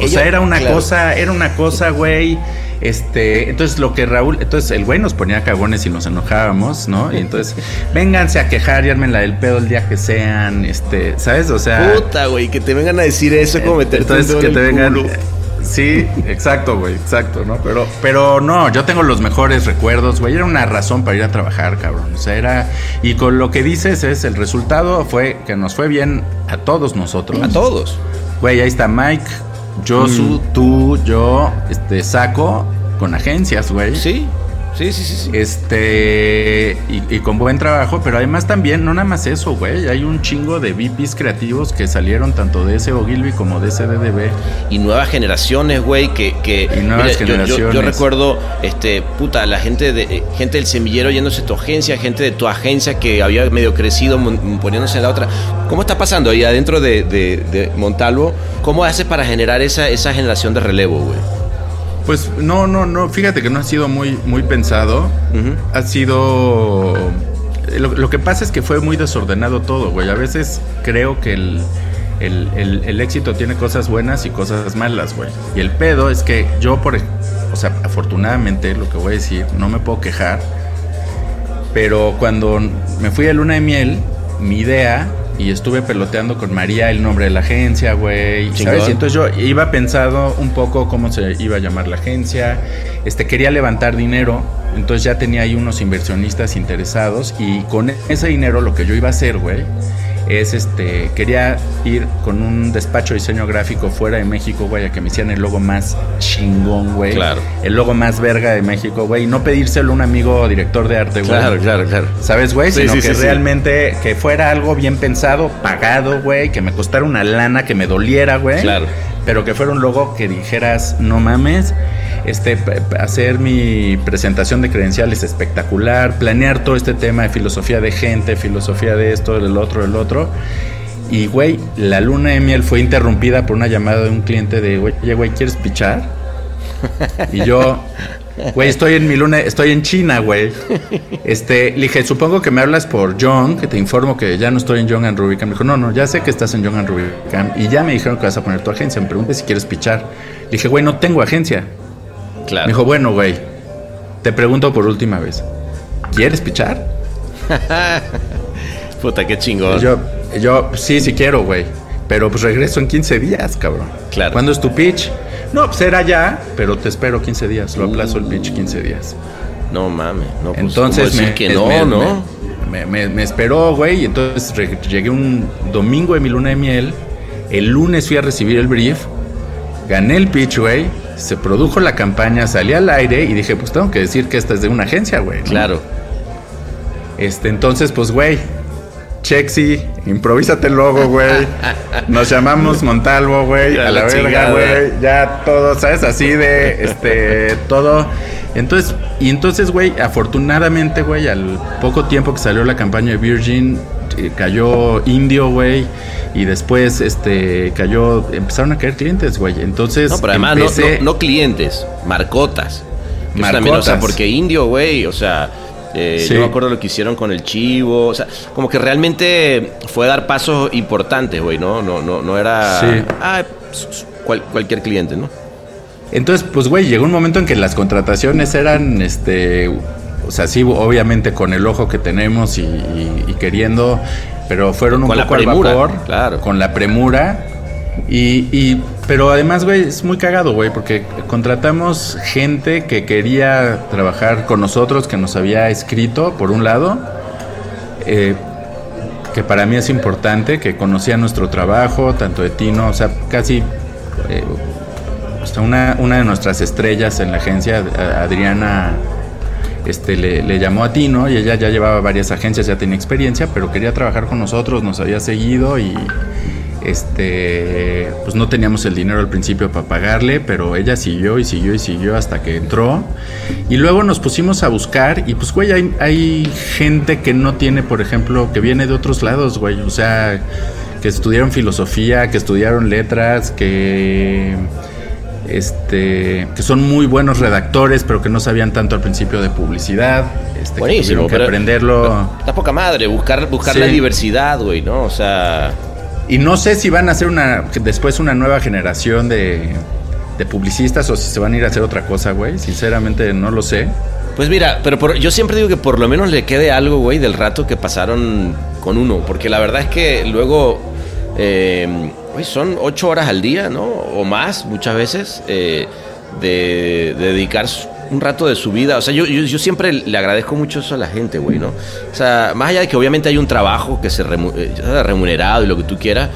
O 0.00 0.08
sea, 0.08 0.26
era 0.26 0.40
una 0.40 0.58
Claro. 0.58 0.74
cosa, 0.76 1.14
era 1.14 1.32
una 1.32 1.54
cosa, 1.54 1.90
güey. 1.90 2.38
Este, 2.80 3.50
entonces 3.50 3.80
lo 3.80 3.92
que 3.92 4.06
Raúl, 4.06 4.38
entonces 4.40 4.70
el 4.70 4.84
güey 4.84 5.00
nos 5.00 5.12
ponía 5.12 5.42
cagones 5.42 5.84
y 5.84 5.90
nos 5.90 6.06
enojábamos, 6.06 6.86
¿no? 6.86 7.12
Y 7.12 7.16
entonces, 7.18 7.56
vénganse 7.94 8.38
a 8.38 8.48
quejar 8.48 8.84
y 8.84 8.94
la 8.94 9.18
del 9.20 9.36
pedo 9.38 9.58
el 9.58 9.68
día 9.68 9.88
que 9.88 9.96
sean, 9.96 10.64
este, 10.64 11.14
¿sabes? 11.18 11.50
O 11.50 11.58
sea, 11.58 11.92
Puta, 11.94 12.26
güey, 12.26 12.48
que 12.48 12.60
te 12.60 12.74
vengan 12.74 12.98
a 13.00 13.02
decir 13.02 13.34
eso 13.34 13.58
es 13.58 13.64
como 13.64 13.78
meterte 13.78 13.98
entonces 14.02 14.32
un 14.34 14.40
que 14.40 14.48
te 14.50 14.60
en 14.60 14.76
vengan. 14.76 14.94
culo. 14.94 15.08
Sí, 15.60 16.06
exacto, 16.28 16.78
güey, 16.78 16.94
exacto, 16.94 17.44
¿no? 17.44 17.56
Pero, 17.56 17.84
pero 18.00 18.40
no, 18.40 18.70
yo 18.72 18.84
tengo 18.84 19.02
los 19.02 19.20
mejores 19.20 19.66
recuerdos, 19.66 20.20
güey. 20.20 20.34
Era 20.34 20.44
una 20.44 20.64
razón 20.64 21.04
para 21.04 21.16
ir 21.16 21.22
a 21.24 21.32
trabajar, 21.32 21.78
cabrón. 21.78 22.12
O 22.14 22.16
sea, 22.16 22.36
era. 22.36 22.70
Y 23.02 23.14
con 23.14 23.38
lo 23.38 23.50
que 23.50 23.64
dices 23.64 24.04
es 24.04 24.22
el 24.22 24.36
resultado 24.36 25.04
fue 25.04 25.38
que 25.48 25.56
nos 25.56 25.74
fue 25.74 25.88
bien 25.88 26.22
a 26.48 26.58
todos 26.58 26.94
nosotros. 26.94 27.42
A 27.42 27.48
todos. 27.48 27.98
Güey, 28.40 28.60
ahí 28.60 28.68
está 28.68 28.86
Mike, 28.86 29.24
Yo, 29.84 30.06
su, 30.06 30.40
tú, 30.52 30.98
yo, 31.04 31.50
este, 31.70 32.02
saco 32.02 32.64
con 32.98 33.14
agencias, 33.14 33.70
güey. 33.70 33.94
Sí, 33.96 34.26
sí, 34.74 34.92
sí, 34.92 35.02
sí. 35.04 35.16
sí. 35.16 35.30
Este, 35.32 36.76
y, 36.88 37.02
y 37.16 37.20
con 37.20 37.38
buen 37.38 37.58
trabajo, 37.58 38.00
pero 38.02 38.16
además 38.18 38.46
también, 38.46 38.84
no 38.84 38.94
nada 38.94 39.04
más 39.06 39.26
eso, 39.26 39.52
güey. 39.56 39.88
Hay 39.88 40.04
un 40.04 40.22
chingo 40.22 40.60
de 40.60 40.72
VPs 40.72 41.14
creativos 41.14 41.72
que 41.72 41.86
salieron 41.86 42.32
tanto 42.32 42.64
de 42.64 42.76
ese 42.76 42.92
Ogilvy 42.92 43.32
como 43.32 43.60
de 43.60 43.68
ese 43.68 43.86
DDB. 43.86 44.30
y 44.70 44.78
nuevas 44.78 45.08
generaciones, 45.08 45.80
güey, 45.82 46.12
que, 46.14 46.34
que 46.42 46.68
Y 46.76 46.80
nuevas 46.80 47.18
yo- 47.18 47.26
yo- 47.26 47.34
Yo, 47.46 47.56
generaciones. 47.56 47.84
recuerdo, 47.94 48.38
este, 48.62 49.02
puta, 49.02 49.44
la 49.46 49.58
gente 49.58 49.92
de 49.92 50.22
gente 50.36 50.58
del 50.58 50.66
semillero 50.66 51.10
yéndose 51.10 51.42
a 51.42 51.46
tu 51.46 51.54
agencia, 51.54 51.96
gente 51.98 52.22
de 52.22 52.30
tu 52.30 52.46
agencia 52.48 52.98
que 52.98 53.22
había 53.22 53.48
medio 53.50 53.74
crecido 53.74 54.18
poniéndose 54.60 54.98
en 54.98 55.02
la 55.02 55.08
otra. 55.10 55.28
¿Cómo 55.68 55.82
está 55.82 55.98
pasando 55.98 56.30
ahí 56.30 56.44
adentro 56.44 56.80
de, 56.80 57.02
de- 57.02 57.44
de 57.50 57.72
Montalvo? 57.76 58.32
¿Cómo 58.62 58.84
haces 58.84 59.06
para 59.06 59.24
generar 59.24 59.60
esa, 59.62 59.88
esa 59.88 60.12
generación 60.14 60.54
de 60.54 60.60
relevo, 60.60 60.98
güey? 61.00 61.18
Pues 62.08 62.30
no, 62.38 62.66
no, 62.66 62.86
no, 62.86 63.08
fíjate 63.10 63.42
que 63.42 63.50
no 63.50 63.60
ha 63.60 63.62
sido 63.62 63.86
muy, 63.86 64.18
muy 64.24 64.42
pensado. 64.42 65.10
Ha 65.74 65.82
sido... 65.82 66.96
Lo, 67.78 67.92
lo 67.92 68.08
que 68.08 68.18
pasa 68.18 68.44
es 68.44 68.50
que 68.50 68.62
fue 68.62 68.80
muy 68.80 68.96
desordenado 68.96 69.60
todo, 69.60 69.90
güey. 69.90 70.08
A 70.08 70.14
veces 70.14 70.62
creo 70.84 71.20
que 71.20 71.34
el, 71.34 71.60
el, 72.18 72.48
el- 72.56 72.84
el 72.84 73.00
éxito 73.02 73.34
tiene 73.34 73.56
cosas 73.56 73.90
buenas 73.90 74.24
y 74.24 74.30
cosas 74.30 74.74
malas, 74.74 75.14
güey. 75.14 75.28
Y 75.54 75.60
el 75.60 75.70
pedo 75.70 76.08
es 76.08 76.22
que 76.22 76.46
yo, 76.60 76.78
por... 76.80 76.96
O 77.52 77.56
sea, 77.56 77.72
afortunadamente, 77.84 78.74
lo 78.74 78.88
que 78.88 78.96
voy 78.96 79.12
a 79.12 79.16
decir, 79.16 79.44
no 79.58 79.68
me 79.68 79.78
puedo 79.78 80.00
quejar. 80.00 80.40
Pero 81.74 82.14
cuando 82.18 82.58
me 83.00 83.10
fui 83.10 83.28
a 83.28 83.34
Luna 83.34 83.54
de 83.54 83.60
Miel, 83.60 83.98
mi 84.40 84.58
idea, 84.60 85.06
y 85.38 85.50
estuve 85.50 85.82
peloteando 85.82 86.36
con 86.36 86.52
María 86.52 86.90
el 86.90 87.02
nombre 87.02 87.26
de 87.26 87.30
la 87.30 87.40
agencia, 87.40 87.92
güey. 87.92 88.54
¿Sabes? 88.56 88.88
Y 88.88 88.90
entonces 88.90 89.12
yo 89.12 89.28
iba 89.40 89.70
pensado 89.70 90.34
un 90.38 90.50
poco 90.50 90.88
cómo 90.88 91.12
se 91.12 91.36
iba 91.38 91.56
a 91.56 91.58
llamar 91.60 91.86
la 91.86 91.96
agencia. 91.96 92.58
Este, 93.04 93.26
quería 93.26 93.52
levantar 93.52 93.96
dinero. 93.96 94.42
Entonces 94.74 95.04
ya 95.04 95.16
tenía 95.18 95.42
ahí 95.42 95.54
unos 95.54 95.80
inversionistas 95.80 96.56
interesados. 96.56 97.36
Y 97.38 97.60
con 97.62 97.90
ese 98.08 98.28
dinero 98.28 98.60
lo 98.60 98.74
que 98.74 98.84
yo 98.84 98.94
iba 98.94 99.06
a 99.06 99.10
hacer, 99.10 99.38
güey, 99.38 99.64
es 100.28 100.54
este. 100.54 101.10
Quería 101.14 101.56
ir 101.84 102.06
con 102.24 102.42
un 102.42 102.72
despacho 102.72 103.14
de 103.14 103.20
diseño 103.20 103.46
gráfico 103.46 103.90
fuera 103.90 104.18
de 104.18 104.24
México, 104.24 104.66
güey, 104.66 104.84
a 104.86 104.92
que 104.92 105.00
me 105.00 105.08
hicieran 105.08 105.32
el 105.32 105.40
logo 105.40 105.60
más 105.60 105.96
chingón, 106.18 106.94
güey. 106.94 107.14
Claro. 107.14 107.40
El 107.62 107.74
logo 107.74 107.94
más 107.94 108.20
verga 108.20 108.52
de 108.52 108.62
México, 108.62 109.06
güey. 109.06 109.24
Y 109.24 109.26
no 109.26 109.42
pedírselo 109.42 109.90
a 109.90 109.94
un 109.94 110.00
amigo 110.00 110.46
director 110.48 110.88
de 110.88 110.98
arte, 110.98 111.20
güey. 111.22 111.32
Claro, 111.32 111.58
claro, 111.58 111.84
claro. 111.86 112.08
¿Sabes, 112.20 112.54
güey? 112.54 112.72
Sí, 112.72 112.82
Sino 112.82 112.94
sí, 112.94 113.00
que 113.00 113.14
sí, 113.14 113.22
realmente 113.22 113.96
que 114.02 114.14
fuera 114.14 114.50
algo 114.50 114.74
bien 114.74 114.96
pensado, 114.96 115.48
pagado, 115.62 116.20
güey, 116.22 116.50
que 116.50 116.60
me 116.60 116.72
costara 116.72 117.04
una 117.04 117.24
lana, 117.24 117.64
que 117.64 117.74
me 117.74 117.86
doliera, 117.86 118.36
güey. 118.36 118.60
Claro. 118.60 118.86
Pero 119.28 119.44
que 119.44 119.52
fuera 119.52 119.72
un 119.72 119.82
logo 119.82 120.14
que 120.14 120.26
dijeras, 120.26 120.96
no 121.00 121.20
mames, 121.20 121.74
este, 122.24 122.56
hacer 122.98 123.38
mi 123.38 123.98
presentación 123.98 124.62
de 124.62 124.70
credenciales 124.70 125.22
espectacular, 125.22 126.18
planear 126.18 126.64
todo 126.64 126.76
este 126.76 126.94
tema 126.94 127.24
de 127.24 127.28
filosofía 127.28 127.82
de 127.82 127.92
gente, 127.92 128.36
filosofía 128.36 128.96
de 128.96 129.12
esto, 129.12 129.38
del 129.38 129.58
otro, 129.58 129.82
del 129.82 129.96
otro. 129.96 130.30
Y, 131.10 131.26
güey, 131.26 131.60
la 131.76 132.00
luna 132.00 132.30
de 132.30 132.40
miel 132.40 132.62
fue 132.62 132.80
interrumpida 132.80 133.44
por 133.44 133.56
una 133.56 133.66
llamada 133.66 134.04
de 134.04 134.08
un 134.08 134.22
cliente 134.22 134.62
de, 134.62 134.78
oye, 134.78 135.12
güey, 135.12 135.28
¿quieres 135.32 135.56
pichar? 135.56 136.04
Y 137.30 137.44
yo, 137.44 137.84
güey, 138.54 138.68
estoy 138.68 138.94
en 138.94 139.08
mi 139.08 139.16
luna, 139.16 139.40
estoy 139.40 139.70
en 139.70 139.82
China, 139.82 140.18
güey. 140.20 140.52
Este, 141.24 141.70
le 141.72 141.82
dije, 141.82 142.04
supongo 142.04 142.40
que 142.40 142.50
me 142.50 142.60
hablas 142.60 142.86
por 142.86 143.16
John, 143.20 143.58
que 143.58 143.66
te 143.66 143.78
informo 143.78 144.16
que 144.16 144.38
ya 144.38 144.50
no 144.50 144.58
estoy 144.58 144.80
en 144.80 144.88
John 144.88 145.04
and 145.04 145.18
Rubicam. 145.18 145.48
Me 145.48 145.54
dijo, 145.54 145.64
no, 145.64 145.76
no, 145.76 145.92
ya 145.92 146.06
sé 146.06 146.22
que 146.22 146.30
estás 146.30 146.54
en 146.54 146.64
John 146.64 146.76
and 146.76 146.88
Rubicam. 146.88 147.52
Y 147.56 147.68
ya 147.68 147.82
me 147.82 147.92
dijeron 147.92 148.18
que 148.18 148.24
vas 148.24 148.36
a 148.36 148.44
poner 148.44 148.62
tu 148.62 148.70
agencia. 148.70 149.00
Me 149.00 149.08
pregunté 149.08 149.34
si 149.34 149.44
quieres 149.44 149.64
pichar. 149.64 150.04
Le 150.44 150.50
dije, 150.52 150.68
güey, 150.68 150.82
no 150.84 150.96
tengo 150.96 151.22
agencia. 151.22 151.64
Claro. 152.46 152.66
Me 152.66 152.72
dijo, 152.72 152.84
bueno, 152.84 153.12
güey, 153.12 153.34
te 154.22 154.32
pregunto 154.32 154.72
por 154.72 154.86
última 154.86 155.18
vez. 155.18 155.42
¿Quieres 156.14 156.40
pichar? 156.40 156.86
Puta, 159.02 159.26
qué 159.26 159.38
chingón. 159.38 159.78
Yo, 159.80 159.98
yo, 160.40 160.70
sí, 160.74 161.00
sí 161.00 161.14
quiero, 161.14 161.44
güey. 161.44 161.64
Pero 162.08 162.30
pues 162.30 162.42
regreso 162.42 162.80
en 162.80 162.88
15 162.88 163.18
días, 163.18 163.56
cabrón. 163.56 163.88
Claro. 164.10 164.32
¿Cuándo 164.32 164.50
es 164.50 164.60
tu 164.60 164.74
pitch? 164.74 165.10
No, 165.52 165.66
pues 165.66 165.80
era 165.80 166.02
ya, 166.02 166.40
pero 166.56 166.76
te 166.76 166.88
espero 166.88 167.22
15 167.22 167.48
días. 167.48 167.76
Lo 167.76 167.86
aplazo 167.86 168.18
el 168.18 168.24
pitch 168.24 168.52
15 168.52 168.82
días. 168.82 169.16
No 169.72 169.88
mames, 169.88 170.26
no 170.42 170.50
pues, 170.52 170.60
Entonces 170.60 171.04
¿cómo 171.10 171.10
decir 171.16 171.28
me, 171.28 171.34
que 171.34 171.48
no, 171.54 171.66
me- 171.66 171.84
¿no? 171.84 172.22
Me, 172.70 172.84
me- 172.86 173.08
me 173.08 173.22
esperó, 173.22 173.74
güey, 173.74 174.02
y 174.02 174.04
entonces 174.04 174.52
llegué 174.88 175.08
un 175.10 175.48
domingo 175.72 176.14
de 176.14 176.20
mi 176.20 176.28
luna 176.28 176.50
de 176.50 176.56
miel. 176.56 176.94
El 177.50 177.66
lunes 177.68 178.08
fui 178.08 178.16
a 178.18 178.20
recibir 178.20 178.58
el 178.58 178.66
brief. 178.66 178.98
Gané 179.88 180.16
el 180.16 180.28
pitch, 180.28 180.58
güey. 180.58 180.86
Se 181.16 181.36
produjo 181.36 181.80
la 181.80 181.94
campaña, 181.94 182.46
salí 182.46 182.74
al 182.74 182.88
aire 182.90 183.24
y 183.24 183.32
dije, 183.32 183.56
pues 183.56 183.72
tengo 183.72 183.90
que 183.90 184.00
decir 184.00 184.28
que 184.28 184.36
esta 184.36 184.52
es 184.54 184.60
de 184.60 184.68
una 184.68 184.84
agencia, 184.84 185.18
güey. 185.20 185.38
¿no? 185.40 185.44
Claro. 185.46 185.80
Este, 187.16 187.48
entonces, 187.48 187.90
pues, 187.90 188.10
güey, 188.12 188.38
Chexi, 189.22 189.82
improvísate 190.06 190.68
el 190.68 190.74
logo, 190.74 191.06
güey. 191.08 191.46
Nos 192.08 192.30
llamamos 192.30 192.82
Montalvo, 192.82 193.44
güey, 193.44 193.76
a 193.76 193.84
la 193.84 193.90
la 193.90 194.04
verga, 194.04 194.50
güey. 194.52 195.00
Ya 195.02 195.42
todo, 195.44 195.74
¿sabes? 195.78 196.02
Así 196.04 196.28
de, 196.28 196.84
este, 196.84 197.56
todo. 197.68 198.06
Entonces, 198.54 198.94
y 199.20 199.28
entonces, 199.28 199.70
güey, 199.70 199.92
afortunadamente, 200.00 201.02
güey, 201.02 201.28
al 201.28 201.58
poco 201.80 202.06
tiempo 202.06 202.32
que 202.32 202.40
salió 202.40 202.64
la 202.64 202.76
campaña 202.76 203.10
de 203.12 203.16
Virgin, 203.18 203.78
eh, 204.16 204.30
cayó 204.34 205.02
Indio, 205.06 205.48
güey. 205.50 205.86
Y 206.34 206.44
después, 206.44 207.00
este, 207.00 207.72
cayó, 207.76 208.24
empezaron 208.32 208.72
a 208.72 208.78
caer 208.78 208.96
clientes, 208.96 209.38
güey. 209.38 209.60
Entonces, 209.60 210.10
No, 210.10 210.18
pero 210.18 210.32
además 210.32 210.56
no, 210.56 210.64
empecé- 210.64 210.98
no- 211.00 211.12
no 211.12 211.18
clientes, 211.18 211.86
marcotas. 212.06 212.84
Eso 213.34 213.42
también, 213.52 213.76
o 213.76 213.82
sea, 213.82 213.94
Marcotas. 213.94 213.98
porque 214.00 214.26
indio, 214.26 214.66
güey, 214.66 215.04
o 215.06 215.12
sea, 215.12 215.50
eh, 215.94 216.24
Sí. 216.26 216.34
yo 216.34 216.40
me 216.40 216.46
acuerdo 216.46 216.68
lo 216.68 216.78
que 216.78 216.86
hicieron 216.88 217.16
con 217.16 217.32
el 217.32 217.42
chivo, 217.42 218.08
o 218.08 218.14
sea, 218.14 218.26
como 218.54 218.68
que 218.68 218.78
realmente 218.78 219.72
fue 219.86 220.06
dar 220.06 220.26
pasos 220.26 220.70
importantes, 220.72 221.40
güey, 221.40 221.58
¿no? 221.58 221.82
No, 221.82 222.02
no, 222.02 222.22
no 222.22 222.38
era 222.38 222.80
Sí. 222.80 222.86
ah, 223.20 223.42
cual- 224.24 224.42
cualquier 224.52 224.82
cliente, 224.82 225.16
¿no? 225.16 225.28
Entonces, 226.12 226.46
pues, 226.52 226.68
güey, 226.68 226.86
llegó 226.86 227.04
un 227.04 227.12
momento 227.12 227.38
en 227.38 227.46
que 227.46 227.54
las 227.56 227.74
contrataciones 227.74 228.54
eran, 228.54 229.02
este, 229.02 229.68
o 229.68 230.30
sea, 230.30 230.46
sí, 230.46 230.62
obviamente 230.62 231.32
con 231.34 231.52
el 231.52 231.66
ojo 231.66 231.86
que 231.88 231.98
tenemos 231.98 232.56
y, 232.58 232.62
y- 232.62 233.24
y 233.28 233.34
queriendo, 233.34 234.00
pero 234.48 234.72
fueron 234.72 235.02
un 235.02 235.08
Con 235.08 235.18
la 235.18 235.24
poco 235.24 235.34
al 235.34 235.44
premura, 235.44 235.74
vapor, 235.74 235.90
claro. 236.06 236.40
con 236.40 236.58
la 236.58 236.72
premura. 236.72 237.44
Y, 238.08 238.46
y- 238.56 238.80
pero 239.08 239.30
además, 239.30 239.64
güey, 239.64 239.88
es 239.88 240.04
muy 240.04 240.18
cagado, 240.18 240.52
güey, 240.52 240.68
porque 240.68 241.02
contratamos 241.28 242.18
gente 242.24 242.84
que 242.84 243.06
quería 243.06 243.86
trabajar 243.90 244.44
con 244.44 244.60
nosotros, 244.60 245.08
que 245.08 245.16
nos 245.16 245.34
había 245.34 245.70
escrito, 245.70 246.34
por 246.34 246.50
un 246.50 246.62
lado, 246.62 246.98
eh, 248.04 248.34
que 249.34 249.42
para 249.42 249.64
mí 249.64 249.76
es 249.76 249.88
importante, 249.88 250.60
que 250.60 250.76
conocía 250.76 251.16
nuestro 251.16 251.48
trabajo, 251.48 252.14
tanto 252.14 252.42
de 252.42 252.50
Tino, 252.50 252.88
o 252.88 252.92
sea, 252.92 253.10
casi 253.30 253.62
eh, 254.28 254.44
sea, 255.46 255.62
una, 255.62 255.96
una 255.98 256.18
de 256.18 256.24
nuestras 256.24 256.60
estrellas 256.60 257.18
en 257.20 257.30
la 257.30 257.38
agencia, 257.38 257.82
Adriana, 258.22 258.92
este, 259.86 260.16
le, 260.16 260.42
le 260.42 260.58
llamó 260.58 260.84
a 260.84 260.92
Tino 260.92 261.30
y 261.30 261.38
ella 261.38 261.54
ya 261.54 261.70
llevaba 261.70 262.02
varias 262.02 262.30
agencias, 262.30 262.66
ya 262.66 262.76
tenía 262.76 262.96
experiencia, 262.96 263.48
pero 263.54 263.72
quería 263.72 263.94
trabajar 263.94 264.26
con 264.26 264.38
nosotros, 264.38 264.82
nos 264.82 265.00
había 265.00 265.18
seguido 265.18 265.78
y 265.78 265.96
este, 266.84 268.08
pues 268.24 268.34
no 268.34 268.48
teníamos 268.48 268.84
el 268.84 268.94
dinero 268.94 269.20
al 269.20 269.28
principio 269.28 269.70
para 269.70 269.86
pagarle, 269.86 270.40
pero 270.40 270.76
ella 270.76 270.96
siguió 270.96 271.38
y 271.38 271.44
siguió 271.44 271.74
y 271.74 271.78
siguió 271.78 272.16
hasta 272.16 272.42
que 272.42 272.56
entró. 272.56 273.04
Y 273.68 273.76
luego 273.76 274.02
nos 274.02 274.20
pusimos 274.20 274.62
a 274.62 274.68
buscar 274.68 275.24
y 275.26 275.34
pues, 275.34 275.52
güey, 275.52 275.72
hay, 275.72 275.94
hay 276.00 276.50
gente 276.76 277.20
que 277.20 277.34
no 277.34 277.54
tiene, 277.54 277.82
por 277.82 278.00
ejemplo, 278.00 278.50
que 278.52 278.60
viene 278.60 278.86
de 278.86 278.94
otros 278.94 279.22
lados, 279.22 279.58
güey, 279.58 279.80
o 279.80 279.90
sea, 279.90 280.40
que 281.02 281.08
estudiaron 281.08 281.52
filosofía, 281.52 282.30
que 282.30 282.36
estudiaron 282.38 282.88
letras, 282.90 283.50
que 283.52 284.56
este, 285.48 286.46
que 286.54 286.62
son 286.62 286.82
muy 286.82 287.06
buenos 287.06 287.38
redactores, 287.38 288.04
pero 288.04 288.20
que 288.20 288.28
no 288.28 288.38
sabían 288.40 288.72
tanto 288.72 288.94
al 288.96 289.00
principio 289.00 289.40
de 289.40 289.48
publicidad. 289.50 290.24
Este, 290.60 290.74
que 290.74 290.80
Buenísimo, 290.80 291.22
tuvieron 291.22 291.26
que 291.28 291.32
pero- 291.32 291.44
aprenderlo. 291.44 292.30
Está 292.40 292.54
poca 292.54 292.72
madre, 292.72 293.06
buscar, 293.06 293.48
buscar 293.48 293.74
Sí. 293.74 293.80
la 293.80 293.86
diversidad, 293.86 294.60
güey, 294.60 294.82
¿no? 294.82 295.04
O 295.04 295.10
sea, 295.10 295.72
Y 296.28 296.38
no 296.38 296.56
sé 296.56 296.74
si 296.74 296.90
van 296.90 297.08
a 297.08 297.12
hacer 297.12 297.28
una 297.28 297.64
después 297.80 298.20
una 298.20 298.34
nueva 298.34 298.60
generación 298.60 299.28
de, 299.28 299.70
de 300.36 300.46
publicistas 300.46 301.08
o 301.10 301.16
si 301.16 301.30
se 301.30 301.40
van 301.40 301.54
a 301.54 301.56
ir 301.56 301.64
a 301.64 301.68
hacer 301.68 301.82
otra 301.82 302.06
cosa, 302.06 302.32
güey. 302.32 302.58
Sinceramente 302.58 303.32
no 303.32 303.50
lo 303.50 303.62
sé. 303.62 303.88
Pues 304.36 304.48
mira, 304.48 304.80
pero 304.84 304.98
por- 304.98 305.14
yo 305.16 305.30
siempre 305.30 305.56
digo 305.56 305.68
que 305.68 305.76
por 305.76 305.98
lo 305.98 306.06
menos 306.08 306.30
le 306.30 306.44
quede 306.44 306.70
algo, 306.70 306.98
güey, 306.98 307.18
del 307.18 307.32
rato 307.34 307.66
que 307.66 307.76
pasaron 307.76 308.54
con 308.80 308.98
uno. 308.98 309.24
Porque 309.26 309.48
la 309.48 309.58
verdad 309.58 309.80
es 309.82 309.88
que 309.88 310.24
luego, 310.26 310.80
eh, 311.38 312.12
son 312.42 312.76
ocho 312.80 313.08
horas 313.08 313.28
al 313.28 313.40
día, 313.42 313.68
¿no? 313.68 313.84
O 313.84 314.24
más, 314.24 314.64
muchas 314.66 314.94
veces, 314.94 315.42
eh, 315.48 315.88
de, 316.40 317.16
de 317.18 317.32
dedicar 317.32 317.66
un 318.10 318.20
rato 318.20 318.46
de 318.46 318.54
su 318.54 318.72
vida. 318.72 318.96
O 318.96 319.00
sea, 319.00 319.12
yo, 319.14 319.24
siempre 319.58 319.92
le 319.92 320.16
agradezco 320.18 320.54
mucho 320.56 320.80
eso 320.80 320.94
a 320.94 320.98
la 320.98 321.06
gente, 321.08 321.38
güey, 321.38 321.58
¿no? 321.58 321.68
O 321.68 322.14
sea, 322.14 322.52
más 322.54 322.70
allá 322.70 322.80
de 322.80 322.88
que 322.88 322.96
obviamente 322.96 323.28
hay 323.28 323.36
un 323.38 323.46
trabajo 323.46 324.00
que 324.00 324.10
se 324.10 324.22
eh, 324.22 325.02
remunerado 325.02 325.64
y 325.64 325.66
lo 325.66 325.76
que 325.76 325.84
tú 325.84 325.98
quieras, 325.98 326.28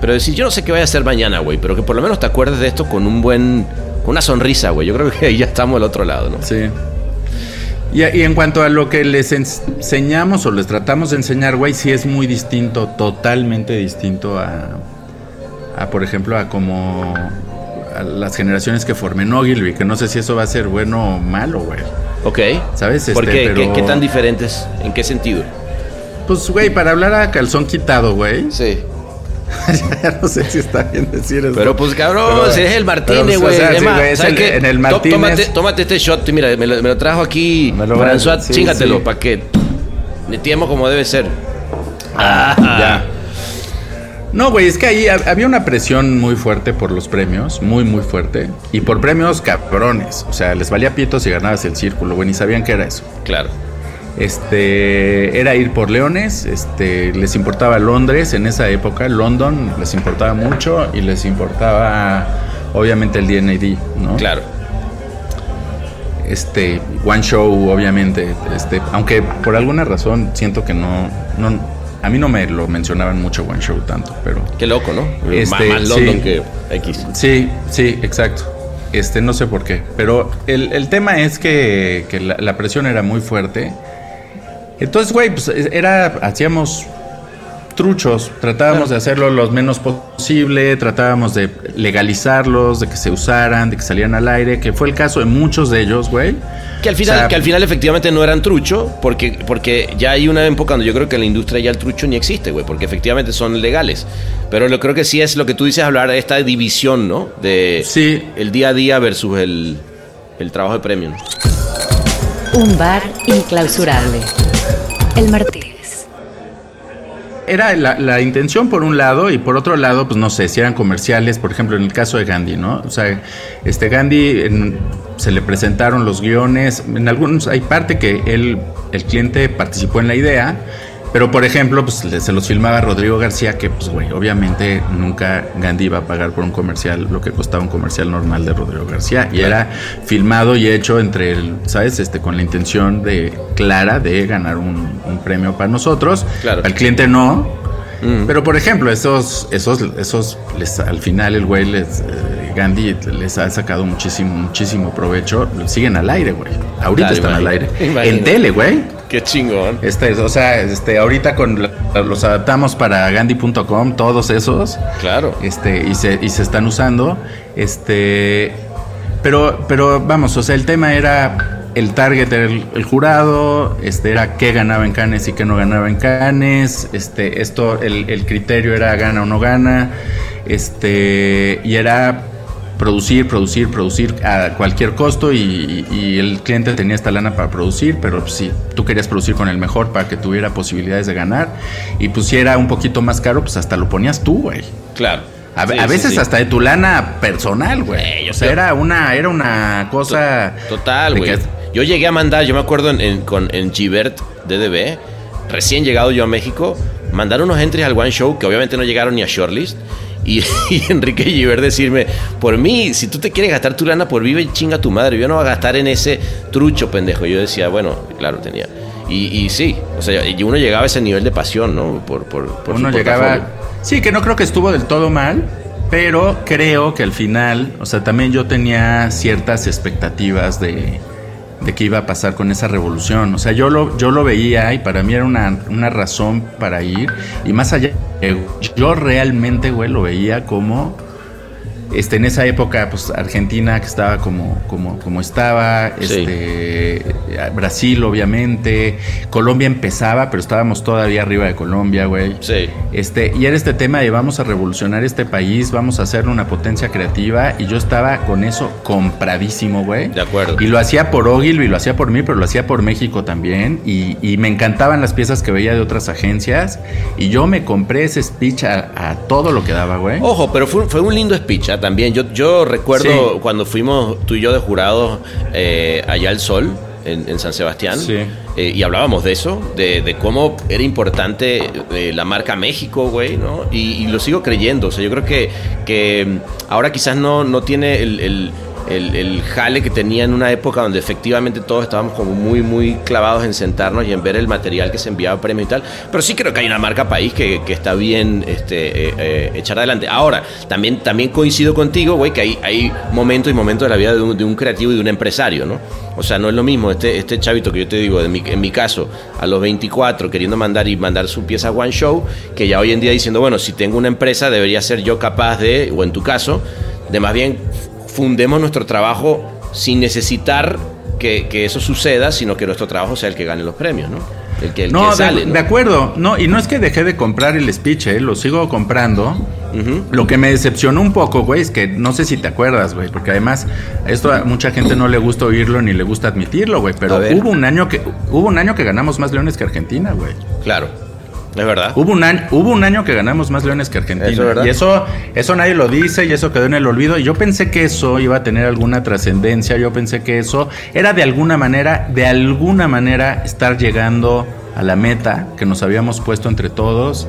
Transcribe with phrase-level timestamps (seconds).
[0.00, 2.02] Pero decir, yo no sé qué voy a hacer mañana, güey, pero que por lo
[2.02, 3.66] menos te acuerdes de esto con un buen.
[4.02, 4.86] con una sonrisa, güey.
[4.86, 6.38] Yo creo que ahí ya estamos al otro lado, ¿no?
[6.40, 6.68] Sí.
[7.92, 11.56] Y, y en cuanto a lo que les ens- enseñamos o les tratamos de enseñar,
[11.56, 14.78] güey, sí es muy distinto, totalmente distinto a,
[15.76, 17.14] a por ejemplo, a como
[17.98, 21.16] a las generaciones que formen Ogilvy, que no sé si eso va a ser bueno
[21.16, 21.80] o malo, güey.
[22.24, 22.38] Ok.
[22.74, 23.08] ¿Sabes?
[23.10, 23.48] ¿Por Este, qué?
[23.48, 24.66] ¿Qué, pero- qué tan diferentes?
[24.82, 25.42] ¿En qué sentido?
[26.26, 28.46] Pues, güey, para hablar a calzón quitado, güey.
[28.50, 28.80] Sí.
[30.02, 31.54] ya no sé si está bien decir eso.
[31.56, 33.56] Pero pues cabrón, Pero- si es el Martínez, pues, o güey.
[33.56, 34.56] sea, sí, güey, es ¿sabes el- qué?
[34.56, 37.86] en el Martínez- Tómate, tómate este shot mira, me lo, me lo trajo aquí Me
[37.86, 39.02] lo a- François, sí, chíngatelo sí.
[39.04, 39.42] para que
[40.28, 41.24] netiemos como debe ser.
[42.16, 43.04] Ah, ya.
[44.32, 47.84] No, güey, es que ahí hab- había una presión muy fuerte por los premios, muy,
[47.84, 48.48] muy fuerte.
[48.72, 50.26] Y por premios cabrones.
[50.28, 53.04] O sea, les valía pito si ganabas el círculo, güey, ni sabían qué era eso.
[53.24, 53.48] Claro.
[54.18, 60.34] Este, era ir por leones, este, les importaba Londres en esa época, London les importaba
[60.34, 62.26] mucho y les importaba,
[62.74, 64.16] obviamente, el DNAD, ¿no?
[64.16, 64.42] Claro.
[66.28, 71.08] este one show obviamente este aunque por alguna razón siento que no
[71.38, 71.58] no
[72.02, 75.06] a mí no me lo mencionaban mucho one show tanto pero Qué loco, ¿no?
[75.32, 76.20] Este, más London sí.
[76.20, 77.06] que X.
[77.14, 78.44] sí sí exacto
[78.92, 82.86] este no sé por qué pero el, el tema es que, que la, la presión
[82.86, 83.72] era muy fuerte
[84.80, 86.86] entonces güey pues era hacíamos
[87.78, 93.76] truchos tratábamos de hacerlo lo menos posible tratábamos de legalizarlos de que se usaran de
[93.76, 96.34] que salieran al aire que fue el caso de muchos de ellos güey
[96.82, 100.10] Que al final, O sea, que al final efectivamente no eran trucho, porque, porque ya
[100.12, 102.50] hay una época donde yo creo que en la industria ya el trucho ni existe,
[102.52, 104.06] güey, porque efectivamente son legales.
[104.50, 107.30] Pero lo creo que sí es lo que tú dices hablar de esta división, ¿no?
[107.42, 108.22] De Sí.
[108.36, 109.76] el día a día versus el,
[110.38, 111.12] el trabajo de premio.
[112.54, 114.20] Un bar inclausurable.
[115.16, 115.67] El Martínez.
[117.48, 120.60] Era la, la intención por un lado y por otro lado, pues no sé, si
[120.60, 122.82] eran comerciales, por ejemplo, en el caso de Gandhi, ¿no?
[122.86, 123.20] O sea,
[123.64, 124.78] este Gandhi en-
[125.16, 128.58] se le presentaron los guiones, en algunos hay parte que él,
[128.92, 130.56] el cliente participó en la idea,
[131.12, 135.84] pero por ejemplo, pues se los filmaba Rodrigo García, que pues güey, obviamente nunca Gandhi
[135.86, 139.28] iba a pagar por un comercial lo que costaba un comercial normal de Rodrigo García
[139.32, 139.70] y era
[140.04, 141.98] filmado y hecho entre el, ¿sabes?
[141.98, 146.26] Este con la intención de clara de ganar un, un premio para nosotros.
[146.42, 146.62] Claro.
[146.64, 147.56] Al cliente no.
[148.28, 153.38] Pero por ejemplo, esos, esos, esos, les- al final el güey les, eh, Gandhi les
[153.38, 155.48] ha sacado muchísimo, muchísimo provecho.
[155.66, 156.52] Siguen al aire, güey.
[156.80, 157.68] Ahorita Claro, están al aire.
[157.80, 158.16] Imagino.
[158.18, 158.82] En tele, güey.
[159.08, 159.78] Qué chingón.
[159.82, 164.78] Este, o sea, este, ahorita con los adaptamos para Gandhi.com, todos esos.
[165.00, 165.34] Claro.
[165.42, 167.16] Este, y se, y se están usando.
[167.56, 168.52] Este.
[169.22, 171.54] Pero, pero vamos, o sea, el tema era.
[171.74, 175.54] El target era el, el jurado, este era qué ganaba en Canes y qué no
[175.54, 179.90] ganaba en Canes, este, esto, el, el criterio era gana o no gana,
[180.46, 182.22] este, y era
[182.78, 187.98] producir, producir, producir a cualquier costo y, y el cliente tenía esta lana para producir,
[188.00, 191.48] pero pues, sí, tú querías producir con el mejor para que tuviera posibilidades de ganar
[191.98, 194.62] y pues si era un poquito más caro, pues hasta lo ponías tú, güey.
[194.94, 195.22] Claro.
[195.56, 196.18] A, Sí, a sí, veces sí.
[196.18, 198.30] hasta de tu lana personal, güey.
[198.30, 200.54] O sea, era una, era una cosa.
[200.68, 201.32] Total, güey.
[201.32, 201.38] que-
[201.74, 204.98] Yo llegué a mandar, yo me acuerdo en, en, con, en Givert DDB,
[205.50, 206.78] recién llegado yo a México,
[207.12, 209.76] mandar unos entries al One Show que obviamente no llegaron ni a Shortlist.
[210.24, 212.06] Y, y Enrique Givert decirme,
[212.40, 215.18] por mí, si tú te quieres gastar tu lana por vive, chinga tu madre.
[215.18, 217.26] Yo no voy a gastar en ese trucho, pendejo.
[217.26, 218.68] Yo decía, bueno, claro, tenía.
[219.08, 222.04] Y, y sí, o sea, y uno llegaba a ese nivel de pasión, ¿no?
[222.04, 223.48] Por, por, por su uno llegaba.
[223.82, 225.44] Sí, que no creo que estuvo del todo mal,
[225.90, 231.00] pero creo que al final, o sea, también yo tenía ciertas expectativas de,
[231.74, 233.34] qué iba a pasar con esa revolución.
[233.34, 236.82] O sea, yo lo, yo lo veía y para mí era una, una razón para
[236.82, 237.10] ir.
[237.44, 237.90] Y más allá,
[238.76, 240.96] yo realmente, güey, lo veía como.
[241.94, 246.04] Este, en esa época, pues Argentina que estaba como, como, como estaba, Sí.
[246.26, 247.02] este,
[247.54, 248.98] Brasil obviamente,
[249.30, 252.36] Colombia empezaba, pero estábamos todavía arriba de Colombia, güey.
[252.40, 252.68] Sí.
[252.92, 256.46] Este, y era este tema de vamos a revolucionar este país, vamos a hacerle una
[256.46, 260.08] potencia creativa, y yo estaba con eso compradísimo, güey.
[260.08, 260.56] De acuerdo.
[260.60, 263.80] Y lo hacía por Ogilvy, lo hacía por mí, pero lo hacía por México también,
[263.84, 266.78] y, y me encantaban las piezas que veía de otras agencias,
[267.16, 270.18] y yo me compré ese speech a, a todo lo que daba, güey.
[270.22, 272.12] Ojo, pero fue, fue un lindo speech también.
[272.14, 273.38] Yo, yo recuerdo Sí.
[273.40, 275.18] cuando fuimos tú y yo de jurados
[275.52, 276.70] eh, allá al Sol,
[277.04, 278.16] en, en San Sebastián, Sí.
[278.56, 281.62] eh, y hablábamos de eso, de, de cómo era importante
[281.92, 283.64] eh, la marca México, güey, ¿no?
[283.72, 284.88] Y, y lo sigo creyendo.
[284.88, 285.50] O sea, yo creo que,
[285.86, 288.52] que ahora quizás no, no tiene el, el-
[288.90, 292.94] el, el jale que tenía en una época donde efectivamente todos estábamos como muy, muy
[293.04, 295.82] clavados en sentarnos y en ver el material que se enviaba premio y tal.
[296.10, 299.52] Pero sí creo que hay una marca país que, que está bien este, eh, eh,
[299.54, 300.08] echar adelante.
[300.08, 304.14] Ahora, también, también coincido contigo, güey, que hay, hay momentos y momentos de la vida
[304.14, 305.78] de un, de un creativo y de un empresario, ¿no?
[306.16, 308.42] O sea, no es lo mismo este, este chavito que yo te digo, en mi,
[308.44, 309.08] en mi caso,
[309.38, 312.24] a los 24 queriendo mandar y mandar su pieza One Show,
[312.56, 315.58] que ya hoy en día diciendo, bueno, si tengo una empresa debería ser yo capaz
[315.58, 316.60] de, o en tu caso,
[317.10, 317.58] de más bien
[318.08, 320.78] fundemos nuestro trabajo sin necesitar
[321.18, 324.18] que, que eso suceda, sino que nuestro trabajo sea el que gane los premios, ¿no?
[324.62, 325.52] El que, el No, que de, sale, ¿no?
[325.52, 326.14] de acuerdo.
[326.16, 329.36] No, y no es que dejé de comprar el speech, eh, lo sigo comprando.
[330.10, 333.10] Lo que me decepcionó un poco, güey, es que no sé si te acuerdas, güey,
[333.10, 333.66] porque además
[334.06, 337.50] esto a mucha gente no le gusta oírlo ni le gusta admitirlo, güey, pero hubo
[337.50, 338.00] un año que
[338.30, 340.32] hubo un año que ganamos más leones que Argentina, güey.
[340.64, 340.88] Claro,
[341.56, 341.92] es verdad.
[341.96, 344.30] Hubo un año, hubo un año que ganamos más leones que Argentina.
[344.30, 344.64] Eso es verdad.
[344.64, 347.18] y eso, eso nadie lo dice y eso quedó en el olvido.
[347.18, 349.76] Y yo pensé que eso iba a tener alguna trascendencia.
[349.76, 354.46] Yo pensé que eso era de alguna manera, de alguna manera, estar llegando
[354.76, 357.28] a la meta que nos habíamos puesto entre todos.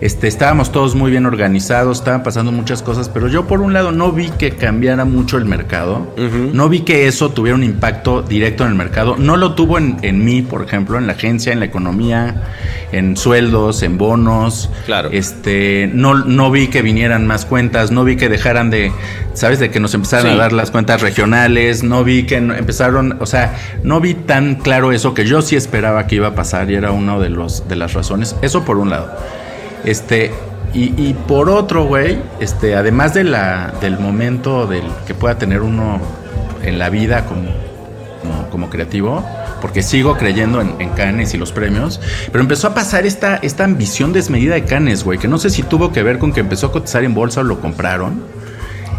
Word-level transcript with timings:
Este, 0.00 0.28
estábamos 0.28 0.72
todos 0.72 0.94
muy 0.94 1.10
bien 1.10 1.26
organizados, 1.26 1.98
estaban 1.98 2.22
pasando 2.22 2.52
muchas 2.52 2.82
cosas, 2.82 3.10
pero 3.10 3.28
yo 3.28 3.46
por 3.46 3.60
un 3.60 3.74
lado 3.74 3.92
no 3.92 4.12
vi 4.12 4.30
que 4.30 4.52
cambiara 4.52 5.04
mucho 5.04 5.36
el 5.36 5.44
mercado, 5.44 6.14
no 6.54 6.70
vi 6.70 6.80
que 6.80 7.06
eso 7.06 7.30
tuviera 7.32 7.54
un 7.54 7.62
impacto 7.64 8.22
directo 8.22 8.64
en 8.64 8.70
el 8.70 8.76
mercado, 8.76 9.16
no 9.18 9.36
lo 9.36 9.54
tuvo 9.54 9.76
en, 9.76 9.98
en 10.00 10.24
mí, 10.24 10.40
por 10.40 10.62
ejemplo, 10.62 10.96
en 10.96 11.06
la 11.06 11.12
agencia, 11.12 11.52
en 11.52 11.58
la 11.58 11.66
economía, 11.66 12.44
en 12.92 13.14
sueldos, 13.18 13.82
en 13.82 13.98
bonos, 13.98 14.70
Claro. 14.86 15.10
este, 15.12 15.90
no, 15.92 16.14
no 16.14 16.50
vi 16.50 16.68
que 16.68 16.80
vinieran 16.80 17.26
más 17.26 17.44
cuentas, 17.44 17.90
no 17.90 18.02
vi 18.04 18.16
que 18.16 18.30
dejaran 18.30 18.70
de, 18.70 18.92
¿sabes? 19.34 19.58
De 19.58 19.70
que 19.70 19.80
nos 19.80 19.92
empezaran 19.92 20.28
Sí. 20.28 20.32
a 20.32 20.36
dar 20.36 20.52
las 20.54 20.70
cuentas 20.70 21.02
regionales, 21.02 21.82
no 21.82 22.04
vi 22.04 22.22
que 22.24 22.36
empezaron, 22.36 23.18
o 23.20 23.26
sea, 23.26 23.54
no 23.84 24.00
vi 24.00 24.14
tan 24.14 24.54
claro 24.54 24.92
eso 24.92 25.12
que 25.12 25.26
yo 25.26 25.42
sí 25.42 25.56
esperaba 25.56 26.06
que 26.06 26.14
iba 26.16 26.28
a 26.28 26.34
pasar 26.34 26.70
y 26.70 26.74
era 26.74 26.90
una 26.90 27.18
de, 27.18 27.28
los, 27.28 27.68
de 27.68 27.76
las 27.76 27.92
razones. 27.92 28.34
Eso 28.40 28.64
por 28.64 28.78
un 28.78 28.88
lado. 28.88 29.14
Este, 29.84 30.32
y, 30.72 30.94
y 30.96 31.14
por 31.14 31.50
otro, 31.50 31.84
güey, 31.84 32.18
este, 32.38 32.76
además 32.76 33.14
de 33.14 33.24
la, 33.24 33.72
del 33.80 33.98
momento 33.98 34.66
del 34.66 34.84
que 35.06 35.14
pueda 35.14 35.36
tener 35.36 35.62
uno 35.62 36.00
en 36.62 36.78
la 36.78 36.90
vida 36.90 37.24
como, 37.26 37.50
como, 38.50 38.70
creativo, 38.70 39.24
porque 39.60 39.82
sigo 39.82 40.16
creyendo 40.16 40.60
en, 40.60 40.80
en 40.80 40.90
Cannes 40.90 41.34
y 41.34 41.38
los 41.38 41.52
premios, 41.52 42.00
pero 42.30 42.42
empezó 42.42 42.68
a 42.68 42.74
pasar 42.74 43.06
esta, 43.06 43.36
esta 43.36 43.64
ambición 43.64 44.12
desmedida 44.12 44.54
de 44.54 44.64
Cannes, 44.64 45.02
güey, 45.02 45.18
que 45.18 45.28
no 45.28 45.38
sé 45.38 45.50
si 45.50 45.62
tuvo 45.62 45.92
que 45.92 46.02
ver 46.02 46.18
con 46.18 46.32
que 46.32 46.40
empezó 46.40 46.68
a 46.68 46.72
cotizar 46.72 47.02
en 47.02 47.14
bolsa 47.14 47.40
o 47.40 47.44
lo 47.44 47.60
compraron. 47.60 48.22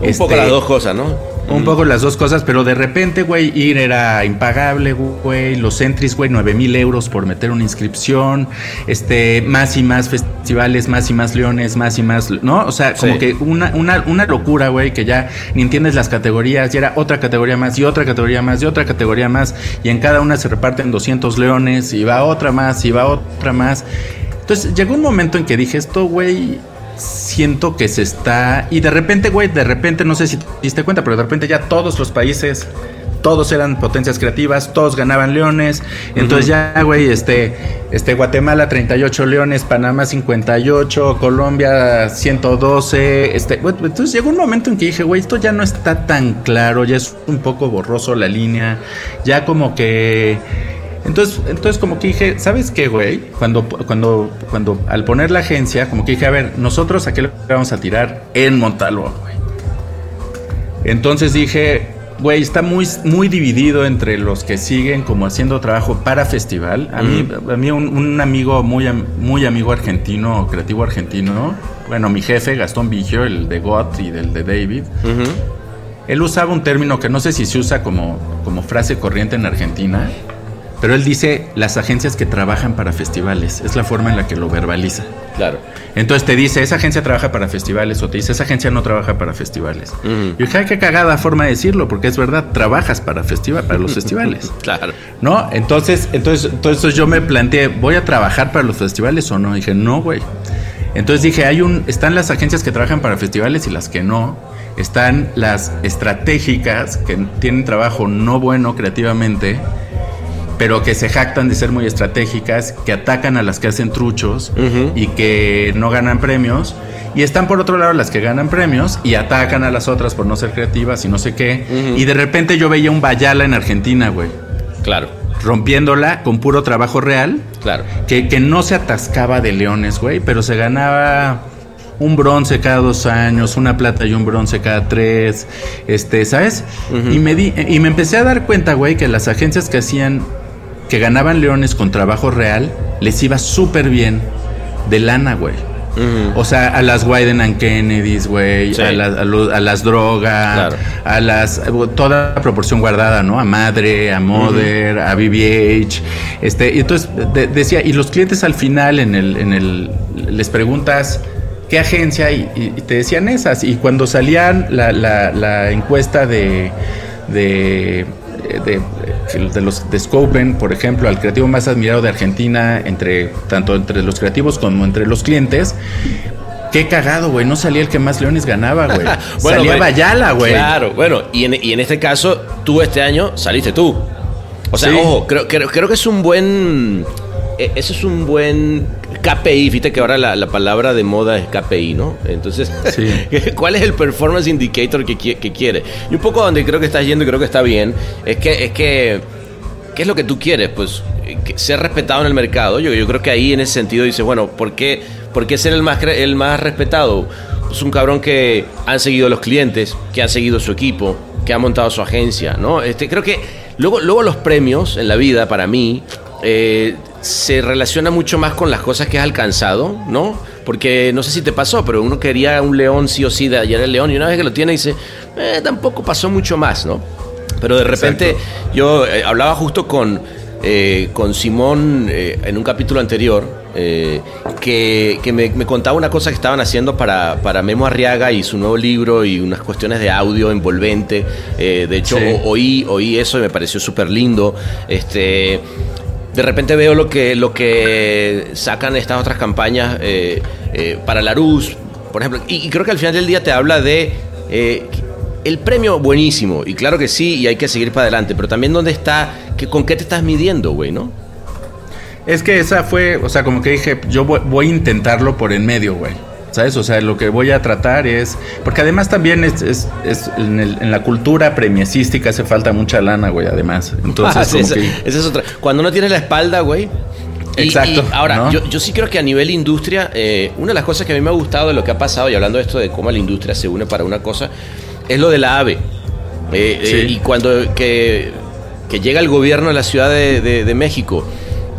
Un 0.01 0.17
poco 0.17 0.31
Este, 0.31 0.37
las 0.37 0.49
dos 0.49 0.65
cosas, 0.65 0.95
¿no? 0.95 1.31
un 1.49 1.65
poco 1.65 1.83
las 1.83 2.01
dos 2.01 2.15
cosas, 2.15 2.43
pero 2.45 2.63
de 2.63 2.75
repente, 2.75 3.23
güey, 3.23 3.51
ir 3.59 3.77
era 3.77 4.23
impagable, 4.23 4.93
güey. 4.93 5.57
Los 5.57 5.81
entries, 5.81 6.15
güey, 6.15 6.29
9 6.29 6.53
mil 6.53 6.73
euros 6.77 7.09
por 7.09 7.25
meter 7.25 7.51
una 7.51 7.63
inscripción. 7.63 8.47
Este, 8.87 9.43
más 9.45 9.75
y 9.75 9.83
más 9.83 10.07
festivales, 10.07 10.87
más 10.87 11.09
y 11.09 11.13
más 11.13 11.35
leones, 11.35 11.75
más 11.75 11.97
y 11.99 12.03
más, 12.03 12.31
¿no? 12.41 12.65
O 12.65 12.71
sea, 12.71 12.93
como 12.93 13.13
Sí. 13.13 13.19
que 13.19 13.33
una, 13.33 13.71
una, 13.75 14.01
una 14.07 14.25
locura, 14.27 14.69
güey, 14.69 14.93
que 14.93 15.03
ya 15.03 15.29
ni 15.53 15.63
entiendes 15.63 15.93
las 15.93 16.07
categorías. 16.07 16.73
Y 16.73 16.77
era 16.77 16.93
otra 16.95 17.19
categoría 17.19 17.57
más, 17.57 17.77
y 17.77 17.83
otra 17.83 18.05
categoría 18.05 18.41
más, 18.41 18.61
y 18.61 18.65
otra 18.65 18.85
categoría 18.85 19.27
más. 19.27 19.53
Y 19.83 19.89
en 19.89 19.99
cada 19.99 20.21
una 20.21 20.37
se 20.37 20.47
reparten 20.47 20.89
200 20.91 21.37
leones, 21.37 21.91
y 21.91 22.05
va 22.05 22.23
otra 22.23 22.53
más, 22.53 22.85
y 22.85 22.91
va 22.91 23.07
otra 23.07 23.51
más. 23.51 23.83
Entonces 24.39 24.73
llegó 24.73 24.93
un 24.93 25.01
momento 25.01 25.37
en 25.37 25.45
que 25.45 25.57
dije, 25.57 25.77
esto, 25.77 26.05
güey, 26.05 26.59
siento 27.01 27.75
que 27.75 27.87
se 27.87 28.01
está... 28.01 28.67
Y 28.69 28.79
de 28.79 28.89
repente, 28.89 29.29
güey, 29.29 29.47
de 29.47 29.63
repente, 29.63 30.05
no 30.05 30.15
sé 30.15 30.27
si 30.27 30.37
te 30.37 30.45
diste 30.61 30.83
cuenta, 30.83 31.03
pero 31.03 31.17
de 31.17 31.23
repente 31.23 31.47
ya 31.47 31.61
todos 31.61 31.97
los 31.99 32.11
países, 32.11 32.67
todos 33.21 33.51
eran 33.51 33.79
potencias 33.79 34.19
creativas, 34.19 34.73
todos 34.73 34.95
ganaban 34.95 35.33
leones. 35.33 35.83
Entonces 36.15 36.47
ya, 36.47 36.81
güey, 36.83 37.09
este, 37.09 37.55
este, 37.91 38.13
Guatemala 38.13 38.69
38 38.69 39.25
leones, 39.25 39.63
Panamá 39.63 40.05
58, 40.05 41.17
Colombia 41.19 42.09
112. 42.09 43.35
Este, 43.35 43.55
entonces 43.55 44.11
llegó 44.11 44.29
un 44.29 44.37
momento 44.37 44.69
en 44.69 44.77
que 44.77 44.85
dije, 44.85 45.03
güey, 45.03 45.21
esto 45.21 45.37
ya 45.37 45.51
no 45.51 45.63
está 45.63 46.05
tan 46.05 46.35
claro, 46.43 46.83
ya 46.83 46.97
es 46.97 47.15
un 47.27 47.39
poco 47.39 47.69
borroso 47.69 48.15
la 48.15 48.27
línea, 48.27 48.79
ya 49.25 49.45
como 49.45 49.75
que... 49.75 50.37
Entonces, 51.05 51.41
entonces 51.47 51.77
como 51.77 51.99
que 51.99 52.07
dije, 52.07 52.39
¿sabes 52.39 52.71
qué, 52.71 52.87
güey? 52.87 53.19
Cuando, 53.39 53.63
cuando, 53.63 54.31
cuando 54.49 54.79
al 54.87 55.03
poner 55.03 55.31
la 55.31 55.39
agencia, 55.39 55.89
como 55.89 56.05
que 56.05 56.13
dije, 56.13 56.25
a 56.25 56.31
ver, 56.31 56.53
nosotros 56.57 57.07
a 57.07 57.13
qué 57.13 57.23
le 57.23 57.31
vamos 57.49 57.71
a 57.71 57.79
tirar 57.79 58.25
en 58.33 58.59
Montalvo, 58.59 59.11
güey. 59.21 59.33
Entonces 60.83 61.33
dije, 61.33 61.87
güey, 62.19 62.41
está 62.41 62.61
muy, 62.61 62.87
muy 63.03 63.29
dividido 63.29 63.85
entre 63.85 64.17
los 64.17 64.43
que 64.43 64.57
siguen 64.57 65.01
como 65.01 65.25
haciendo 65.25 65.59
trabajo 65.59 66.01
para 66.03 66.25
festival. 66.25 66.89
A 66.93 67.01
mí, 67.01 67.27
a 67.51 67.57
mí 67.57 67.71
un, 67.71 67.87
un 67.87 68.21
amigo 68.21 68.61
muy, 68.63 68.85
muy 69.19 69.45
amigo 69.45 69.71
argentino, 69.71 70.47
creativo 70.47 70.83
argentino, 70.83 71.55
bueno, 71.87 72.09
mi 72.09 72.21
jefe, 72.21 72.55
Gastón 72.55 72.89
Vigio, 72.89 73.25
el 73.25 73.49
de 73.49 73.59
GOT 73.59 73.99
y 73.99 74.11
del 74.11 74.31
de 74.31 74.43
David, 74.43 74.83
él 76.07 76.21
usaba 76.21 76.53
un 76.53 76.63
término 76.63 76.99
que 76.99 77.09
no 77.09 77.19
sé 77.19 77.33
si 77.33 77.45
se 77.45 77.59
usa 77.59 77.83
como, 77.83 78.17
como 78.45 78.63
frase 78.63 78.97
corriente 78.97 79.35
en 79.35 79.45
Argentina, 79.45 80.09
pero 80.81 80.95
él 80.95 81.03
dice 81.03 81.45
las 81.55 81.77
agencias 81.77 82.15
que 82.15 82.25
trabajan 82.25 82.75
para 82.75 82.91
festivales. 82.91 83.61
Es 83.61 83.75
la 83.75 83.83
forma 83.83 84.09
en 84.09 84.17
la 84.17 84.27
que 84.27 84.35
lo 84.35 84.49
verbaliza. 84.49 85.03
Claro. 85.37 85.59
Entonces 85.95 86.25
te 86.25 86.35
dice, 86.35 86.63
esa 86.63 86.75
agencia 86.75 87.03
trabaja 87.03 87.31
para 87.31 87.47
festivales 87.47 88.01
o 88.01 88.09
te 88.09 88.17
dice, 88.17 88.31
esa 88.31 88.43
agencia 88.43 88.71
no 88.71 88.81
trabaja 88.81 89.17
para 89.17 89.33
festivales. 89.33 89.93
Ujú. 90.03 90.35
Y 90.39 90.43
dije, 90.43 90.57
ay, 90.57 90.65
qué 90.65 90.79
cagada 90.79 91.17
forma 91.19 91.43
de 91.45 91.51
decirlo, 91.51 91.87
porque 91.87 92.07
es 92.07 92.17
verdad, 92.17 92.45
trabajas 92.51 92.99
para, 92.99 93.23
festival, 93.23 93.63
para 93.65 93.77
los 93.77 93.93
festivales. 93.95 94.51
Claro. 94.63 94.93
¿No? 95.21 95.49
Entonces, 95.51 96.09
entonces, 96.13 96.51
entonces 96.51 96.95
yo 96.95 97.05
me 97.05 97.21
planteé, 97.21 97.67
¿voy 97.67 97.95
a 97.95 98.03
trabajar 98.03 98.51
para 98.51 98.63
los 98.63 98.77
festivales 98.77 99.31
o 99.31 99.37
no? 99.37 99.53
dije, 99.53 99.75
no, 99.75 100.01
güey. 100.01 100.21
Entonces 100.95 101.21
dije, 101.21 101.45
hay 101.45 101.61
un, 101.61 101.83
están 101.87 102.15
las 102.15 102.31
agencias 102.31 102.63
que 102.63 102.71
trabajan 102.71 102.99
para 103.01 103.17
festivales 103.17 103.67
y 103.67 103.69
las 103.69 103.87
que 103.87 104.03
no. 104.03 104.37
Están 104.77 105.29
las 105.35 105.71
estratégicas 105.83 106.97
que 106.97 107.17
tienen 107.39 107.65
trabajo 107.65 108.07
no 108.07 108.39
bueno 108.39 108.75
creativamente, 108.75 109.59
pero 110.61 110.83
que 110.83 110.93
se 110.93 111.09
jactan 111.09 111.49
de 111.49 111.55
ser 111.55 111.71
muy 111.71 111.87
estratégicas, 111.87 112.73
que 112.85 112.91
atacan 112.93 113.35
a 113.35 113.41
las 113.41 113.59
que 113.59 113.67
hacen 113.67 113.91
truchos 113.91 114.51
y 114.95 115.07
que 115.07 115.73
no 115.75 115.89
ganan 115.89 116.19
premios. 116.19 116.75
Y 117.15 117.23
están 117.23 117.47
por 117.47 117.59
otro 117.59 117.79
lado 117.79 117.93
las 117.93 118.11
que 118.11 118.19
ganan 118.21 118.47
premios 118.47 118.99
y 119.03 119.15
atacan 119.15 119.63
a 119.63 119.71
las 119.71 119.87
otras 119.87 120.13
por 120.13 120.27
no 120.27 120.35
ser 120.35 120.51
creativas 120.51 121.03
y 121.03 121.07
no 121.07 121.17
sé 121.17 121.33
qué. 121.33 121.65
Y 121.97 122.05
de 122.05 122.13
repente 122.13 122.59
yo 122.59 122.69
veía 122.69 122.91
un 122.91 123.01
Bayala 123.01 123.43
en 123.43 123.55
Argentina, 123.55 124.09
güey 124.09 124.29
Claro. 124.83 125.09
rompiéndola 125.43 126.21
con 126.21 126.37
puro 126.39 126.61
trabajo 126.61 127.01
real, 127.01 127.39
Claro. 127.63 127.83
que, 128.07 128.27
que 128.27 128.39
no 128.39 128.61
se 128.61 128.75
atascaba 128.75 129.41
de 129.41 129.53
leones, 129.53 129.97
güey, 129.97 130.19
pero 130.19 130.43
se 130.43 130.55
ganaba 130.57 131.41
un 131.97 132.15
bronce 132.15 132.59
cada 132.59 132.77
dos 132.77 133.07
años, 133.07 133.57
una 133.57 133.77
plata 133.77 134.05
y 134.05 134.13
un 134.13 134.25
bronce 134.25 134.59
cada 134.61 134.87
tres, 134.87 135.47
este, 135.87 136.23
¿sabes? 136.25 136.63
Y, 137.11 137.17
me 137.17 137.33
di, 137.33 137.51
y 137.67 137.79
me 137.79 137.87
empecé 137.87 138.17
a 138.17 138.23
dar 138.23 138.45
cuenta, 138.45 138.73
güey, 138.75 138.95
que 138.95 139.07
las 139.07 139.27
agencias 139.27 139.67
que 139.69 139.79
hacían, 139.79 140.21
que 140.91 140.99
ganaban 140.99 141.39
leones 141.39 141.73
con 141.73 141.89
trabajo 141.89 142.31
real, 142.31 142.69
les 142.99 143.23
iba 143.23 143.37
súper 143.37 143.89
bien 143.89 144.21
de 144.89 144.99
lana, 144.99 145.35
güey. 145.35 145.53
O 146.35 146.43
sea, 146.43 146.67
a 146.69 146.81
las 146.81 147.05
Wyden 147.05 147.39
and 147.39 147.57
Kennedys, 147.57 148.27
güey, 148.27 148.73
Sí. 148.73 148.81
a, 148.81 148.91
las- 148.91 149.17
a 149.17 149.21
a 149.55 149.59
las 149.61 149.83
drogas, 149.83 150.53
Claro. 150.69 150.75
a 151.05 151.19
las 151.21 151.61
toda 151.95 152.35
proporción 152.35 152.81
guardada, 152.81 153.23
¿no? 153.23 153.39
A 153.39 153.45
Madre, 153.45 154.13
a 154.13 154.19
Mother, 154.19 154.99
a 154.99 155.15
BBH, 155.15 156.01
este, 156.41 156.73
y 156.75 156.79
entonces 156.81 157.09
de- 157.33 157.47
decía, 157.47 157.81
y 157.81 157.93
los 157.93 158.07
clientes 158.11 158.43
al 158.43 158.53
final 158.53 158.99
en 158.99 159.15
el, 159.15 159.37
en 159.37 159.53
el 159.53 159.91
les 160.29 160.49
preguntas 160.49 161.21
qué 161.69 161.79
agencia 161.79 162.31
y, 162.31 162.49
y- 162.55 162.73
y 162.77 162.81
te 162.81 162.95
decían 162.95 163.29
esas 163.29 163.63
y 163.63 163.75
cuando 163.75 164.07
salían 164.07 164.67
la, 164.71 164.91
la- 164.91 165.31
la 165.31 165.71
encuesta 165.71 166.25
de 166.25 166.71
de, 167.29 168.05
de, 168.65 168.81
de 169.33 169.61
los 169.61 169.89
de 169.89 169.99
Scopen, 169.99 170.55
por 170.55 170.73
ejemplo, 170.73 171.07
al 171.09 171.19
creativo 171.19 171.47
más 171.47 171.67
admirado 171.67 172.01
de 172.01 172.09
Argentina, 172.09 172.79
entre 172.83 173.27
tanto 173.47 173.75
entre 173.75 174.01
los 174.03 174.19
creativos 174.19 174.57
como 174.59 174.85
entre 174.85 175.05
los 175.05 175.23
clientes, 175.23 175.75
Qué 176.71 176.87
cagado, 176.87 177.29
güey. 177.31 177.45
No 177.45 177.57
salía 177.57 177.81
el 177.81 177.89
que 177.89 177.99
más 177.99 178.21
leones 178.21 178.45
ganaba, 178.45 178.85
güey. 178.87 179.05
Bueno, 179.41 179.57
salía 179.59 179.75
Bayala, 179.75 180.31
güey. 180.31 180.53
Claro, 180.53 180.93
bueno, 180.93 181.23
y 181.33 181.43
en, 181.43 181.53
y 181.61 181.73
en 181.73 181.81
este 181.81 181.99
caso, 181.99 182.41
tú 182.63 182.81
este 182.81 183.01
año 183.01 183.35
saliste 183.37 183.73
tú. 183.73 183.93
O 184.71 184.77
sea, 184.77 184.89
Sí. 184.89 184.97
ojo, 184.97 185.27
creo, 185.27 185.49
creo, 185.49 185.67
creo 185.67 185.87
que 185.89 185.95
es 185.95 186.07
un 186.07 186.21
buen. 186.23 187.05
eh, 187.59 187.73
Eso 187.75 187.91
es 187.91 188.05
un 188.05 188.25
buen 188.25 188.87
KPI. 189.21 189.69
Fíjate 189.69 189.91
que 189.91 189.99
ahora 189.99 190.17
la, 190.17 190.35
la 190.35 190.47
palabra 190.47 190.93
de 190.93 191.03
moda 191.03 191.37
es 191.37 191.47
KPI, 191.47 191.93
¿no? 191.93 192.17
Entonces, 192.25 192.71
Sí. 192.95 193.09
¿cuál 193.55 193.75
es 193.75 193.81
el 193.81 193.93
performance 193.93 194.47
indicator 194.47 195.05
que, 195.05 195.15
que 195.17 195.51
quiere? 195.51 195.83
Y 196.09 196.15
un 196.15 196.21
poco 196.21 196.41
donde 196.43 196.65
creo 196.65 196.79
que 196.79 196.85
estás 196.87 197.05
yendo 197.05 197.23
y 197.23 197.27
creo 197.27 197.39
que 197.39 197.45
está 197.45 197.61
bien, 197.61 197.93
es 198.25 198.37
que, 198.37 198.65
es 198.65 198.71
que 198.71 199.21
¿qué 199.95 200.01
es 200.03 200.07
lo 200.07 200.15
que 200.15 200.23
tú 200.23 200.39
quieres? 200.39 200.69
Pues 200.69 201.03
eh, 201.25 201.37
ser 201.55 201.79
respetado 201.79 202.21
en 202.21 202.27
el 202.27 202.33
mercado. 202.33 202.79
Yo, 202.79 202.93
yo 202.93 203.05
creo 203.07 203.21
que 203.21 203.29
ahí 203.29 203.53
en 203.53 203.59
ese 203.59 203.73
sentido 203.73 204.05
dices, 204.05 204.23
bueno, 204.25 204.47
¿por 204.47 204.73
qué, 204.73 205.01
por 205.33 205.47
qué 205.47 205.57
ser 205.57 205.73
el 205.73 205.83
más, 205.83 206.01
el 206.03 206.35
más 206.35 206.59
respetado? 206.59 207.27
Pues 207.67 207.81
un 207.83 207.91
cabrón 207.91 208.19
que 208.19 208.65
han 208.85 208.99
seguido 208.99 209.29
los 209.29 209.39
clientes, 209.39 209.95
que 210.13 210.21
han 210.21 210.29
seguido 210.29 210.59
su 210.59 210.71
equipo, 210.71 211.15
que 211.45 211.53
ha 211.53 211.57
montado 211.57 211.89
su 211.89 212.01
agencia, 212.01 212.55
¿no? 212.59 212.81
Este, 212.83 213.07
creo 213.07 213.23
que 213.23 213.39
luego, 213.77 213.99
luego 213.99 214.23
los 214.23 214.35
premios 214.37 214.97
en 214.97 215.07
la 215.07 215.15
vida, 215.15 215.47
para 215.47 215.67
mí, 215.67 216.03
eh, 216.43 216.95
se 217.21 217.61
relaciona 217.61 218.09
mucho 218.11 218.37
más 218.37 218.53
con 218.53 218.71
las 218.71 218.81
cosas 218.81 219.07
que 219.07 219.17
has 219.19 219.23
alcanzado, 219.23 219.95
¿no? 220.07 220.37
Porque 220.65 221.11
no 221.13 221.23
sé 221.23 221.31
si 221.31 221.41
te 221.41 221.51
pasó, 221.51 221.83
pero 221.85 222.01
uno 222.01 222.19
quería 222.19 222.61
un 222.61 222.77
león 222.77 223.07
sí 223.07 223.23
o 223.25 223.29
sí 223.29 223.47
de 223.47 223.57
ayer 223.59 223.79
el 223.81 223.91
león 223.91 224.11
y 224.11 224.15
una 224.15 224.27
vez 224.27 224.37
que 224.37 224.43
lo 224.43 224.51
tiene 224.53 224.71
dice, 224.73 224.95
eh, 225.37 225.61
tampoco 225.63 226.03
pasó 226.03 226.29
mucho 226.29 226.57
más, 226.57 226.85
¿no? 226.85 226.99
Pero 227.59 227.77
de 227.77 227.83
repente 227.83 228.35
yo 228.73 229.05
eh, 229.05 229.23
hablaba 229.23 229.53
justo 229.55 229.87
con, 229.87 230.19
con 231.13 231.33
Simón 231.33 232.07
en 232.11 232.57
un 232.57 232.63
capítulo 232.63 232.99
anterior 232.99 233.43
que, 234.59 235.19
que 235.23 235.33
me, 235.33 235.49
me 235.49 235.65
contaba 235.65 235.97
una 235.97 236.09
cosa 236.09 236.29
que 236.29 236.35
estaban 236.35 236.59
haciendo 236.59 236.97
para, 236.97 237.39
para 237.41 237.61
Memo 237.63 237.85
Arriaga 237.87 238.31
y 238.31 238.43
su 238.43 238.57
nuevo 238.57 238.77
libro 238.77 239.23
y 239.25 239.39
unas 239.39 239.61
cuestiones 239.61 239.99
de 239.99 240.09
audio 240.11 240.51
envolvente. 240.51 241.25
De 241.57 241.97
hecho, 241.97 242.17
Sí. 242.17 242.35
oí, 242.45 242.85
oí 242.89 243.17
eso 243.17 243.37
y 243.39 243.41
me 243.41 243.49
pareció 243.49 243.79
súper 243.79 244.09
lindo. 244.09 244.53
Este, 244.87 245.59
de 246.33 246.41
repente 246.41 246.75
veo 246.75 246.95
lo 246.95 247.09
que, 247.09 247.35
lo 247.35 247.53
que 247.53 248.51
sacan 248.53 248.95
estas 248.95 249.19
otras 249.19 249.37
campañas 249.37 249.97
eh, 250.01 250.41
eh, 250.73 250.97
para 251.05 251.21
por 252.11 252.21
ejemplo. 252.21 252.41
Y, 252.47 252.67
y 252.67 252.69
creo 252.69 252.85
que 252.85 252.91
al 252.91 252.97
final 252.97 253.13
del 253.13 253.27
día 253.27 253.43
te 253.43 253.51
habla 253.51 253.81
de 253.81 254.13
eh, 254.49 254.85
el 255.43 255.59
premio 255.59 255.99
buenísimo. 255.99 256.63
Y 256.65 256.73
claro 256.73 256.97
que 256.97 257.07
sí, 257.07 257.35
y 257.35 257.47
hay 257.47 257.55
que 257.55 257.67
seguir 257.67 257.91
para 257.91 258.03
adelante. 258.03 258.35
Pero 258.35 258.47
también 258.47 258.73
dónde 258.73 258.91
está, 258.91 259.33
que, 259.57 259.67
con 259.67 259.85
qué 259.85 259.95
te 259.95 260.03
estás 260.03 260.23
midiendo, 260.23 260.71
güey, 260.71 260.91
¿no? 260.91 261.11
Es 262.25 262.43
que 262.43 262.59
esa 262.59 262.83
fue, 262.83 263.17
o 263.17 263.29
sea, 263.29 263.43
como 263.43 263.61
que 263.61 263.71
dije, 263.71 263.99
yo 264.09 264.25
voy, 264.25 264.41
voy 264.45 264.67
a 264.67 264.69
intentarlo 264.69 265.37
por 265.37 265.51
en 265.53 265.65
medio, 265.65 265.95
güey. 265.95 266.13
¿Sabes? 266.51 266.75
O 266.77 266.83
sea, 266.83 266.99
lo 267.01 267.15
que 267.17 267.29
voy 267.29 267.51
a 267.51 267.61
tratar 267.61 268.05
es. 268.07 268.37
Porque 268.63 268.81
además 268.81 269.07
también 269.09 269.43
es, 269.43 269.61
es, 269.61 269.87
es 270.03 270.29
en, 270.37 270.59
el- 270.59 270.77
en 270.81 270.91
la 270.91 271.01
cultura 271.03 271.55
premiesística 271.55 272.29
hace 272.31 272.43
falta 272.43 272.73
mucha 272.73 273.01
lana, 273.01 273.29
güey, 273.29 273.47
además. 273.47 273.93
Entonces, 274.03 274.35
Ah, 274.37 274.43
sí, 274.45 274.51
como 274.53 274.65
esa, 274.65 274.75
que. 274.75 274.85
esa 275.09 275.19
es 275.19 275.25
otra. 275.25 275.43
Cuando 275.61 275.81
no 275.81 275.91
tienes 275.91 276.11
la 276.11 276.17
espalda, 276.17 276.59
güey. 276.59 276.89
y- 277.57 277.61
Exacto, 277.63 278.03
y 278.09 278.13
ahora, 278.13 278.35
¿no? 278.37 278.51
yo, 278.51 278.65
yo 278.69 278.79
sí 278.79 278.91
creo 278.93 279.09
que 279.09 279.17
a 279.19 279.21
nivel 279.21 279.49
industria, 279.49 280.09
eh, 280.13 280.51
una 280.57 280.67
de 280.67 280.73
las 280.73 280.83
cosas 280.83 281.05
que 281.07 281.13
a 281.13 281.15
mí 281.15 281.21
me 281.21 281.29
ha 281.29 281.33
gustado 281.33 281.69
de 281.69 281.73
lo 281.73 281.83
que 281.83 281.91
ha 281.91 281.97
pasado, 281.97 282.29
y 282.29 282.35
hablando 282.35 282.57
de 282.57 282.63
esto 282.65 282.79
de 282.79 282.89
cómo 282.89 283.11
la 283.11 283.17
industria 283.17 283.55
se 283.55 283.67
une 283.67 283.85
para 283.85 284.03
una 284.03 284.21
cosa, 284.21 284.49
es 285.09 285.19
lo 285.19 285.29
de 285.29 285.37
la 285.37 285.59
AVE. 285.59 285.77
Eh, 286.53 286.79
Sí. 286.83 286.91
eh, 286.95 287.05
y 287.09 287.15
cuando 287.17 287.73
que, 287.75 288.31
que 288.89 288.99
llega 288.99 289.19
el 289.21 289.27
gobierno 289.29 289.67
de 289.69 289.73
la 289.73 289.83
Ciudad 289.83 290.09
de, 290.09 290.41
de- 290.41 290.65
de 290.65 290.73
México, 290.75 291.25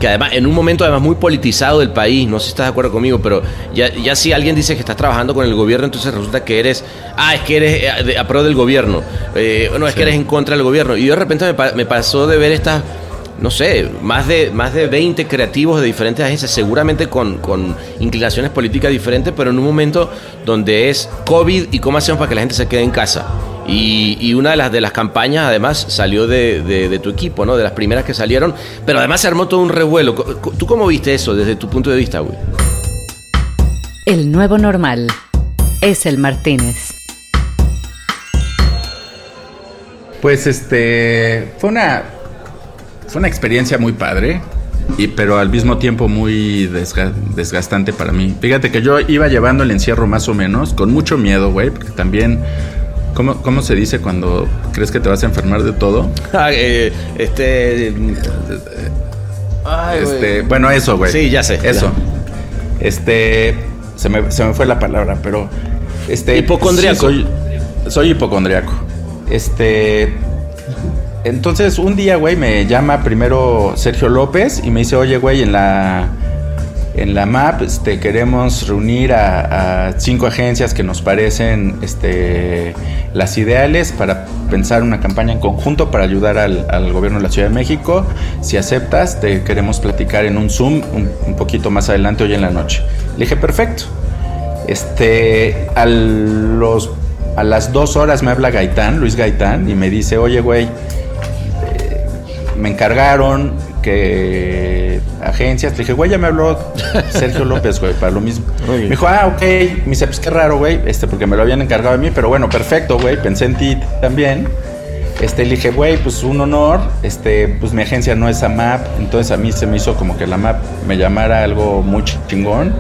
que 0.02 0.08
además, 0.08 0.32
en 0.32 0.48
un 0.48 0.52
momento 0.52 0.82
además 0.82 1.00
muy 1.00 1.14
politizado 1.14 1.78
del 1.78 1.90
país, 1.90 2.28
no 2.28 2.40
sé 2.40 2.46
si 2.46 2.48
estás 2.50 2.66
de 2.66 2.70
acuerdo 2.70 2.90
conmigo, 2.90 3.20
pero 3.22 3.40
ya, 3.72 3.88
ya 3.94 4.16
si 4.16 4.32
alguien 4.32 4.56
dice 4.56 4.74
que 4.74 4.80
estás 4.80 4.96
trabajando 4.96 5.32
con 5.32 5.46
el 5.46 5.54
gobierno, 5.54 5.84
entonces 5.84 6.12
resulta 6.12 6.44
que 6.44 6.58
eres, 6.58 6.82
ah, 7.16 7.36
es 7.36 7.42
que 7.42 7.56
eres 7.58 8.08
eh, 8.08 8.18
a 8.18 8.26
pro 8.26 8.42
del 8.42 8.56
gobierno, 8.56 9.00
eh, 9.36 9.70
no, 9.78 9.86
es 9.86 9.94
que 9.94 10.02
eres 10.02 10.16
en 10.16 10.24
contra 10.24 10.56
del 10.56 10.64
gobierno. 10.64 10.96
Y 10.96 11.04
yo 11.04 11.12
de 11.12 11.20
repente 11.20 11.44
me, 11.52 11.72
me 11.74 11.86
pasó 11.86 12.26
de 12.26 12.36
ver 12.36 12.50
estas, 12.50 12.82
no 13.38 13.52
sé, 13.52 13.88
más 14.02 14.26
de, 14.26 14.50
más 14.50 14.74
de 14.74 14.88
20 14.88 15.28
creativos 15.28 15.80
de 15.80 15.86
diferentes 15.86 16.26
agencias, 16.26 16.50
seguramente 16.50 17.06
con, 17.06 17.38
con 17.38 17.76
inclinaciones 18.00 18.50
políticas 18.50 18.90
diferentes, 18.90 19.32
pero 19.36 19.50
en 19.50 19.58
un 19.60 19.64
momento 19.64 20.10
donde 20.44 20.90
es 20.90 21.08
COVID 21.26 21.66
y 21.70 21.78
cómo 21.78 21.98
hacemos 21.98 22.18
para 22.18 22.28
que 22.28 22.34
la 22.34 22.40
gente 22.40 22.56
se 22.56 22.66
quede 22.66 22.82
en 22.82 22.90
casa. 22.90 23.24
Y, 23.66 24.18
y 24.20 24.34
una 24.34 24.50
de 24.50 24.56
las, 24.56 24.72
de 24.72 24.80
las 24.80 24.90
campañas, 24.92 25.46
además, 25.46 25.86
salió 25.88 26.26
de, 26.26 26.62
de- 26.62 26.88
de 26.88 26.98
tu 26.98 27.10
equipo, 27.10 27.46
¿no? 27.46 27.56
De 27.56 27.62
las 27.62 27.72
primeras 27.72 28.04
que 28.04 28.12
salieron. 28.14 28.54
Pero 28.84 28.98
además 28.98 29.20
se 29.20 29.28
armó 29.28 29.46
todo 29.48 29.60
un 29.60 29.68
revuelo. 29.68 30.14
¿Tú 30.14 30.66
cómo 30.66 30.86
viste 30.86 31.14
eso 31.14 31.34
desde 31.34 31.54
tu 31.56 31.68
punto 31.68 31.88
de 31.90 31.96
vista, 31.96 32.20
güey? 32.20 32.36
El 34.04 34.32
nuevo 34.32 34.58
normal 34.58 35.06
es 35.80 36.06
el 36.06 36.18
Martínez. 36.18 36.92
Pues 40.20 40.46
este. 40.46 41.52
Fue 41.58 41.70
una. 41.70 42.02
Fue 43.08 43.18
una 43.18 43.28
experiencia 43.28 43.78
muy 43.78 43.92
padre. 43.92 44.40
Y, 44.98 45.06
pero 45.06 45.38
al 45.38 45.48
mismo 45.48 45.78
tiempo 45.78 46.08
muy 46.08 46.66
desga- 46.66 47.12
desgastante 47.36 47.92
para 47.92 48.10
mí. 48.12 48.34
Fíjate 48.40 48.72
que 48.72 48.82
yo 48.82 48.98
iba 49.00 49.28
llevando 49.28 49.62
el 49.62 49.70
encierro 49.70 50.06
más 50.08 50.28
o 50.28 50.34
menos, 50.34 50.74
con 50.74 50.92
mucho 50.92 51.16
miedo, 51.16 51.52
güey, 51.52 51.70
porque 51.70 51.90
también, 51.92 52.40
¿cómo, 53.14 53.36
¿cómo 53.42 53.62
se 53.62 53.74
dice 53.74 54.00
cuando 54.00 54.48
crees 54.72 54.90
que 54.90 55.00
te 55.00 55.08
vas 55.08 55.22
a 55.22 55.26
enfermar 55.26 55.62
de 55.62 55.72
todo? 55.72 56.08
Ah, 56.32 56.48
eh, 56.52 56.92
este. 57.18 57.92
Ay. 59.64 60.00
Este, 60.02 60.42
bueno, 60.42 60.70
eso, 60.70 60.96
güey. 60.96 61.12
Sí, 61.12 61.30
ya 61.30 61.42
sé, 61.42 61.60
Eso. 61.62 61.90
Este, 62.80 63.54
se 63.96 64.08
me, 64.08 64.30
se 64.32 64.44
me 64.44 64.54
fue 64.54 64.66
la 64.66 64.78
palabra, 64.78 65.18
pero 65.22 65.48
este 66.08 66.36
Hipocondriaco. 66.38 67.10
sí, 67.10 67.24
soy, 67.84 67.90
soy 67.90 68.10
hipocondriaco. 68.10 68.72
Este, 69.30 70.12
entonces 71.24 71.78
un 71.78 71.94
día, 71.94 72.16
güey, 72.16 72.34
me 72.34 72.66
llama 72.66 73.04
primero 73.04 73.74
Sergio 73.76 74.08
López 74.08 74.60
y 74.64 74.70
me 74.70 74.80
dice, 74.80 74.96
"Oye, 74.96 75.18
güey, 75.18 75.42
en 75.42 75.52
la 75.52 76.08
en 76.94 77.14
la 77.14 77.26
MAP 77.26 77.62
este, 77.62 77.98
queremos 78.00 78.68
reunir 78.68 79.12
a, 79.12 79.94
cinco 79.98 80.26
agencias 80.26 80.74
que 80.74 80.82
nos 80.82 81.02
parecen 81.02 81.78
este, 81.82 82.74
las 83.14 83.38
ideales 83.38 83.92
para 83.92 84.26
pensar 84.50 84.82
una 84.82 85.00
campaña 85.00 85.32
en 85.32 85.40
conjunto 85.40 85.90
para 85.90 86.04
ayudar 86.04 86.38
al, 86.38 86.66
al 86.70 86.92
gobierno 86.92 87.18
de 87.18 87.24
la 87.24 87.30
Ciudad 87.30 87.48
de 87.48 87.54
México. 87.54 88.06
Si 88.42 88.56
aceptas, 88.56 89.20
te 89.20 89.42
queremos 89.42 89.80
platicar 89.80 90.24
en 90.24 90.36
un 90.36 90.50
Zoom 90.50 90.82
un, 90.92 91.10
un 91.26 91.36
poquito 91.36 91.70
más 91.70 91.88
adelante 91.88 92.24
hoy 92.24 92.34
en 92.34 92.42
la 92.42 92.50
noche. 92.50 92.82
Le 93.16 93.24
dije, 93.24 93.36
perfecto. 93.36 93.84
Este, 94.68 95.68
a, 95.74 95.86
los, 95.86 96.90
a 97.36 97.44
las 97.44 97.72
dos 97.72 97.96
horas 97.96 98.22
me 98.22 98.30
habla 98.30 98.50
Gaitán, 98.50 99.00
Luis 99.00 99.16
Gaitán, 99.16 99.68
y 99.68 99.74
me 99.74 99.90
dice, 99.90 100.18
oye, 100.18 100.40
güey, 100.40 100.64
eh, 100.64 102.06
me 102.56 102.70
encargaron 102.70 103.54
que 103.82 105.00
agencias. 105.22 105.72
Le 105.72 105.78
dije, 105.78 105.92
güey, 105.92 106.10
ya 106.10 106.18
me 106.18 106.28
habló 106.28 106.58
Sergio 107.10 107.44
López, 107.44 107.80
güey, 107.80 107.92
para 107.94 108.12
lo 108.12 108.20
mismo. 108.20 108.46
Me 108.68 108.88
dijo, 108.88 109.06
ah, 109.06 109.32
ok. 109.34 109.42
Me 109.42 109.90
dice, 109.90 110.06
pues 110.06 110.20
qué 110.20 110.30
raro, 110.30 110.58
güey, 110.58 110.80
este, 110.86 111.06
porque 111.06 111.26
me 111.26 111.36
lo 111.36 111.42
habían 111.42 111.60
encargado 111.60 111.94
a 111.94 111.98
mí, 111.98 112.10
pero 112.14 112.28
bueno, 112.28 112.48
perfecto, 112.48 112.98
güey, 112.98 113.20
pensé 113.20 113.44
en 113.44 113.56
ti 113.56 113.78
también. 114.00 114.48
Este, 115.20 115.44
le 115.44 115.56
dije, 115.56 115.70
güey, 115.70 115.98
pues 115.98 116.22
un 116.22 116.40
honor, 116.40 116.80
este, 117.02 117.48
pues 117.48 117.72
mi 117.72 117.82
agencia 117.82 118.14
no 118.14 118.28
es 118.28 118.42
AMAP, 118.42 118.86
entonces 118.98 119.30
a 119.30 119.36
mí 119.36 119.52
se 119.52 119.66
me 119.66 119.76
hizo 119.76 119.94
como 119.94 120.16
que 120.16 120.26
la 120.26 120.36
MAP 120.36 120.56
me 120.86 120.96
llamara 120.96 121.44
algo 121.44 121.82
muy 121.82 122.02
chingón. 122.26 122.72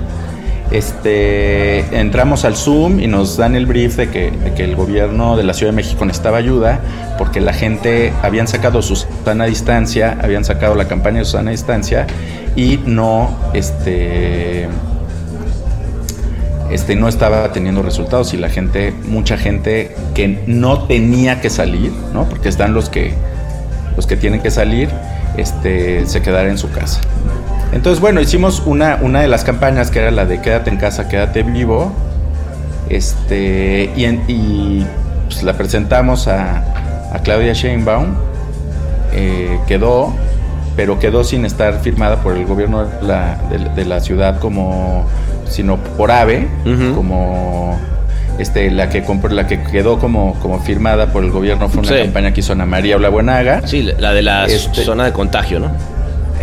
Este, 0.72 1.80
entramos 1.98 2.46
al 2.46 2.56
Zoom 2.56 2.98
y 3.00 3.06
nos 3.06 3.36
dan 3.36 3.54
el 3.56 3.66
brief 3.66 3.96
de 3.96 4.08
que, 4.08 4.32
el 4.56 4.74
gobierno 4.74 5.36
de 5.36 5.44
la 5.44 5.52
Ciudad 5.52 5.72
de 5.72 5.76
México 5.76 6.04
necesitaba 6.04 6.38
ayuda 6.38 6.80
porque 7.18 7.40
la 7.40 7.52
gente 7.52 8.12
habían 8.22 8.48
sacado 8.48 8.80
su 8.80 8.96
sana 8.96 9.44
distancia, 9.44 10.18
habían 10.22 10.44
sacado 10.44 10.74
la 10.74 10.88
campaña 10.88 11.18
de 11.18 11.24
su 11.24 11.32
sana 11.32 11.50
distancia 11.50 12.06
y 12.56 12.78
no, 12.86 13.36
este, 13.52 14.68
este 16.70 16.96
no 16.96 17.08
estaba 17.08 17.52
teniendo 17.52 17.82
resultados 17.82 18.32
y 18.32 18.38
la 18.38 18.48
gente, 18.48 18.94
mucha 19.08 19.36
gente 19.36 19.94
que 20.14 20.42
no 20.46 20.84
tenía 20.84 21.40
que 21.40 21.50
salir, 21.50 21.92
¿no? 22.14 22.24
Porque 22.28 22.48
están 22.48 22.72
los 22.72 22.88
que 22.88 23.12
los 23.96 24.06
que 24.06 24.16
tienen 24.16 24.40
que 24.40 24.50
salir, 24.50 24.88
este, 25.36 26.06
se 26.06 26.22
quedara 26.22 26.48
en 26.48 26.56
su 26.56 26.70
casa. 26.70 27.00
Entonces, 27.72 28.00
bueno, 28.00 28.20
hicimos 28.20 28.62
una, 28.66 28.98
una 29.00 29.20
de 29.22 29.28
las 29.28 29.44
campañas 29.44 29.90
que 29.90 29.98
era 30.00 30.10
la 30.10 30.26
de 30.26 30.40
quédate 30.40 30.70
en 30.70 30.76
casa, 30.76 31.08
quédate 31.08 31.42
vivo. 31.42 31.92
Este, 32.88 33.90
y, 33.96 34.04
en- 34.04 34.22
y, 34.28 34.84
pues, 35.26 35.42
la 35.42 35.54
presentamos 35.54 36.28
a, 36.28 36.62
a 37.12 37.18
Claudia 37.22 37.52
Sheinbaum. 37.54 38.14
Eh, 39.14 39.58
quedó, 39.66 40.12
pero 40.76 40.98
quedó 40.98 41.22
sin 41.24 41.44
estar 41.44 41.80
firmada 41.80 42.16
por 42.22 42.36
el 42.36 42.46
gobierno 42.46 42.84
de 42.86 43.06
la, 43.06 43.38
de- 43.50 43.68
de 43.74 43.84
la 43.84 44.00
ciudad 44.00 44.38
como, 44.38 45.06
sino 45.48 45.76
por 45.76 46.10
AVE, 46.10 46.48
como 46.94 47.78
este, 48.38 48.70
la 48.70 48.88
que 48.88 49.02
compró, 49.02 49.28
la 49.30 49.46
que 49.46 49.62
quedó 49.62 49.98
como, 49.98 50.34
como 50.40 50.60
firmada 50.60 51.08
por 51.12 51.24
el 51.24 51.30
gobierno 51.30 51.68
fue 51.68 51.80
una 51.80 51.88
Sí. 51.90 52.02
campaña 52.04 52.32
que 52.32 52.40
hizo 52.40 52.52
Ana 52.54 52.64
María 52.64 52.96
Buenaga. 52.96 53.60
Sí, 53.66 53.82
la 53.98 54.12
de 54.12 54.22
la 54.22 54.46
Este- 54.46 54.82
zona 54.84 55.04
de 55.04 55.12
contagio, 55.12 55.60
¿no? 55.60 55.70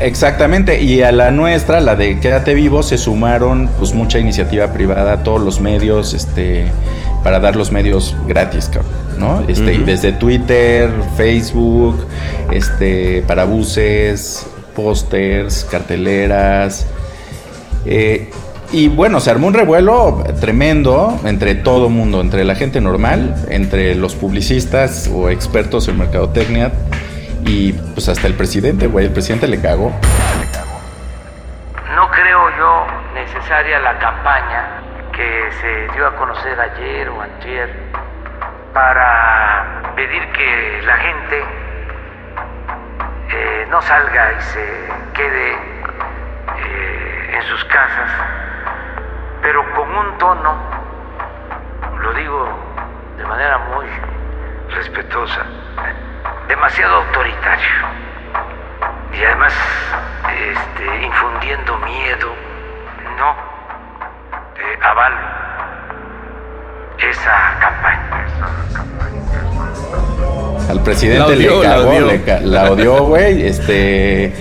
Exactamente, 0.02 0.82
y 0.82 1.02
a 1.02 1.12
la 1.12 1.32
nuestra, 1.32 1.82
la 1.82 1.96
de 1.96 2.20
Quédate 2.20 2.54
Vivo, 2.54 2.84
se 2.84 2.98
sumaron 2.98 3.70
pues 3.78 3.94
mucha 3.94 4.20
iniciativa 4.20 4.72
privada, 4.72 5.24
todos 5.24 5.42
los 5.42 5.60
medios, 5.60 6.14
este, 6.14 6.66
para 7.24 7.40
dar 7.40 7.56
los 7.56 7.72
medios 7.72 8.16
gratis, 8.28 8.70
cabrón, 8.72 8.92
¿no? 9.18 9.44
Este, 9.48 9.74
y 9.74 9.78
desde 9.80 10.14
Twitter, 10.14 10.90
Facebook, 11.18 12.06
este, 12.52 13.24
para 13.28 13.44
buses, 13.44 14.46
pósters, 14.76 15.66
carteleras. 15.70 16.86
eh, 17.86 18.30
y 18.72 18.88
bueno, 18.88 19.20
se 19.20 19.32
armó 19.32 19.48
un 19.48 19.56
revuelo 19.56 20.24
tremendo 20.40 21.20
entre 21.26 21.56
todo 21.56 21.90
mundo, 21.90 22.22
entre 22.22 22.46
la 22.46 22.54
gente 22.54 22.80
normal, 22.80 23.36
entre 23.50 23.96
los 23.96 24.14
publicistas 24.14 25.10
o 25.12 25.30
expertos 25.30 25.88
en 25.88 25.98
mercadotecnia 25.98 26.72
y 27.46 27.74
pues 27.74 28.10
hasta 28.10 28.28
el 28.28 28.34
presidente, 28.36 28.88
güey, 28.88 29.06
el 29.06 29.12
presidente 29.12 29.48
le 29.48 29.62
cagó. 29.62 29.92
No 31.96 32.10
creo 32.12 32.58
yo 32.58 32.88
necesaria 33.14 33.80
la 33.80 33.98
campaña 34.00 34.82
que 35.12 35.50
se 35.62 35.88
dio 35.94 36.08
a 36.08 36.16
conocer 36.16 36.60
ayer 36.60 37.10
o 37.10 37.22
antier 37.22 37.70
para 38.74 39.94
pedir 39.96 40.32
que 40.32 40.82
la 40.86 40.98
gente 40.98 41.44
eh, 43.32 43.68
no 43.70 43.82
salga 43.82 44.34
y 44.34 44.42
se 44.42 44.90
quede 45.14 45.52
eh, 45.54 47.36
en 47.36 47.44
sus 47.44 47.64
casas, 47.66 48.10
pero 49.42 49.64
con 49.76 49.90
un 49.90 50.18
tono, 50.18 50.56
lo 52.00 52.14
digo 52.14 52.48
de 53.18 53.26
manera 53.26 53.58
muy 53.58 53.86
respetuosa, 54.74 55.46
demasiado 56.50 56.96
autoritario 57.04 57.70
y 59.14 59.24
además 59.24 59.54
este, 60.34 61.06
infundiendo 61.06 61.78
miedo. 61.80 62.28
No 63.18 63.32
eh, 64.58 64.80
avalo 64.82 65.18
esa 66.98 67.58
campaña. 67.60 68.28
Al 70.70 70.84
presidente 70.84 71.20
La 71.20 71.26
odió, 71.36 71.62
le 71.62 71.68
la 71.68 71.76
cagó, 71.76 71.90
odió. 71.90 72.06
le 72.08 72.22
ca- 72.24 72.40
la 72.42 72.72
odió, 72.72 73.04
güey. 73.06 73.46
Este, 73.48 74.34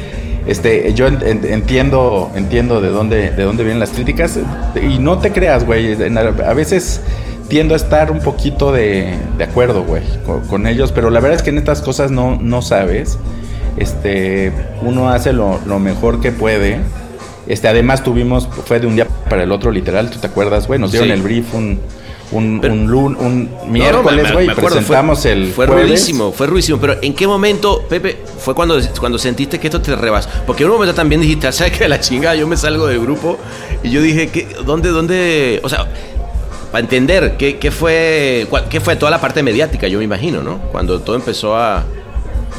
este, 0.47 0.93
yo 0.95 1.07
en- 1.07 1.23
en- 1.27 1.45
entiendo, 1.53 2.31
entiendo 2.35 2.81
de 2.81 2.89
dónde, 2.91 3.31
de 3.31 3.43
dónde 3.45 3.63
vienen 3.65 3.81
las 3.81 3.91
críticas 3.91 4.39
y 4.81 4.99
no 4.99 5.19
te 5.19 5.33
creas, 5.33 5.65
güey. 5.65 5.97
A 6.45 6.53
veces 6.55 7.03
tiendo 7.49 7.75
a 7.75 7.77
estar 7.77 8.11
un 8.11 8.21
poquito 8.21 8.73
de, 8.73 9.15
de 9.39 9.45
acuerdo, 9.45 9.83
güey, 9.85 10.03
con, 10.27 10.47
con 10.47 10.67
ellos, 10.67 10.93
pero 10.93 11.11
la 11.11 11.21
verdad 11.21 11.37
es 11.37 11.43
que 11.43 11.51
en 11.51 11.59
estas 11.59 11.81
cosas 11.83 12.11
no, 12.11 12.37
no 12.41 12.63
sabes. 12.63 13.19
Este, 13.77 14.53
uno 14.83 15.09
hace 15.09 15.33
lo, 15.33 15.61
lo 15.67 15.79
mejor 15.79 16.21
que 16.21 16.33
puede. 16.33 16.81
Este, 17.47 17.69
además 17.69 18.03
tuvimos, 18.03 18.49
fue 18.67 18.81
de 18.81 18.87
un 18.87 18.95
día 18.97 19.07
para 19.31 19.43
el 19.45 19.53
otro, 19.53 19.71
literal, 19.71 20.11
¿tú 20.11 20.19
te 20.19 20.27
acuerdas, 20.27 20.67
güey? 20.67 20.79
Nos 20.79 20.91
dieron 20.91 21.09
Sí. 21.09 21.15
el 21.15 21.23
brief 21.23 21.55
un, 21.55 21.79
un, 22.33 22.59
Pero- 22.61 22.75
un, 22.75 22.87
lun- 22.91 23.17
un 23.19 23.45
No, 23.45 23.65
no, 23.65 23.67
miércoles, 23.73 24.33
güey, 24.33 24.49
acuerdo, 24.51 24.69
presentamos 24.77 25.21
fue, 25.23 25.33
el 25.33 25.53
Fue 25.53 25.67
jueves. 25.67 25.87
rudísimo, 25.87 26.33
fue 26.33 26.47
rudísimo. 26.49 26.79
Pero 26.79 26.97
¿en 27.01 27.15
qué 27.15 27.27
momento, 27.27 27.85
Pepe, 27.89 28.19
fue 28.39 28.55
cuando, 28.55 28.79
cuando 29.01 29.17
sentiste 29.17 29.59
que 29.59 29.69
esto 29.69 29.81
te 29.81 29.97
rebasó? 29.97 30.29
Porque 30.47 30.65
en 30.65 30.69
un 30.71 30.75
momento 30.75 30.95
también 30.95 31.23
dijiste, 31.23 31.51
¿sabes 31.53 31.79
qué? 31.79 31.89
La 31.89 32.01
chingada, 32.01 32.35
yo 32.35 32.47
me 32.47 32.57
salgo 32.57 32.87
del 32.87 33.01
grupo. 33.01 33.39
Y 33.83 33.91
yo 33.91 34.03
dije, 34.03 34.29
¿qué, 34.29 34.47
¿dónde, 34.67 34.91
dónde? 34.91 35.61
O 35.63 35.69
sea, 35.71 35.87
para 36.71 36.81
entender, 36.81 37.37
¿qué, 37.39 37.59
qué 37.59 37.71
fue, 37.71 38.47
¿qué 38.71 38.81
fue 38.81 38.97
toda 38.97 39.11
la 39.11 39.21
parte 39.21 39.43
mediática, 39.43 39.89
yo 39.89 39.99
me 39.99 40.05
imagino, 40.05 40.43
¿no? 40.43 40.59
Cuando 40.73 41.01
todo 41.01 41.17
empezó 41.17 41.57
a... 41.57 41.85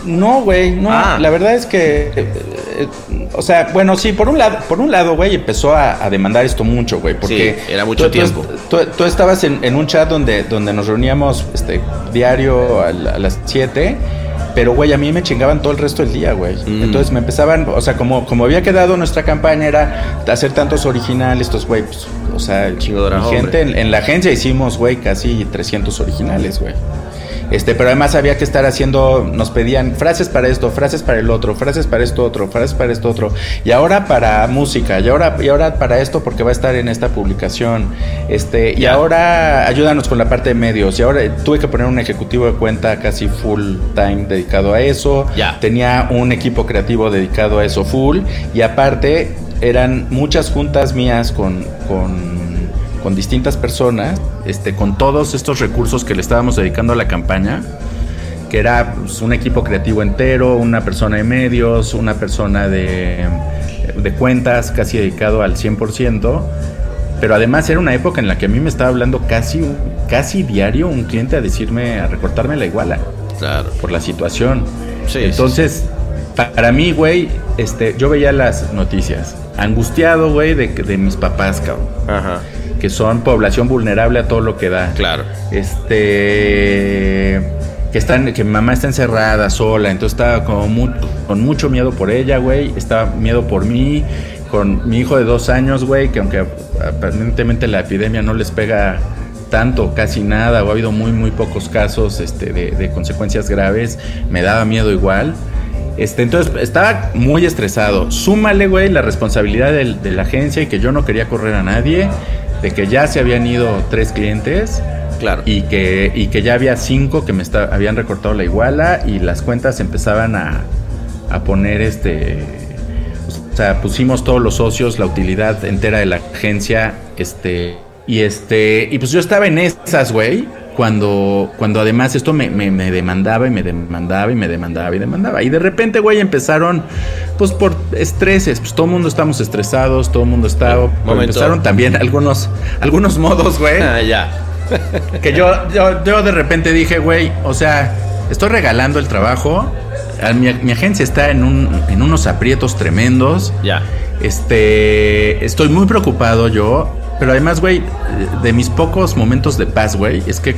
No, 0.05 0.41
güey, 0.41 0.71
no. 0.71 0.89
Ah. 0.91 1.17
La 1.19 1.29
verdad 1.29 1.53
es 1.55 1.65
que, 1.65 2.11
eh, 2.15 2.33
eh, 2.77 2.87
o 3.33 3.41
sea, 3.41 3.69
bueno, 3.73 3.97
sí, 3.97 4.13
por 4.13 4.29
un 4.29 4.37
lado, 4.37 4.57
por 4.69 4.79
un 4.79 4.89
lado, 4.91 5.15
güey, 5.17 5.35
empezó 5.35 5.75
a, 5.75 6.03
a 6.03 6.09
demandar 6.09 6.45
esto 6.45 6.63
mucho, 6.63 7.01
güey, 7.01 7.19
porque 7.19 7.57
Sí, 7.67 7.73
era 7.73 7.83
mucho 7.83 8.05
tú- 8.05 8.11
tiempo. 8.11 8.45
Tú, 8.69 8.77
tú 8.97 9.03
estabas 9.03 9.43
en, 9.43 9.59
en 9.61 9.75
un 9.75 9.87
chat 9.87 10.07
donde, 10.09 10.43
donde 10.43 10.71
nos 10.71 10.87
reuníamos, 10.87 11.45
este, 11.53 11.81
diario 12.13 12.81
a, 12.81 12.91
la- 12.93 13.11
a 13.11 13.19
las 13.19 13.39
7. 13.45 13.97
Pero, 14.55 14.73
güey, 14.73 14.93
a 14.93 14.97
mí 14.97 15.11
me 15.11 15.21
chingaban 15.21 15.61
todo 15.61 15.73
el 15.73 15.77
resto 15.77 16.01
del 16.03 16.13
día, 16.13 16.31
güey. 16.33 16.55
Mm. 16.55 16.83
Entonces 16.83 17.11
me 17.11 17.19
empezaban, 17.19 17.67
o 17.69 17.81
sea, 17.81 17.95
como, 17.97 18.25
como 18.25 18.45
había 18.45 18.61
quedado 18.61 18.95
nuestra 18.97 19.23
campaña 19.23 19.67
era 19.67 20.21
hacer 20.27 20.53
tantos 20.53 20.85
originales, 20.85 21.47
estos, 21.47 21.65
güey, 21.67 21.83
pues, 21.83 22.07
o 22.41 22.45
sea, 22.45 22.77
Chingo 22.77 23.09
de 23.09 23.17
mi 23.17 23.23
gente 23.29 23.61
en, 23.61 23.77
en 23.77 23.91
la 23.91 23.99
agencia 23.99 24.31
hicimos, 24.31 24.77
güey, 24.77 24.97
casi 24.97 25.45
300 25.45 25.99
originales, 25.99 26.59
güey. 26.59 26.73
Este, 27.51 27.73
pero 27.73 27.89
además 27.89 28.13
había 28.13 28.37
que 28.37 28.43
estar 28.43 28.63
haciendo, 28.67 29.27
nos 29.33 29.49
pedían 29.49 29.95
frases 29.95 30.29
para 30.29 30.47
esto, 30.47 30.69
frases 30.69 31.01
para 31.01 31.17
el 31.17 31.31
otro, 31.31 31.55
frases 31.55 31.87
para 31.87 32.03
esto 32.03 32.23
otro, 32.23 32.47
frases 32.47 32.75
para 32.75 32.93
esto 32.93 33.09
otro, 33.09 33.33
y 33.65 33.71
ahora 33.71 34.05
para 34.05 34.45
música, 34.45 34.99
y 34.99 35.09
ahora, 35.09 35.35
y 35.41 35.47
ahora 35.47 35.73
para 35.79 35.99
esto 35.99 36.23
porque 36.23 36.43
va 36.43 36.49
a 36.49 36.51
estar 36.51 36.75
en 36.75 36.87
esta 36.87 37.07
publicación, 37.07 37.87
este, 38.29 38.79
y 38.79 38.85
ahora 38.85 39.67
ayúdanos 39.67 40.07
con 40.07 40.19
la 40.19 40.29
parte 40.29 40.49
de 40.49 40.53
medios, 40.53 40.99
y 40.99 41.01
ahora 41.01 41.21
tuve 41.43 41.57
que 41.57 41.67
poner 41.67 41.87
un 41.87 41.97
ejecutivo 41.97 42.45
de 42.45 42.51
cuenta 42.53 42.99
casi 42.99 43.27
full 43.27 43.77
time 43.95 44.25
dedicado 44.27 44.75
a 44.75 44.81
eso, 44.81 45.25
Ya. 45.35 45.57
tenía 45.59 46.07
un 46.11 46.31
equipo 46.31 46.67
creativo 46.67 47.09
dedicado 47.09 47.57
a 47.57 47.65
eso 47.65 47.83
full, 47.83 48.19
y 48.53 48.61
aparte 48.61 49.35
eran 49.61 50.07
muchas 50.09 50.49
juntas 50.51 50.93
mías 50.93 51.31
con, 51.31 51.63
con 51.87 52.39
con 53.03 53.15
distintas 53.15 53.55
personas, 53.55 54.19
este, 54.45 54.75
con 54.75 54.97
todos 54.97 55.33
estos 55.33 55.61
recursos 55.61 56.03
que 56.03 56.13
le 56.15 56.19
estábamos 56.21 56.57
dedicando 56.57 56.91
a 56.91 56.95
la 56.97 57.07
campaña, 57.07 57.63
que 58.49 58.59
era 58.59 58.93
pues, 58.99 59.21
un 59.21 59.31
equipo 59.31 59.63
creativo 59.63 60.01
entero, 60.03 60.57
una 60.57 60.81
persona 60.81 61.15
de 61.15 61.23
medios, 61.23 61.93
una 61.93 62.15
persona 62.15 62.67
de, 62.67 63.25
de 63.95 64.11
cuentas, 64.15 64.71
casi 64.71 64.97
dedicado 64.97 65.43
al 65.43 65.55
100%, 65.55 66.41
pero 67.21 67.35
además 67.35 67.69
era 67.69 67.79
una 67.79 67.93
época 67.93 68.19
en 68.19 68.27
la 68.27 68.37
que 68.37 68.47
a 68.47 68.49
mí 68.49 68.59
me 68.59 68.67
estaba 68.67 68.89
hablando 68.89 69.19
casi, 69.29 69.61
casi 70.09 70.43
diario 70.43 70.89
un 70.89 71.05
cliente 71.05 71.37
a 71.37 71.41
decirme, 71.41 72.01
a 72.01 72.07
recortarme 72.07 72.57
la 72.57 72.65
iguala 72.65 72.99
Claro. 73.39 73.69
por 73.79 73.93
la 73.93 74.01
situación. 74.01 74.65
Sí, 75.07 75.19
Entonces, 75.23 75.85
pa- 75.87 75.98
para 76.47 76.71
mí, 76.71 76.91
güey, 76.91 77.29
este, 77.57 77.95
yo 77.97 78.09
veía 78.09 78.31
las 78.31 78.73
noticias, 78.73 79.35
angustiado, 79.57 80.31
güey, 80.31 80.53
de, 80.53 80.67
de 80.69 80.97
mis 80.97 81.15
papás, 81.15 81.61
cabrón 81.61 81.87
Ajá. 82.07 82.39
que 82.79 82.89
son 82.89 83.21
población 83.21 83.67
vulnerable 83.67 84.19
a 84.19 84.27
todo 84.27 84.41
lo 84.41 84.57
que 84.57 84.69
da. 84.69 84.93
Claro. 84.95 85.23
Este 85.51 87.41
que 87.91 87.97
están 87.97 88.31
que 88.33 88.43
mi 88.43 88.51
mamá 88.51 88.73
está 88.73 88.85
encerrada 88.87 89.49
sola, 89.49 89.89
entonces 89.89 90.13
estaba 90.13 90.43
como 90.45 90.67
mu- 90.67 90.93
con 91.27 91.41
mucho 91.41 91.69
miedo 91.69 91.91
por 91.91 92.11
ella, 92.11 92.37
güey, 92.37 92.71
estaba 92.77 93.07
miedo 93.07 93.47
por 93.47 93.65
mí, 93.65 94.03
con 94.51 94.87
mi 94.87 94.99
hijo 94.99 95.17
de 95.17 95.23
dos 95.23 95.49
años, 95.49 95.83
güey, 95.85 96.09
que 96.09 96.19
aunque 96.19 96.45
aparentemente 96.87 97.67
la 97.67 97.79
epidemia 97.79 98.21
no 98.21 98.35
les 98.35 98.51
pega 98.51 98.99
tanto, 99.49 99.95
casi 99.95 100.21
nada, 100.21 100.63
o 100.63 100.69
ha 100.69 100.71
habido 100.73 100.91
muy, 100.91 101.11
muy 101.11 101.31
pocos 101.31 101.67
casos 101.69 102.19
este, 102.19 102.53
de, 102.53 102.69
de 102.71 102.91
consecuencias 102.91 103.49
graves, 103.49 103.97
me 104.29 104.43
daba 104.43 104.65
miedo 104.65 104.91
igual. 104.91 105.33
Este, 105.99 106.23
entonces 106.23 106.51
estaba 106.61 107.11
muy 107.13 107.45
estresado. 107.45 108.09
Súmale, 108.11 108.67
güey, 108.67 108.89
la 108.89 109.01
responsabilidad 109.01 109.71
de 109.71 110.11
la 110.11 110.21
agencia 110.23 110.61
y 110.63 110.67
que 110.67 110.79
yo 110.79 110.91
no 110.91 111.05
quería 111.05 111.25
correr 111.27 111.53
a 111.55 111.63
nadie, 111.63 112.07
de 112.61 112.71
que 112.71 112.87
ya 112.87 113.05
se 113.07 113.19
habían 113.19 113.45
ido 113.45 113.83
tres 113.89 114.11
clientes 114.13 114.81
Claro. 115.19 115.41
y 115.45 115.63
que, 115.63 116.11
y 116.15 116.27
que 116.27 116.41
ya 116.41 116.53
había 116.53 116.77
cinco 116.77 117.25
que 117.25 117.33
me 117.33 117.43
esta- 117.43 117.65
habían 117.73 117.95
recortado 117.97 118.33
la 118.33 118.43
iguala 118.45 119.01
y 119.05 119.19
las 119.19 119.41
cuentas 119.41 119.79
empezaban 119.81 120.35
a, 120.35 120.61
a 121.29 121.43
poner 121.43 121.81
este. 121.81 122.37
O 123.53 123.55
sea, 123.57 123.81
pusimos 123.81 124.23
todos 124.23 124.41
los 124.41 124.55
socios, 124.55 124.99
la 124.99 125.05
utilidad 125.05 125.65
entera 125.65 125.99
de 125.99 126.05
la 126.05 126.15
agencia, 126.17 126.93
este. 127.17 127.75
Y 128.07 128.21
este. 128.21 128.87
Y 128.89 128.97
pues 128.99 129.11
yo 129.11 129.19
estaba 129.19 129.47
en 129.47 129.57
esas, 129.57 130.13
güey. 130.13 130.47
Cuando, 130.79 131.51
cuando 131.57 131.81
además 131.81 132.15
esto 132.15 132.31
me, 132.31 132.49
me- 132.49 132.71
me 132.71 132.89
demandaba 132.89 133.45
y 133.47 133.49
me 133.49 133.63
demandaba 133.63 134.31
y 134.31 134.35
me 134.35 134.47
demandaba 134.47 134.95
y 134.95 134.99
demandaba. 134.99 135.43
Y 135.43 135.49
de 135.49 135.59
repente, 135.59 135.99
güey, 135.99 136.21
empezaron, 136.21 136.83
pues 137.37 137.51
por 137.51 137.75
estreses. 137.91 138.61
Pues 138.61 138.73
todo 138.73 138.85
el 138.85 138.93
mundo 138.93 139.09
estamos 139.09 139.41
estresados, 139.41 140.09
todo 140.09 140.23
el 140.23 140.29
mundo 140.29 140.47
está. 140.47 140.67
pero. 140.75 140.91
Empezaron 141.23 141.63
también 141.63 141.97
algunos, 141.97 142.49
algunos 142.79 143.17
modos, 143.17 143.59
güey. 143.59 143.81
Ah, 143.81 144.01
ya. 144.01 144.29
Que 145.21 145.33
yo, 145.33 145.51
yo, 145.73 146.01
yo 146.05 146.23
de 146.23 146.31
repente 146.31 146.71
dije, 146.71 146.99
güey, 146.99 147.29
o 147.43 147.53
sea, 147.53 147.93
estoy 148.31 148.47
regalando 148.47 148.99
el 148.99 149.09
trabajo. 149.09 149.69
Mi, 150.33 150.53
mi 150.53 150.71
agencia 150.71 151.03
está 151.03 151.29
en, 151.29 151.43
un, 151.43 151.81
en 151.89 152.01
unos 152.01 152.25
aprietos 152.25 152.77
tremendos. 152.77 153.51
Ya. 153.63 153.81
Este, 154.21 155.43
estoy 155.43 155.67
muy 155.67 155.87
preocupado 155.87 156.47
yo. 156.47 156.95
Pero 157.19 157.31
además, 157.31 157.59
güey, 157.59 157.83
de 158.41 158.53
mis 158.53 158.69
pocos 158.69 159.17
momentos 159.17 159.57
de 159.57 159.65
paz, 159.65 159.97
güey, 159.97 160.23
es 160.25 160.39
que 160.39 160.55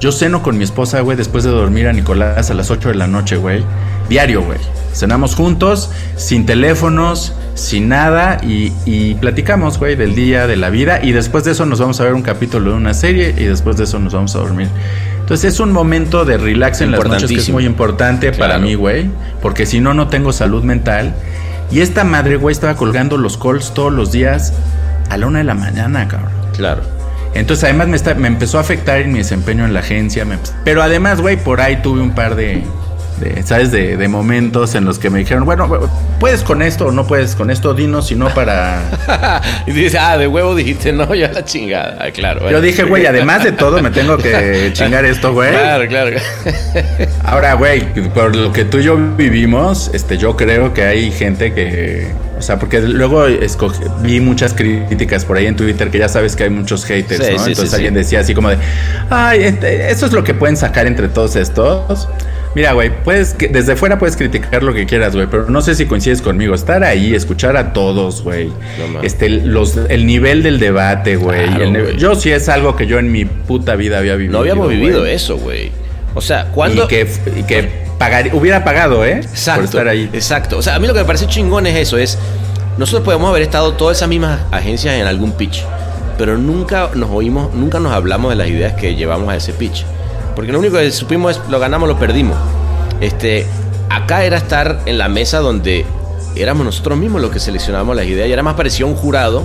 yo 0.00 0.10
ceno 0.10 0.42
con 0.42 0.58
mi 0.58 0.64
esposa, 0.64 1.00
güey, 1.00 1.16
después 1.16 1.44
de 1.44 1.50
dormir 1.50 1.86
a 1.86 1.92
Nicolás 1.92 2.50
a 2.50 2.54
las 2.54 2.70
8 2.70 2.88
de 2.88 2.94
la 2.96 3.06
noche, 3.06 3.36
güey. 3.36 3.62
Diario, 4.08 4.42
güey. 4.42 4.58
Cenamos 4.92 5.36
juntos, 5.36 5.90
sin 6.16 6.46
teléfonos, 6.46 7.32
sin 7.54 7.88
nada, 7.88 8.40
y, 8.42 8.72
y 8.84 9.14
platicamos, 9.14 9.78
güey, 9.78 9.94
del 9.94 10.16
día, 10.16 10.48
de 10.48 10.56
la 10.56 10.68
vida, 10.70 10.98
y 11.00 11.12
después 11.12 11.44
de 11.44 11.52
eso 11.52 11.64
nos 11.64 11.78
vamos 11.78 12.00
a 12.00 12.04
ver 12.04 12.14
un 12.14 12.22
capítulo 12.22 12.72
de 12.72 12.76
una 12.76 12.92
serie, 12.92 13.32
y 13.38 13.44
después 13.44 13.76
de 13.76 13.84
eso 13.84 14.00
nos 14.00 14.12
vamos 14.12 14.34
a 14.34 14.40
dormir. 14.40 14.68
Entonces 15.20 15.54
es 15.54 15.60
un 15.60 15.70
momento 15.70 16.24
de 16.24 16.38
relax 16.38 16.80
en 16.80 16.90
las 16.90 17.04
noches 17.04 17.30
que 17.30 17.36
es 17.36 17.50
muy 17.50 17.64
importante 17.64 18.32
para 18.32 18.58
mí, 18.58 18.74
güey, 18.74 19.08
porque 19.40 19.64
si 19.64 19.78
no, 19.78 19.94
no 19.94 20.08
tengo 20.08 20.32
salud 20.32 20.64
mental. 20.64 21.14
Y 21.70 21.82
esta 21.82 22.02
madre, 22.02 22.34
güey, 22.34 22.52
estaba 22.52 22.74
colgando 22.74 23.16
los 23.16 23.38
calls 23.38 23.72
todos 23.72 23.92
los 23.92 24.10
días 24.10 24.52
a 25.10 25.16
la 25.18 25.26
una 25.26 25.38
de 25.40 25.44
la 25.44 25.54
mañana, 25.54 26.08
cabrón. 26.08 26.30
Claro. 26.56 26.82
Entonces, 27.34 27.64
además 27.64 27.88
me, 27.88 27.96
está- 27.96 28.14
me 28.14 28.26
empezó 28.28 28.58
a 28.58 28.62
afectar 28.62 28.98
en 29.00 29.12
mi 29.12 29.18
desempeño 29.18 29.64
en 29.64 29.72
la 29.74 29.80
agencia. 29.80 30.24
me- 30.24 30.38
pero 30.64 30.82
además, 30.82 31.20
güey, 31.20 31.36
por 31.36 31.60
ahí 31.60 31.76
tuve 31.82 32.00
un 32.00 32.10
par 32.12 32.34
de, 32.34 32.62
de, 33.20 33.42
¿sabes? 33.44 33.70
De, 33.70 33.96
de 33.96 34.08
momentos 34.08 34.74
en 34.74 34.84
los 34.84 34.98
que 34.98 35.10
me 35.10 35.20
dijeron, 35.20 35.44
bueno, 35.44 35.68
puedes 36.18 36.42
con 36.42 36.60
esto 36.62 36.86
o 36.86 36.90
no 36.90 37.06
puedes 37.06 37.36
con 37.36 37.50
esto, 37.50 37.72
dinos, 37.74 38.08
si 38.08 38.16
no 38.16 38.30
para... 38.30 38.80
y 39.66 39.70
dices, 39.72 39.96
ah, 40.00 40.18
de 40.18 40.26
huevo 40.26 40.54
dijiste, 40.56 40.92
no, 40.92 41.14
ya 41.14 41.30
la 41.30 41.44
chingada. 41.44 41.98
Ah, 42.00 42.10
claro. 42.12 42.50
Yo 42.50 42.60
dije, 42.60 42.82
güey, 42.82 43.06
además 43.06 43.44
de 43.44 43.52
todo, 43.52 43.80
me 43.82 43.90
tengo 43.90 44.16
que 44.16 44.70
chingar 44.72 45.04
esto, 45.04 45.32
güey. 45.32 45.50
Claro, 45.52 45.86
claro. 45.86 46.16
Ahora, 47.24 47.54
güey, 47.54 47.82
por 48.12 48.34
lo 48.34 48.52
que 48.52 48.64
tú 48.64 48.78
y 48.78 48.82
yo 48.84 48.96
vivimos, 49.16 49.90
este, 49.94 50.18
yo 50.18 50.36
creo 50.36 50.72
que 50.74 50.82
hay 50.84 51.12
gente 51.12 51.52
que, 51.54 52.10
o 52.40 52.42
sea, 52.42 52.58
porque 52.58 52.80
luego 52.80 53.26
escogí- 53.28 53.84
vi 54.02 54.20
muchas 54.20 54.52
críticas 54.54 55.24
por 55.24 55.36
ahí 55.36 55.46
en 55.46 55.54
Twitter 55.56 55.90
que 55.90 55.98
ya 55.98 56.08
sabes 56.08 56.34
que 56.34 56.44
hay 56.44 56.50
muchos 56.50 56.84
haters, 56.84 57.24
Sí, 57.24 57.32
¿no? 57.34 57.38
sí, 57.38 57.50
Entonces 57.50 57.68
sí, 57.70 57.74
alguien 57.76 57.94
decía 57.94 58.20
así 58.20 58.34
como 58.34 58.48
de, 58.48 58.56
ay, 59.10 59.42
este, 59.44 59.90
eso 59.90 60.06
es 60.06 60.12
lo 60.12 60.24
que 60.24 60.34
pueden 60.34 60.56
sacar 60.56 60.86
entre 60.86 61.08
todos 61.08 61.36
estos. 61.36 62.08
Mira, 62.56 62.72
güey, 62.72 62.90
puedes 63.04 63.34
que- 63.34 63.46
desde 63.46 63.76
fuera 63.76 63.98
puedes 64.00 64.16
criticar 64.16 64.64
lo 64.64 64.74
que 64.74 64.84
quieras, 64.84 65.14
güey, 65.14 65.28
pero 65.30 65.48
no 65.48 65.60
sé 65.60 65.76
si 65.76 65.86
coincides 65.86 66.20
conmigo. 66.20 66.52
Estar 66.54 66.82
ahí, 66.82 67.14
escuchar 67.14 67.56
a 67.56 67.72
todos, 67.72 68.24
güey. 68.24 68.48
No 68.92 69.02
este, 69.02 69.28
los, 69.28 69.76
el 69.88 70.04
nivel 70.04 70.42
del 70.42 70.58
debate, 70.58 71.14
güey. 71.14 71.46
Claro, 71.46 71.90
yo 71.92 72.16
sí 72.16 72.32
es 72.32 72.48
algo 72.48 72.74
que 72.74 72.88
yo 72.88 72.98
en 72.98 73.12
mi 73.12 73.24
puta 73.24 73.76
vida 73.76 73.98
había 73.98 74.16
vivido. 74.16 74.32
No 74.32 74.38
habíamos 74.40 74.68
vivido 74.68 75.06
eso, 75.06 75.36
güey. 75.38 75.70
O 76.14 76.20
sea, 76.20 76.46
cuando. 76.52 76.86
Y 76.86 76.88
que, 76.88 77.06
y 77.38 77.42
que 77.44 77.68
pagar, 78.00 78.30
hubiera 78.32 78.64
pagado, 78.64 79.04
¿eh? 79.04 79.18
Exacto. 79.18 79.60
Por 79.60 79.64
estar 79.66 79.88
ahí. 79.88 80.08
Exacto. 80.14 80.56
O 80.56 80.62
sea, 80.62 80.74
a 80.74 80.78
mí 80.78 80.86
lo 80.86 80.94
que 80.94 81.00
me 81.00 81.04
parece 81.04 81.26
chingón 81.26 81.66
es 81.66 81.76
eso, 81.76 81.98
es 81.98 82.18
nosotros 82.78 83.04
podemos 83.04 83.28
haber 83.28 83.42
estado 83.42 83.74
todas 83.74 83.98
esas 83.98 84.08
mismas 84.08 84.40
agencias 84.50 84.94
en 84.94 85.06
algún 85.06 85.32
pitch, 85.32 85.62
pero 86.16 86.38
nunca 86.38 86.88
nos 86.94 87.10
oímos, 87.10 87.52
nunca 87.52 87.78
nos 87.78 87.92
hablamos 87.92 88.30
de 88.30 88.36
las 88.36 88.48
ideas 88.48 88.72
que 88.72 88.94
llevamos 88.94 89.28
a 89.28 89.36
ese 89.36 89.52
pitch. 89.52 89.84
Porque 90.34 90.50
lo 90.50 90.60
único 90.60 90.78
que 90.78 90.90
supimos 90.90 91.36
es 91.36 91.50
lo 91.50 91.60
ganamos, 91.60 91.90
lo 91.90 91.98
perdimos. 91.98 92.38
Este, 93.02 93.46
acá 93.90 94.24
era 94.24 94.38
estar 94.38 94.80
en 94.86 94.96
la 94.96 95.10
mesa 95.10 95.40
donde 95.40 95.84
éramos 96.36 96.64
nosotros 96.64 96.96
mismos 96.96 97.20
los 97.20 97.30
que 97.30 97.38
seleccionábamos 97.38 97.96
las 97.96 98.06
ideas 98.06 98.28
y 98.28 98.32
era 98.32 98.42
más 98.42 98.54
parecía 98.54 98.86
un 98.86 98.94
jurado 98.94 99.44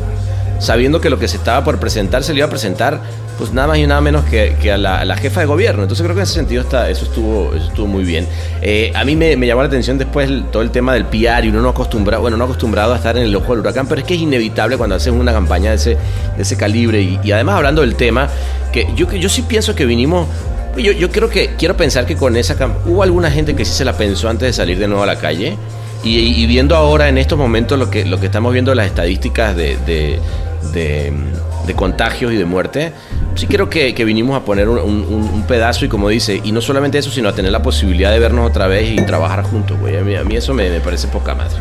sabiendo 0.59 1.01
que 1.01 1.09
lo 1.09 1.19
que 1.19 1.27
se 1.27 1.37
estaba 1.37 1.63
por 1.63 1.79
presentar 1.79 2.23
se 2.23 2.33
le 2.33 2.39
iba 2.39 2.47
a 2.47 2.49
presentar 2.49 3.01
pues 3.37 3.51
nada 3.51 3.67
más 3.67 3.77
y 3.77 3.87
nada 3.87 4.01
menos 4.01 4.23
que, 4.25 4.55
que 4.61 4.71
a, 4.71 4.77
la, 4.77 5.17
jefa 5.17 5.41
de 5.41 5.45
gobierno. 5.45 5.83
Entonces 5.83 6.03
creo 6.03 6.15
que 6.15 6.21
en 6.21 6.23
ese 6.23 6.33
sentido 6.33 6.61
está, 6.61 6.89
eso, 6.89 7.05
estuvo, 7.05 7.53
eso 7.53 7.67
estuvo 7.67 7.87
muy 7.87 8.03
bien. 8.03 8.27
Eh, 8.61 8.91
a 8.95 9.03
mí 9.03 9.15
me, 9.15 9.35
llamó 9.45 9.61
la 9.61 9.67
atención 9.67 9.97
después 9.97 10.29
todo 10.51 10.63
el 10.63 10.71
tema 10.71 10.93
del 10.93 11.05
PR 11.05 11.43
y 11.43 11.49
uno 11.49 11.61
no 11.61 11.69
acostumbrado, 11.69 12.21
bueno, 12.21 12.37
no 12.37 12.45
acostumbrado 12.45 12.93
a 12.93 12.97
estar 12.97 13.17
en 13.17 13.23
el 13.23 13.35
ojo 13.35 13.51
del 13.51 13.59
huracán, 13.59 13.87
pero 13.87 14.01
es 14.01 14.07
que 14.07 14.15
es 14.15 14.21
inevitable 14.21 14.77
cuando 14.77 14.95
haces 14.95 15.11
una 15.11 15.33
campaña 15.33 15.71
de 15.71 15.75
ese, 15.75 15.97
de 16.35 16.41
ese 16.41 16.57
calibre. 16.57 17.01
Y, 17.01 17.31
además 17.31 17.57
hablando 17.57 17.81
del 17.81 17.95
tema, 17.95 18.29
que 18.71 18.87
yo, 18.95 19.11
yo 19.11 19.29
sí 19.29 19.41
pienso 19.43 19.75
que 19.75 19.85
vinimos... 19.85 20.27
Yo, 20.77 20.91
yo 20.91 21.09
creo 21.09 21.29
que 21.29 21.55
quiero 21.57 21.77
pensar 21.77 22.05
que 22.05 22.17
con 22.17 22.35
esa 22.35 22.57
hubo 22.85 23.01
alguna 23.01 23.31
gente 23.31 23.55
que 23.55 23.63
sí 23.63 23.71
se 23.71 23.85
la 23.85 23.93
pensó 23.93 24.27
antes 24.27 24.47
de 24.47 24.53
salir 24.53 24.77
de 24.77 24.87
nuevo 24.89 25.03
a 25.03 25.05
la 25.05 25.15
calle 25.15 25.57
y, 26.03 26.17
y 26.17 26.45
viendo 26.45 26.75
ahora 26.75 27.09
en 27.09 27.17
estos 27.17 27.37
momentos 27.37 27.79
lo 27.79 27.89
que, 27.89 28.05
lo 28.05 28.19
que 28.19 28.27
estamos 28.27 28.53
viendo 28.53 28.73
las 28.75 28.87
estadísticas 28.87 29.55
de, 29.55 29.77
de, 29.77 30.19
de, 30.73 31.13
de 31.65 31.73
contagios 31.73 32.31
y 32.31 32.35
de 32.35 32.45
muerte, 32.45 32.93
sí 33.35 33.47
creo 33.47 33.69
que, 33.69 33.93
vinimos 34.05 34.35
a 34.35 34.45
poner 34.45 34.69
un, 34.69 35.43
pedazo 35.47 35.85
y 35.85 35.89
como 35.89 36.09
dice, 36.09 36.41
y 36.43 36.51
no 36.51 36.61
solamente 36.61 36.97
eso, 36.97 37.11
sino 37.11 37.29
a 37.29 37.33
tener 37.33 37.51
la 37.51 37.61
posibilidad 37.61 38.11
de 38.11 38.19
vernos 38.19 38.49
otra 38.49 38.67
vez 38.67 38.89
y 38.89 38.95
trabajar 39.05 39.43
juntos, 39.43 39.79
güey. 39.79 39.97
A 39.97 40.01
mí, 40.01 40.15
a 40.15 40.23
mí 40.23 40.35
eso 40.35 40.53
me 40.53 40.79
parece 40.79 41.07
poca 41.07 41.35
madre. 41.35 41.57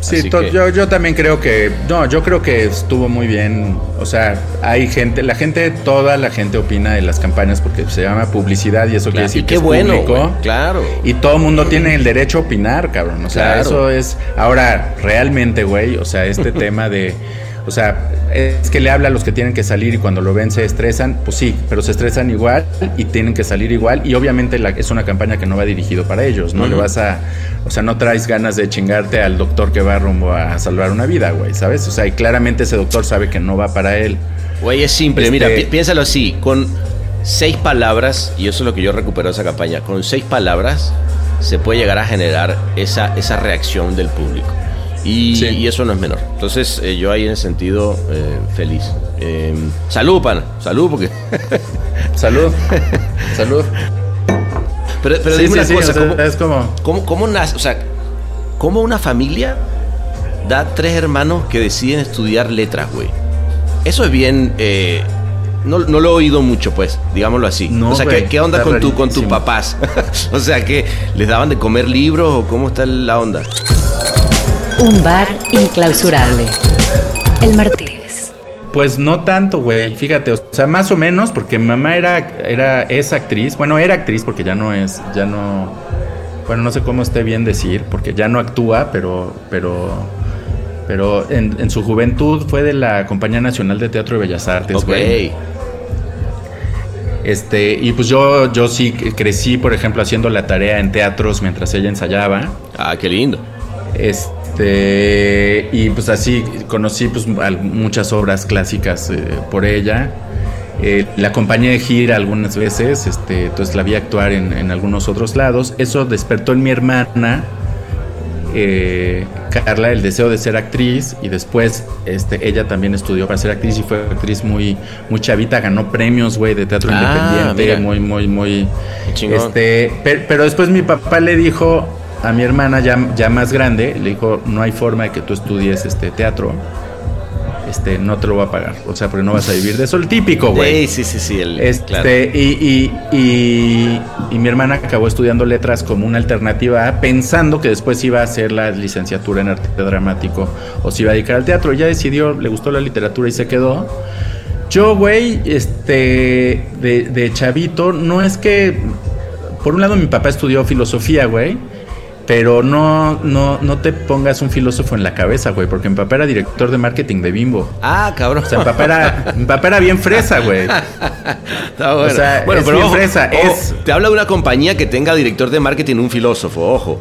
Sí, 0.00 0.30
que- 0.30 0.50
yo, 0.52 0.68
yo 0.68 0.86
también 0.88 1.14
creo 1.14 1.40
que, 1.40 1.70
no, 1.88 2.06
yo 2.06 2.22
creo 2.22 2.40
que 2.40 2.64
estuvo 2.64 3.08
muy 3.08 3.26
bien. 3.26 3.76
O 3.98 4.06
sea, 4.06 4.40
hay 4.62 4.86
gente, 4.88 5.22
la 5.22 5.34
gente, 5.34 5.70
toda 5.70 6.16
la 6.16 6.30
gente 6.30 6.56
opina 6.58 6.94
de 6.94 7.02
las 7.02 7.18
campañas 7.18 7.60
porque 7.60 7.84
se 7.88 8.02
llama 8.02 8.26
publicidad 8.26 8.86
y 8.88 8.96
eso 8.96 9.10
quiere 9.10 9.24
decir 9.24 9.42
y 9.42 9.44
que 9.46 9.54
es 9.56 9.60
bueno, 9.60 9.94
público. 10.02 10.32
claro. 10.42 10.82
Y 11.02 11.14
todo 11.14 11.34
el 11.36 11.42
mundo 11.42 11.66
tiene 11.66 11.94
el 11.96 12.04
derecho 12.04 12.38
a 12.38 12.40
opinar, 12.42 12.92
cabrón. 12.92 13.24
O 13.24 13.30
sea, 13.30 13.54
Claro. 13.54 13.60
eso 13.60 13.90
es. 13.90 14.16
Ahora, 14.36 14.94
realmente, 15.02 15.64
güey, 15.64 15.96
o 15.96 16.04
sea, 16.04 16.26
este 16.26 16.52
tema 16.52 16.88
de. 16.88 17.14
O 17.68 17.70
sea, 17.70 18.10
es 18.34 18.70
que 18.70 18.80
le 18.80 18.90
habla 18.90 19.08
a 19.08 19.10
los 19.10 19.22
que 19.24 19.30
tienen 19.32 19.54
que 19.54 19.62
salir 19.62 19.94
y 19.94 19.98
cuando 19.98 20.20
lo 20.20 20.34
ven 20.34 20.50
se 20.50 20.64
estresan, 20.64 21.18
pues 21.24 21.36
sí, 21.36 21.54
pero 21.68 21.82
se 21.82 21.90
estresan 21.92 22.30
igual 22.30 22.64
y 22.96 23.04
tienen 23.04 23.34
que 23.34 23.44
salir 23.44 23.70
igual 23.70 24.00
y 24.04 24.14
obviamente 24.14 24.58
la- 24.58 24.70
es 24.70 24.90
una 24.90 25.04
campaña 25.04 25.36
que 25.36 25.46
no 25.46 25.56
va 25.56 25.64
dirigido 25.64 26.04
para 26.04 26.24
ellos, 26.24 26.54
no 26.54 26.66
le 26.66 26.74
vas 26.74 26.96
a, 26.98 27.20
o 27.66 27.70
sea, 27.70 27.82
no 27.82 27.96
traes 27.98 28.26
ganas 28.26 28.56
de 28.56 28.68
chingarte 28.68 29.20
al 29.22 29.38
doctor 29.38 29.70
que 29.70 29.80
va 29.82 29.98
rumbo 29.98 30.32
a 30.32 30.58
salvar 30.58 30.90
una 30.90 31.06
vida, 31.06 31.30
güey, 31.30 31.54
¿sabes? 31.54 31.86
O 31.86 31.90
sea, 31.90 32.06
y 32.06 32.12
claramente 32.12 32.62
ese 32.64 32.76
doctor 32.76 33.04
sabe 33.04 33.28
que 33.30 33.38
no 33.40 33.56
va 33.56 33.72
para 33.72 33.96
él. 33.98 34.16
Güey, 34.62 34.82
es 34.82 34.90
simple. 34.92 35.24
Este- 35.24 35.32
Mira, 35.32 35.48
pi- 35.54 35.64
piénsalo 35.66 36.00
así. 36.02 36.36
Con 36.40 36.66
seis 37.22 37.56
palabras, 37.56 38.32
y 38.38 38.48
eso 38.48 38.62
es 38.62 38.66
lo 38.66 38.74
que 38.74 38.82
yo 38.82 38.92
recupero 38.92 39.28
de 39.28 39.32
esa 39.32 39.44
campaña, 39.44 39.80
con 39.82 40.02
seis 40.02 40.24
palabras 40.24 40.92
se 41.40 41.58
puede 41.58 41.78
llegar 41.78 41.98
a 41.98 42.04
generar 42.04 42.56
esa, 42.76 43.16
esa 43.16 43.36
reacción 43.38 43.94
del 43.94 44.08
público. 44.08 44.48
Y, 45.08 45.36
Sí. 45.36 45.46
y 45.46 45.66
eso 45.66 45.84
no 45.84 45.92
es 45.92 45.98
menor. 45.98 46.18
Entonces, 46.34 46.80
eh, 46.82 46.96
yo 46.96 47.10
ahí 47.10 47.24
en 47.26 47.32
ese 47.32 47.42
sentido, 47.42 47.96
eh, 48.10 48.38
feliz. 48.54 48.82
Eh, 49.20 49.54
salud, 49.88 50.20
pana. 50.22 50.42
Salud, 50.60 50.90
porque... 50.90 51.08
Salud, 52.14 52.52
salud. 53.36 53.64
pero 55.02 55.16
pero 55.22 55.36
Sí, 55.36 55.42
dime 55.44 55.64
sí, 55.64 55.72
una 55.74 55.80
cosa. 55.86 55.90
o 55.90 55.94
sea, 55.94 56.08
¿cómo, 56.08 56.22
es 56.22 56.36
como... 56.36 56.74
cómo, 56.82 57.06
cómo 57.06 57.26
nace? 57.28 57.56
O 57.56 57.58
sea, 57.58 57.78
¿cómo 58.58 58.80
una 58.80 58.98
familia 58.98 59.56
da 60.48 60.74
tres 60.74 60.94
hermanos 60.94 61.44
que 61.48 61.58
deciden 61.60 62.00
estudiar 62.00 62.50
letras, 62.50 62.88
güey? 62.92 63.08
Eso 63.84 64.04
es 64.04 64.10
bien... 64.10 64.52
eh, 64.58 65.02
no, 65.64 65.80
no 65.80 66.00
lo 66.00 66.10
he 66.10 66.12
oído 66.12 66.40
mucho, 66.40 66.72
pues, 66.72 66.98
digámoslo 67.14 67.46
así. 67.46 67.68
No, 67.68 67.90
o 67.90 67.94
sea, 67.94 68.06
¿qué, 68.06 68.24
qué 68.24 68.40
onda 68.40 68.62
con, 68.62 68.78
tu, 68.80 68.94
con 68.94 69.10
tus 69.10 69.24
papás? 69.24 69.76
o 70.32 70.38
sea, 70.38 70.64
que 70.64 70.84
les 71.16 71.28
daban 71.28 71.48
de 71.48 71.58
comer 71.58 71.88
libros 71.88 72.32
o 72.32 72.48
cómo 72.48 72.68
está 72.68 72.86
la 72.86 73.18
onda? 73.18 73.42
Un 74.80 75.02
bar 75.02 75.26
inclausurable. 75.50 76.46
El 77.42 77.56
Martínez. 77.56 78.32
Pues 78.72 78.96
no 78.98 79.24
tanto, 79.24 79.60
güey. 79.60 79.96
Fíjate, 79.96 80.32
o 80.32 80.36
sea, 80.52 80.68
más 80.68 80.92
o 80.92 80.96
menos, 80.96 81.32
porque 81.32 81.58
mi 81.58 81.66
mamá 81.66 81.96
era, 81.96 82.18
era, 82.44 82.82
es 82.82 83.12
actriz. 83.12 83.56
Bueno, 83.56 83.78
era 83.78 83.94
actriz 83.94 84.22
porque 84.22 84.44
ya 84.44 84.54
no 84.54 84.72
es, 84.72 85.02
ya 85.16 85.26
no. 85.26 85.72
Bueno, 86.46 86.62
no 86.62 86.70
sé 86.70 86.82
cómo 86.82 87.02
esté 87.02 87.24
bien 87.24 87.44
decir, 87.44 87.84
porque 87.90 88.14
ya 88.14 88.28
no 88.28 88.38
actúa, 88.38 88.90
pero, 88.92 89.34
pero, 89.50 89.90
pero 90.86 91.28
en, 91.28 91.56
en 91.58 91.70
su 91.70 91.82
juventud 91.82 92.46
fue 92.48 92.62
de 92.62 92.72
la 92.72 93.04
Compañía 93.06 93.40
Nacional 93.40 93.80
de 93.80 93.88
Teatro 93.88 94.16
y 94.16 94.20
Bellas 94.20 94.46
Artes, 94.46 94.84
güey. 94.84 95.32
Este, 97.24 97.72
y 97.74 97.92
pues 97.92 98.06
yo, 98.08 98.52
yo 98.52 98.68
sí 98.68 98.92
crecí, 98.92 99.58
por 99.58 99.74
ejemplo, 99.74 100.00
haciendo 100.02 100.30
la 100.30 100.46
tarea 100.46 100.78
en 100.78 100.92
teatros 100.92 101.42
mientras 101.42 101.74
ella 101.74 101.88
ensayaba. 101.88 102.48
Ah, 102.78 102.96
qué 102.96 103.08
lindo. 103.08 103.38
Este, 103.94 104.37
y 104.64 105.90
pues 105.90 106.08
así 106.08 106.42
conocí 106.66 107.08
pues, 107.08 107.26
muchas 107.26 108.12
obras 108.12 108.46
clásicas 108.46 109.10
eh, 109.10 109.22
por 109.50 109.64
ella. 109.64 110.10
Eh, 110.82 111.06
la 111.16 111.28
acompañé 111.28 111.70
de 111.70 111.80
gira 111.80 112.14
algunas 112.16 112.56
veces, 112.56 113.06
este, 113.08 113.46
entonces 113.46 113.74
la 113.74 113.82
vi 113.82 113.96
actuar 113.96 114.30
en, 114.32 114.52
en 114.52 114.70
algunos 114.70 115.08
otros 115.08 115.34
lados. 115.34 115.74
Eso 115.78 116.04
despertó 116.04 116.52
en 116.52 116.62
mi 116.62 116.70
hermana, 116.70 117.42
eh, 118.54 119.26
Carla, 119.50 119.90
el 119.92 120.02
deseo 120.02 120.28
de 120.30 120.38
ser 120.38 120.56
actriz 120.56 121.16
y 121.22 121.28
después 121.28 121.84
este, 122.06 122.46
ella 122.48 122.68
también 122.68 122.94
estudió 122.94 123.26
para 123.26 123.38
ser 123.38 123.50
actriz 123.50 123.78
y 123.78 123.82
fue 123.82 123.98
actriz 124.10 124.44
muy, 124.44 124.76
muy 125.10 125.20
chavita, 125.20 125.60
ganó 125.60 125.90
premios, 125.90 126.38
güey, 126.38 126.54
de 126.54 126.64
teatro 126.66 126.90
Ah, 126.92 126.98
independiente, 127.48 127.62
mira. 127.76 127.80
muy, 127.80 127.98
muy, 128.00 128.28
muy... 128.28 128.68
Chingón. 129.14 129.38
Este, 129.38 129.92
per- 130.04 130.26
pero 130.28 130.44
después 130.44 130.68
mi 130.68 130.82
papá 130.82 131.18
le 131.20 131.36
dijo 131.36 131.88
a 132.22 132.32
mi 132.32 132.42
hermana 132.42 132.80
ya, 132.80 132.98
ya 133.16 133.28
más 133.28 133.52
grande, 133.52 133.96
le 134.00 134.10
dijo, 134.10 134.40
no 134.46 134.62
hay 134.62 134.72
forma 134.72 135.04
de 135.04 135.10
que 135.10 135.20
tú 135.20 135.34
estudies 135.34 135.84
este 135.86 136.10
teatro. 136.10 136.52
Este, 137.68 137.98
no 137.98 138.16
te 138.16 138.26
lo 138.26 138.36
voy 138.36 138.46
a 138.46 138.50
pagar. 138.50 138.76
O 138.86 138.96
sea, 138.96 139.08
porque 139.10 139.22
no 139.22 139.34
vas 139.34 139.46
a 139.50 139.52
vivir 139.52 139.76
de 139.76 139.84
eso. 139.84 139.98
El 139.98 140.08
típico, 140.08 140.52
güey. 140.52 140.86
Sí, 140.86 141.04
sí, 141.04 141.18
sí, 141.18 141.20
sí. 141.20 141.40
El, 141.42 141.60
Este, 141.60 141.84
claro. 141.92 142.08
y, 142.08 142.90
y, 143.12 143.16
y, 143.16 144.00
y 144.30 144.38
mi 144.38 144.48
hermana 144.48 144.76
acabó 144.76 145.06
estudiando 145.06 145.44
letras 145.44 145.82
como 145.82 146.06
una 146.06 146.16
alternativa 146.16 146.98
pensando 147.02 147.60
que 147.60 147.68
después 147.68 148.02
iba 148.04 148.20
a 148.20 148.22
hacer 148.22 148.52
la 148.52 148.70
licenciatura 148.70 149.42
en 149.42 149.48
arte 149.50 149.68
dramático 149.82 150.48
o 150.82 150.90
se 150.90 151.02
iba 151.02 151.10
a 151.10 151.14
dedicar 151.14 151.36
al 151.36 151.44
teatro. 151.44 151.74
Ya 151.74 151.84
decidió, 151.84 152.32
le 152.32 152.48
gustó 152.48 152.70
la 152.70 152.80
literatura 152.80 153.28
y 153.28 153.32
se 153.32 153.46
quedó. 153.46 153.86
Yo, 154.70 154.96
güey, 154.96 155.42
este, 155.44 156.68
de, 156.80 157.08
de 157.12 157.32
chavito, 157.34 157.92
no 157.92 158.22
es 158.22 158.38
que, 158.38 158.78
por 159.62 159.74
un 159.74 159.82
lado 159.82 159.94
mi 159.96 160.06
papá 160.06 160.30
estudió 160.30 160.64
filosofía, 160.64 161.26
güey, 161.26 161.58
pero 162.28 162.62
no, 162.62 163.18
no, 163.24 163.58
no 163.62 163.78
te 163.78 163.90
pongas 163.94 164.42
un 164.42 164.50
filósofo 164.50 164.94
en 164.94 165.02
la 165.02 165.14
cabeza, 165.14 165.48
güey, 165.50 165.66
porque 165.66 165.88
mi 165.88 165.96
papá 165.96 166.16
era 166.16 166.26
director 166.26 166.70
de 166.70 166.76
marketing 166.76 167.22
de 167.22 167.32
Bimbo. 167.32 167.70
Ah, 167.80 168.12
cabrón. 168.14 168.44
O 168.44 168.46
sea, 168.46 168.58
mi 168.58 168.64
papá 168.66 168.84
era, 168.84 169.32
mi 169.34 169.46
papá 169.46 169.68
era 169.68 169.80
bien 169.80 169.98
fresa, 169.98 170.40
güey. 170.40 170.64
Está 170.64 171.94
bueno. 171.94 172.12
O 172.12 172.14
sea, 172.14 172.42
bueno, 172.44 172.60
es 172.60 172.66
pero 172.66 172.76
bien 172.76 172.86
ojo, 172.86 172.96
fresa, 172.96 173.30
ojo, 173.32 173.52
es- 173.52 173.74
Te 173.82 173.92
habla 173.92 174.08
de 174.08 174.14
una 174.14 174.26
compañía 174.26 174.76
que 174.76 174.84
tenga 174.84 175.14
director 175.14 175.48
de 175.48 175.58
marketing 175.58 175.96
un 175.96 176.10
filósofo, 176.10 176.60
ojo. 176.70 177.00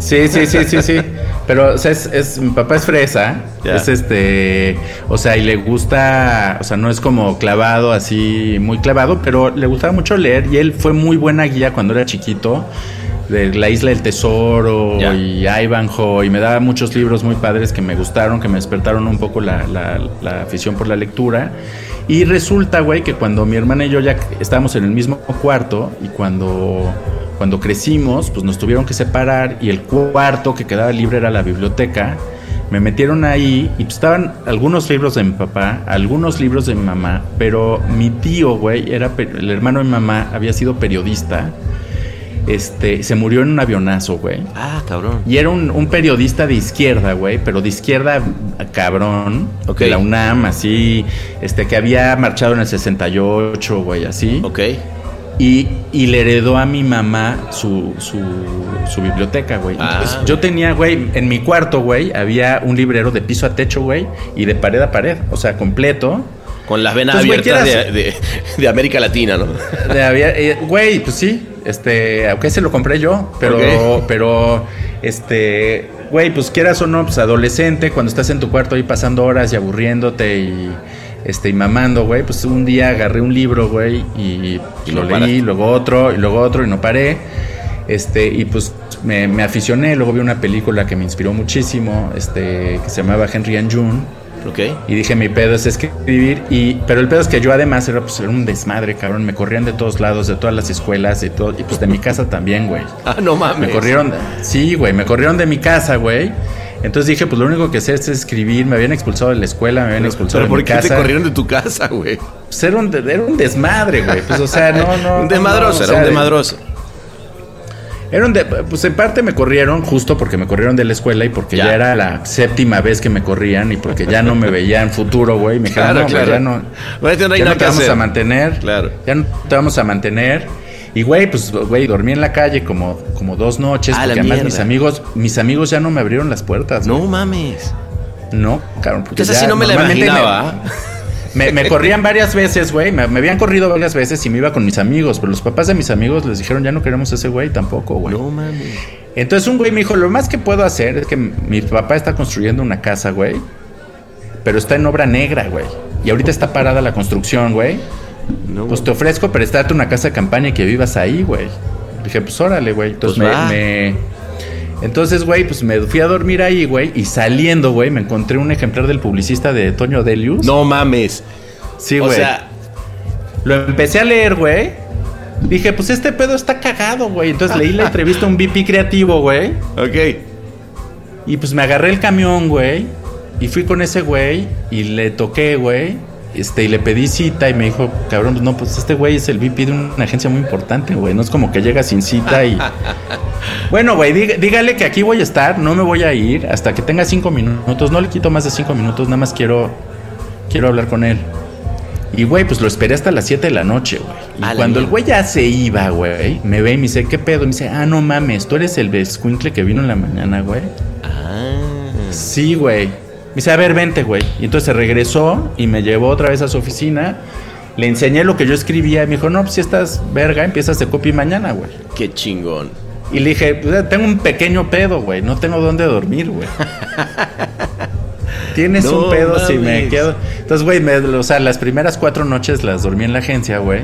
Sí, 0.00 0.26
sí, 0.28 0.44
sí, 0.46 0.58
sí, 0.64 0.82
sí. 0.82 1.00
Pero, 1.46 1.74
o 1.74 1.78
sea, 1.78 1.92
es, 1.92 2.06
es- 2.06 2.38
mi 2.38 2.50
papá 2.50 2.74
es 2.76 2.84
fresa. 2.84 3.36
Es 3.64 3.86
este. 3.86 4.76
O 5.08 5.18
sea, 5.18 5.36
y 5.36 5.42
le 5.42 5.54
gusta. 5.54 6.58
O 6.60 6.64
sea, 6.64 6.76
no 6.76 6.90
es 6.90 7.00
como 7.00 7.38
clavado, 7.38 7.92
así, 7.92 8.58
muy 8.60 8.78
clavado, 8.78 9.20
pero 9.22 9.50
le 9.54 9.66
gustaba 9.68 9.92
mucho 9.92 10.16
leer. 10.16 10.46
Y 10.52 10.56
él 10.56 10.72
fue 10.72 10.92
muy 10.92 11.16
buena 11.16 11.44
guía 11.44 11.72
cuando 11.72 11.94
era 11.94 12.04
chiquito. 12.06 12.64
De 13.28 13.52
la 13.54 13.68
isla 13.68 13.90
del 13.90 14.00
tesoro 14.02 14.96
y 15.14 15.46
Ivanhoe. 15.46 16.24
Y 16.26 16.30
me 16.30 16.40
daba 16.40 16.60
muchos 16.60 16.94
libros 16.94 17.22
muy 17.24 17.34
padres 17.34 17.72
que 17.72 17.82
me 17.82 17.94
gustaron, 17.94 18.40
que 18.40 18.48
me 18.48 18.54
despertaron 18.54 19.06
un 19.06 19.18
poco 19.18 19.40
la, 19.40 19.66
la- 19.66 20.00
la 20.22 20.42
afición 20.42 20.76
por 20.76 20.86
la 20.88 20.96
lectura. 20.96 21.52
Y 22.08 22.24
resulta, 22.24 22.80
güey, 22.80 23.02
que 23.02 23.12
cuando 23.14 23.44
mi 23.44 23.56
hermana 23.56 23.84
y 23.84 23.90
yo 23.90 24.00
ya 24.00 24.16
estábamos 24.40 24.74
en 24.76 24.84
el 24.84 24.90
mismo 24.92 25.18
cuarto 25.18 25.90
y 26.02 26.08
cuando, 26.08 26.90
cuando 27.36 27.60
crecimos, 27.60 28.30
pues 28.30 28.44
nos 28.44 28.56
tuvieron 28.56 28.86
que 28.86 28.94
separar 28.94 29.58
y 29.60 29.68
el 29.68 29.82
cuarto 29.82 30.54
que 30.54 30.64
quedaba 30.64 30.90
libre 30.90 31.18
era 31.18 31.30
la 31.30 31.42
biblioteca. 31.42 32.16
Me 32.70 32.80
metieron 32.80 33.24
ahí 33.24 33.70
y 33.76 33.84
pues 33.84 33.96
estaban 33.96 34.34
algunos 34.46 34.88
libros 34.88 35.14
de 35.16 35.24
mi 35.24 35.32
papá, 35.32 35.80
algunos 35.86 36.40
libros 36.40 36.64
de 36.64 36.74
mi 36.74 36.82
mamá, 36.82 37.22
pero 37.38 37.82
mi 37.94 38.08
tío, 38.08 38.56
güey, 38.56 38.90
era 38.90 39.10
el 39.18 39.50
hermano 39.50 39.78
de 39.80 39.84
mi 39.84 39.90
mamá, 39.90 40.30
había 40.32 40.52
sido 40.54 40.76
periodista. 40.76 41.50
Este, 42.48 43.02
se 43.02 43.14
murió 43.14 43.42
en 43.42 43.50
un 43.50 43.60
avionazo, 43.60 44.18
güey. 44.18 44.40
Ah, 44.56 44.82
cabrón. 44.88 45.20
Y 45.26 45.36
era 45.36 45.48
un, 45.50 45.70
un 45.70 45.86
periodista 45.88 46.46
de 46.46 46.54
izquierda, 46.54 47.12
güey, 47.12 47.38
pero 47.44 47.60
de 47.60 47.68
izquierda 47.68 48.22
cabrón. 48.72 49.48
Ok. 49.66 49.80
De 49.80 49.90
la 49.90 49.98
UNAM, 49.98 50.44
así. 50.46 51.04
Este, 51.42 51.66
que 51.66 51.76
había 51.76 52.14
marchado 52.16 52.54
en 52.54 52.60
el 52.60 52.66
68, 52.66 53.82
güey, 53.82 54.04
así. 54.04 54.40
Ok. 54.42 54.60
Y, 55.40 55.68
y 55.92 56.06
le 56.06 56.22
heredó 56.22 56.56
a 56.58 56.66
mi 56.66 56.82
mamá 56.82 57.46
su, 57.50 57.94
su, 57.98 58.18
su 58.92 59.02
biblioteca, 59.02 59.58
güey. 59.58 59.76
Ah. 59.78 60.00
Entonces, 60.02 60.18
yo 60.26 60.38
tenía, 60.40 60.72
güey, 60.72 61.10
en 61.14 61.28
mi 61.28 61.40
cuarto, 61.40 61.80
güey, 61.80 62.12
había 62.12 62.60
un 62.64 62.76
librero 62.76 63.10
de 63.12 63.20
piso 63.22 63.46
a 63.46 63.54
techo, 63.54 63.82
güey, 63.82 64.06
y 64.34 64.46
de 64.46 64.54
pared 64.56 64.80
a 64.80 64.90
pared, 64.90 65.18
o 65.30 65.36
sea, 65.36 65.56
completo. 65.56 66.24
Con 66.66 66.82
las 66.82 66.94
venas 66.94 67.16
abiertas 67.16 67.64
de, 67.64 67.92
de- 67.92 68.14
de 68.58 68.68
América 68.68 69.00
Latina, 69.00 69.38
¿no? 69.38 69.46
De 69.94 70.02
había- 70.02 70.36
eh, 70.36 70.58
Güey, 70.66 70.98
pues 71.02 71.16
sí, 71.16 71.46
este, 71.64 72.28
aunque 72.28 72.50
se 72.50 72.60
lo 72.60 72.70
compré 72.70 72.98
yo, 72.98 73.32
pero, 73.40 74.04
pero, 74.08 74.64
este, 75.02 75.88
güey, 76.10 76.32
pues 76.32 76.50
quieras 76.50 76.80
o 76.82 76.86
no, 76.86 77.04
pues 77.04 77.18
adolescente, 77.18 77.90
cuando 77.90 78.10
estás 78.10 78.30
en 78.30 78.40
tu 78.40 78.50
cuarto 78.50 78.74
ahí 78.74 78.82
pasando 78.82 79.24
horas 79.24 79.52
y 79.52 79.56
aburriéndote 79.56 80.38
y, 80.38 80.70
este, 81.24 81.48
y 81.48 81.52
mamando, 81.52 82.06
güey, 82.06 82.22
pues 82.22 82.44
un 82.44 82.64
día 82.64 82.90
agarré 82.90 83.20
un 83.20 83.34
libro, 83.34 83.68
güey, 83.68 84.04
y, 84.16 84.60
Y 84.86 84.90
lo 84.92 85.02
leí, 85.02 85.10
paraste. 85.12 85.38
luego 85.42 85.66
otro, 85.66 86.12
y 86.12 86.16
luego 86.16 86.40
otro, 86.40 86.64
y 86.64 86.68
no 86.68 86.80
paré. 86.80 87.18
Este, 87.88 88.26
y 88.26 88.44
pues 88.44 88.72
me, 89.02 89.28
me 89.28 89.42
aficioné, 89.42 89.96
luego 89.96 90.12
vi 90.12 90.20
una 90.20 90.40
película 90.40 90.86
que 90.86 90.94
me 90.94 91.04
inspiró 91.04 91.32
muchísimo, 91.32 92.12
este, 92.14 92.80
que 92.82 92.90
se 92.90 93.02
llamaba 93.02 93.26
Henry 93.32 93.56
and 93.56 93.72
June. 93.72 94.00
Y 94.88 94.94
dije, 94.94 95.14
mi 95.16 95.28
pedo 95.28 95.54
es 95.54 95.66
escribir. 95.66 96.42
Y, 96.50 96.74
pero 96.86 97.00
el 97.00 97.08
pedo 97.08 97.20
es 97.20 97.28
que 97.28 97.40
yo 97.40 97.52
además 97.52 97.88
era, 97.88 98.00
pues, 98.00 98.18
era 98.20 98.28
un 98.28 98.44
desmadre, 98.44 98.94
cabrón. 98.96 99.24
Me 99.24 99.34
corrían 99.34 99.64
de 99.64 99.72
todos 99.72 100.00
lados, 100.00 100.26
de 100.26 100.36
todas 100.36 100.54
las 100.54 100.70
escuelas 100.70 101.22
y 101.22 101.30
todo. 101.30 101.54
Y 101.58 101.62
pues 101.64 101.80
de 101.80 101.86
mi 101.86 101.98
casa 101.98 102.28
también, 102.28 102.66
güey. 102.68 102.82
Ah, 103.04 103.16
no 103.22 103.36
mames. 103.36 103.58
Me 103.68 103.70
corrieron. 103.70 104.12
Sí, 104.42 104.74
güey, 104.74 104.92
me 104.92 105.04
corrieron 105.04 105.36
de 105.36 105.46
mi 105.46 105.58
casa, 105.58 105.96
güey. 105.96 106.30
Entonces 106.82 107.08
dije, 107.08 107.26
pues 107.26 107.40
lo 107.40 107.46
único 107.46 107.70
que 107.72 107.80
sé 107.80 107.94
es 107.94 108.06
escribir. 108.08 108.64
Me 108.66 108.76
habían 108.76 108.92
expulsado 108.92 109.30
de 109.30 109.36
la 109.36 109.44
escuela, 109.46 109.80
me 109.82 109.88
habían 109.88 110.04
expulsado 110.06 110.38
¿Pero 110.38 110.44
de 110.44 110.48
por 110.50 110.58
mi 110.58 110.64
qué 110.64 110.74
casa. 110.74 110.88
te 110.88 110.94
corrieron 110.94 111.24
de 111.24 111.30
tu 111.32 111.44
casa, 111.46 111.88
güey? 111.88 112.18
Pues 112.46 112.62
era 112.62 112.76
un, 112.76 112.94
era 112.94 113.22
un 113.22 113.36
desmadre, 113.36 114.02
güey. 114.02 114.22
Pues, 114.22 114.38
o 114.40 114.46
sea, 114.46 114.70
no, 114.72 114.96
no. 115.02 115.22
Un 115.22 115.28
desmadroso, 115.28 115.72
no, 115.72 115.78
o 115.80 115.82
era 115.82 115.86
sea, 115.86 115.94
un 115.96 116.00
de- 116.02 116.06
desmadroso. 116.08 116.56
Era 118.10 118.24
un 118.26 118.32
de- 118.32 118.44
pues 118.44 118.84
en 118.84 118.94
parte 118.94 119.22
me 119.22 119.34
corrieron 119.34 119.82
justo 119.82 120.16
porque 120.16 120.36
me 120.36 120.46
corrieron 120.46 120.76
de 120.76 120.84
la 120.84 120.92
escuela 120.92 121.24
y 121.24 121.28
porque 121.28 121.56
Ya. 121.56 121.66
ya, 121.66 121.74
era 121.74 121.94
la 121.96 122.24
séptima 122.26 122.80
vez 122.80 123.00
que 123.00 123.08
me 123.10 123.22
corrían 123.22 123.70
y 123.72 123.76
porque 123.76 124.06
ya 124.06 124.22
no 124.22 124.34
me 124.34 124.50
veían 124.50 124.90
futuro, 124.90 125.38
güey. 125.38 125.58
Me 125.60 125.68
dijeron, 125.68 125.90
Claro, 125.90 126.00
no, 126.00 126.06
claro. 126.06 126.30
ya 126.32 126.38
no, 126.40 127.10
este 127.10 127.28
no 127.28 127.36
ya 127.36 127.44
no 127.44 127.56
te 127.56 127.64
vamos 127.64 127.78
hacer. 127.80 127.90
a 127.90 127.94
mantener. 127.96 128.58
Claro. 128.60 128.90
Ya 129.06 129.14
no 129.14 129.24
te 129.48 129.54
vamos 129.56 129.76
a 129.78 129.84
mantener. 129.84 130.46
Y 130.94 131.02
güey, 131.02 131.30
pues 131.30 131.52
güey, 131.52 131.86
dormí 131.86 132.12
en 132.12 132.20
la 132.20 132.32
calle 132.32 132.64
como, 132.64 132.98
como 133.14 133.36
dos 133.36 133.58
noches 133.60 133.94
Ah, 133.96 134.04
porque 134.04 134.20
además 134.20 134.36
mierda. 134.38 134.44
mis 134.44 134.58
amigos, 134.58 135.02
mis 135.14 135.36
amigos 135.38 135.70
ya 135.70 135.80
no 135.80 135.90
me 135.90 136.00
abrieron 136.00 136.30
las 136.30 136.42
puertas. 136.42 136.86
No 136.86 136.96
güey. 136.98 137.08
mames. 137.10 137.74
No, 138.32 138.60
cabrón, 138.82 139.04
porque 139.04 139.22
Esa 139.22 139.32
ya 139.34 139.40
sí 139.40 139.46
no 139.46 139.56
me 139.56 139.66
la 139.66 139.74
imaginaba. 139.74 140.54
Me, 140.64 140.70
me 141.34 141.52
corrían 141.68 142.02
varias 142.02 142.34
veces, 142.34 142.72
güey. 142.72 142.92
Me, 142.92 143.06
me 143.08 143.18
habían 143.18 143.38
corrido 143.38 143.68
varias 143.68 143.94
veces 143.94 144.24
y 144.26 144.30
me 144.30 144.38
iba 144.38 144.52
con 144.52 144.64
mis 144.64 144.78
amigos. 144.78 145.18
Pero 145.20 145.30
los 145.30 145.42
papás 145.42 145.66
de 145.66 145.74
mis 145.74 145.90
amigos 145.90 146.24
les 146.24 146.38
dijeron, 146.38 146.64
ya 146.64 146.72
no 146.72 146.82
queremos 146.82 147.12
ese 147.12 147.28
güey 147.28 147.50
tampoco, 147.50 147.94
güey. 147.96 148.14
No 148.16 148.30
mames. 148.30 148.78
Entonces 149.16 149.48
un 149.48 149.58
güey 149.58 149.70
me 149.72 149.78
dijo, 149.78 149.96
lo 149.96 150.08
más 150.10 150.28
que 150.28 150.38
puedo 150.38 150.64
hacer 150.64 150.98
es 150.98 151.06
que 151.06 151.16
mi 151.16 151.60
papá 151.62 151.96
está 151.96 152.14
construyendo 152.14 152.62
una 152.62 152.80
casa, 152.80 153.10
güey. 153.10 153.36
Pero 154.44 154.58
está 154.58 154.76
en 154.76 154.86
obra 154.86 155.06
negra, 155.06 155.48
güey. 155.48 155.64
Y 156.04 156.10
ahorita 156.10 156.30
está 156.30 156.52
parada 156.52 156.80
la 156.80 156.92
construcción, 156.94 157.52
güey. 157.52 157.78
No. 158.48 158.66
Pues 158.66 158.84
te 158.84 158.90
ofrezco 158.90 159.32
prestarte 159.32 159.74
una 159.74 159.88
casa 159.88 160.08
de 160.08 160.14
campaña 160.14 160.48
y 160.48 160.52
que 160.52 160.64
vivas 160.64 160.96
ahí, 160.96 161.22
güey. 161.22 161.48
Dije, 162.04 162.20
pues 162.20 162.40
órale, 162.40 162.72
güey. 162.72 162.92
Entonces 162.92 163.18
Pues 163.22 163.48
me- 163.50 163.94
Entonces, 164.82 165.24
güey, 165.24 165.44
pues 165.44 165.62
me 165.62 165.80
fui 165.82 166.00
a 166.00 166.06
dormir 166.06 166.40
ahí, 166.42 166.64
güey. 166.64 166.92
Y 166.94 167.04
saliendo, 167.04 167.72
güey, 167.72 167.90
me 167.90 168.00
encontré 168.00 168.38
un 168.38 168.52
ejemplar 168.52 168.86
del 168.86 169.00
publicista 169.00 169.52
de 169.52 169.72
Toño 169.72 170.02
Delius. 170.04 170.44
no 170.46 170.64
mames. 170.64 171.24
Sí, 171.78 171.98
o 172.00 172.04
güey. 172.04 172.16
sea, 172.16 172.48
Lo 173.44 173.54
empecé 173.66 174.00
a 174.00 174.04
leer, 174.04 174.34
güey. 174.34 174.70
Dije, 175.42 175.72
pues 175.72 175.90
este 175.90 176.12
pedo 176.12 176.34
está 176.34 176.60
cagado, 176.60 177.08
güey. 177.08 177.30
Entonces 177.30 177.56
leí 177.56 177.72
la 177.72 177.86
entrevista 177.86 178.26
a 178.26 178.28
un 178.28 178.36
VP 178.36 178.64
creativo, 178.64 179.20
güey. 179.20 179.52
ok. 179.76 180.18
Y 181.26 181.36
pues 181.36 181.52
me 181.54 181.62
agarré 181.62 181.90
el 181.90 182.00
camión, 182.00 182.48
güey. 182.48 182.86
Y 183.40 183.48
fui 183.48 183.64
con 183.64 183.82
ese 183.82 184.00
güey 184.00 184.48
y 184.70 184.84
le 184.84 185.10
toqué, 185.10 185.56
güey. 185.56 185.96
Este, 186.34 186.64
y 186.64 186.68
le 186.68 186.78
pedí 186.78 187.08
cita 187.08 187.48
y 187.48 187.54
me 187.54 187.64
dijo, 187.64 187.90
cabrón, 188.10 188.34
pues 188.34 188.44
no, 188.44 188.56
pues 188.56 188.76
este 188.78 188.94
güey 188.94 189.16
es 189.16 189.28
el 189.28 189.38
VP 189.38 189.66
de 189.66 189.72
una 189.72 190.04
agencia 190.04 190.28
muy 190.30 190.40
importante, 190.40 190.94
güey. 190.94 191.14
No 191.14 191.22
es 191.22 191.30
como 191.30 191.50
que 191.50 191.62
llega 191.62 191.82
sin 191.82 192.02
cita 192.02 192.44
y. 192.44 192.56
bueno, 193.70 193.96
güey, 193.96 194.12
díg- 194.12 194.38
dígale 194.38 194.76
que 194.76 194.84
aquí 194.84 195.02
voy 195.02 195.20
a 195.20 195.22
estar, 195.22 195.58
no 195.58 195.74
me 195.74 195.82
voy 195.82 196.02
a 196.02 196.12
ir 196.12 196.46
hasta 196.46 196.74
que 196.74 196.82
tenga 196.82 197.04
cinco 197.04 197.30
minutos. 197.30 197.90
No 197.90 198.00
le 198.00 198.08
quito 198.08 198.30
más 198.30 198.44
de 198.44 198.50
cinco 198.50 198.74
minutos, 198.74 199.08
nada 199.08 199.16
más 199.16 199.32
quiero. 199.32 199.70
Quiero 200.50 200.68
hablar 200.68 200.86
con 200.88 201.04
él. 201.04 201.18
Y, 202.16 202.24
güey, 202.24 202.44
pues 202.46 202.60
lo 202.62 202.66
esperé 202.68 202.94
hasta 202.94 203.10
las 203.10 203.26
7 203.26 203.48
de 203.48 203.50
la 203.52 203.64
noche, 203.64 203.98
güey. 203.98 204.16
Y 204.38 204.56
cuando 204.56 204.80
el 204.80 204.86
güey 204.86 205.04
ya 205.04 205.22
se 205.24 205.42
iba, 205.44 205.90
güey, 205.90 206.40
me 206.42 206.62
ve 206.62 206.72
y 206.72 206.76
me 206.76 206.82
dice, 206.84 207.04
¿qué 207.04 207.18
pedo? 207.18 207.42
Y 207.42 207.46
me 207.48 207.52
dice, 207.52 207.68
ah, 207.68 207.84
no 207.84 208.00
mames, 208.00 208.48
tú 208.48 208.56
eres 208.56 208.78
el 208.78 208.88
bescuincle 208.88 209.52
que 209.52 209.62
vino 209.62 209.82
en 209.82 209.88
la 209.88 209.94
mañana, 209.96 210.40
güey. 210.40 210.62
Ah. 211.04 211.58
Sí, 212.10 212.54
güey. 212.54 212.88
Me 213.30 213.34
dice, 213.36 213.50
a 213.52 213.56
ver, 213.56 213.74
vente, 213.74 214.02
güey. 214.02 214.22
Y 214.40 214.46
entonces 214.46 214.66
se 214.66 214.72
regresó 214.72 215.52
y 215.56 215.66
me 215.66 215.82
llevó 215.82 216.08
otra 216.08 216.30
vez 216.30 216.42
a 216.42 216.48
su 216.48 216.58
oficina. 216.58 217.18
Le 217.76 217.86
enseñé 217.86 218.24
lo 218.24 218.36
que 218.36 218.46
yo 218.46 218.54
escribía 218.54 219.04
y 219.04 219.06
me 219.06 219.16
dijo, 219.16 219.30
no, 219.30 219.42
pues 219.42 219.54
si 219.54 219.60
estás 219.60 220.02
verga, 220.12 220.44
empiezas 220.44 220.78
de 220.78 220.86
copy 220.86 221.12
mañana, 221.12 221.52
güey. 221.52 221.70
Qué 221.94 222.12
chingón. 222.12 222.70
Y 223.12 223.20
le 223.20 223.30
dije, 223.30 223.54
pues, 223.54 223.88
tengo 223.88 224.04
un 224.04 224.18
pequeño 224.18 224.70
pedo, 224.70 225.00
güey. 225.00 225.22
No 225.22 225.36
tengo 225.38 225.60
dónde 225.60 225.84
dormir, 225.84 226.30
güey. 226.30 226.48
Tienes 228.54 228.84
No 228.84 229.04
un 229.04 229.10
pedo 229.10 229.38
si 229.46 229.54
me 229.58 229.88
quedo. 229.88 230.16
Entonces, 230.40 230.64
güey, 230.64 230.80
me- 230.80 230.96
o 230.96 231.22
sea, 231.22 231.38
las 231.38 231.58
primeras 231.58 231.96
cuatro 231.96 232.24
noches 232.24 232.64
las 232.64 232.82
dormí 232.82 233.04
en 233.04 233.12
la 233.12 233.20
agencia, 233.20 233.58
güey. 233.58 233.82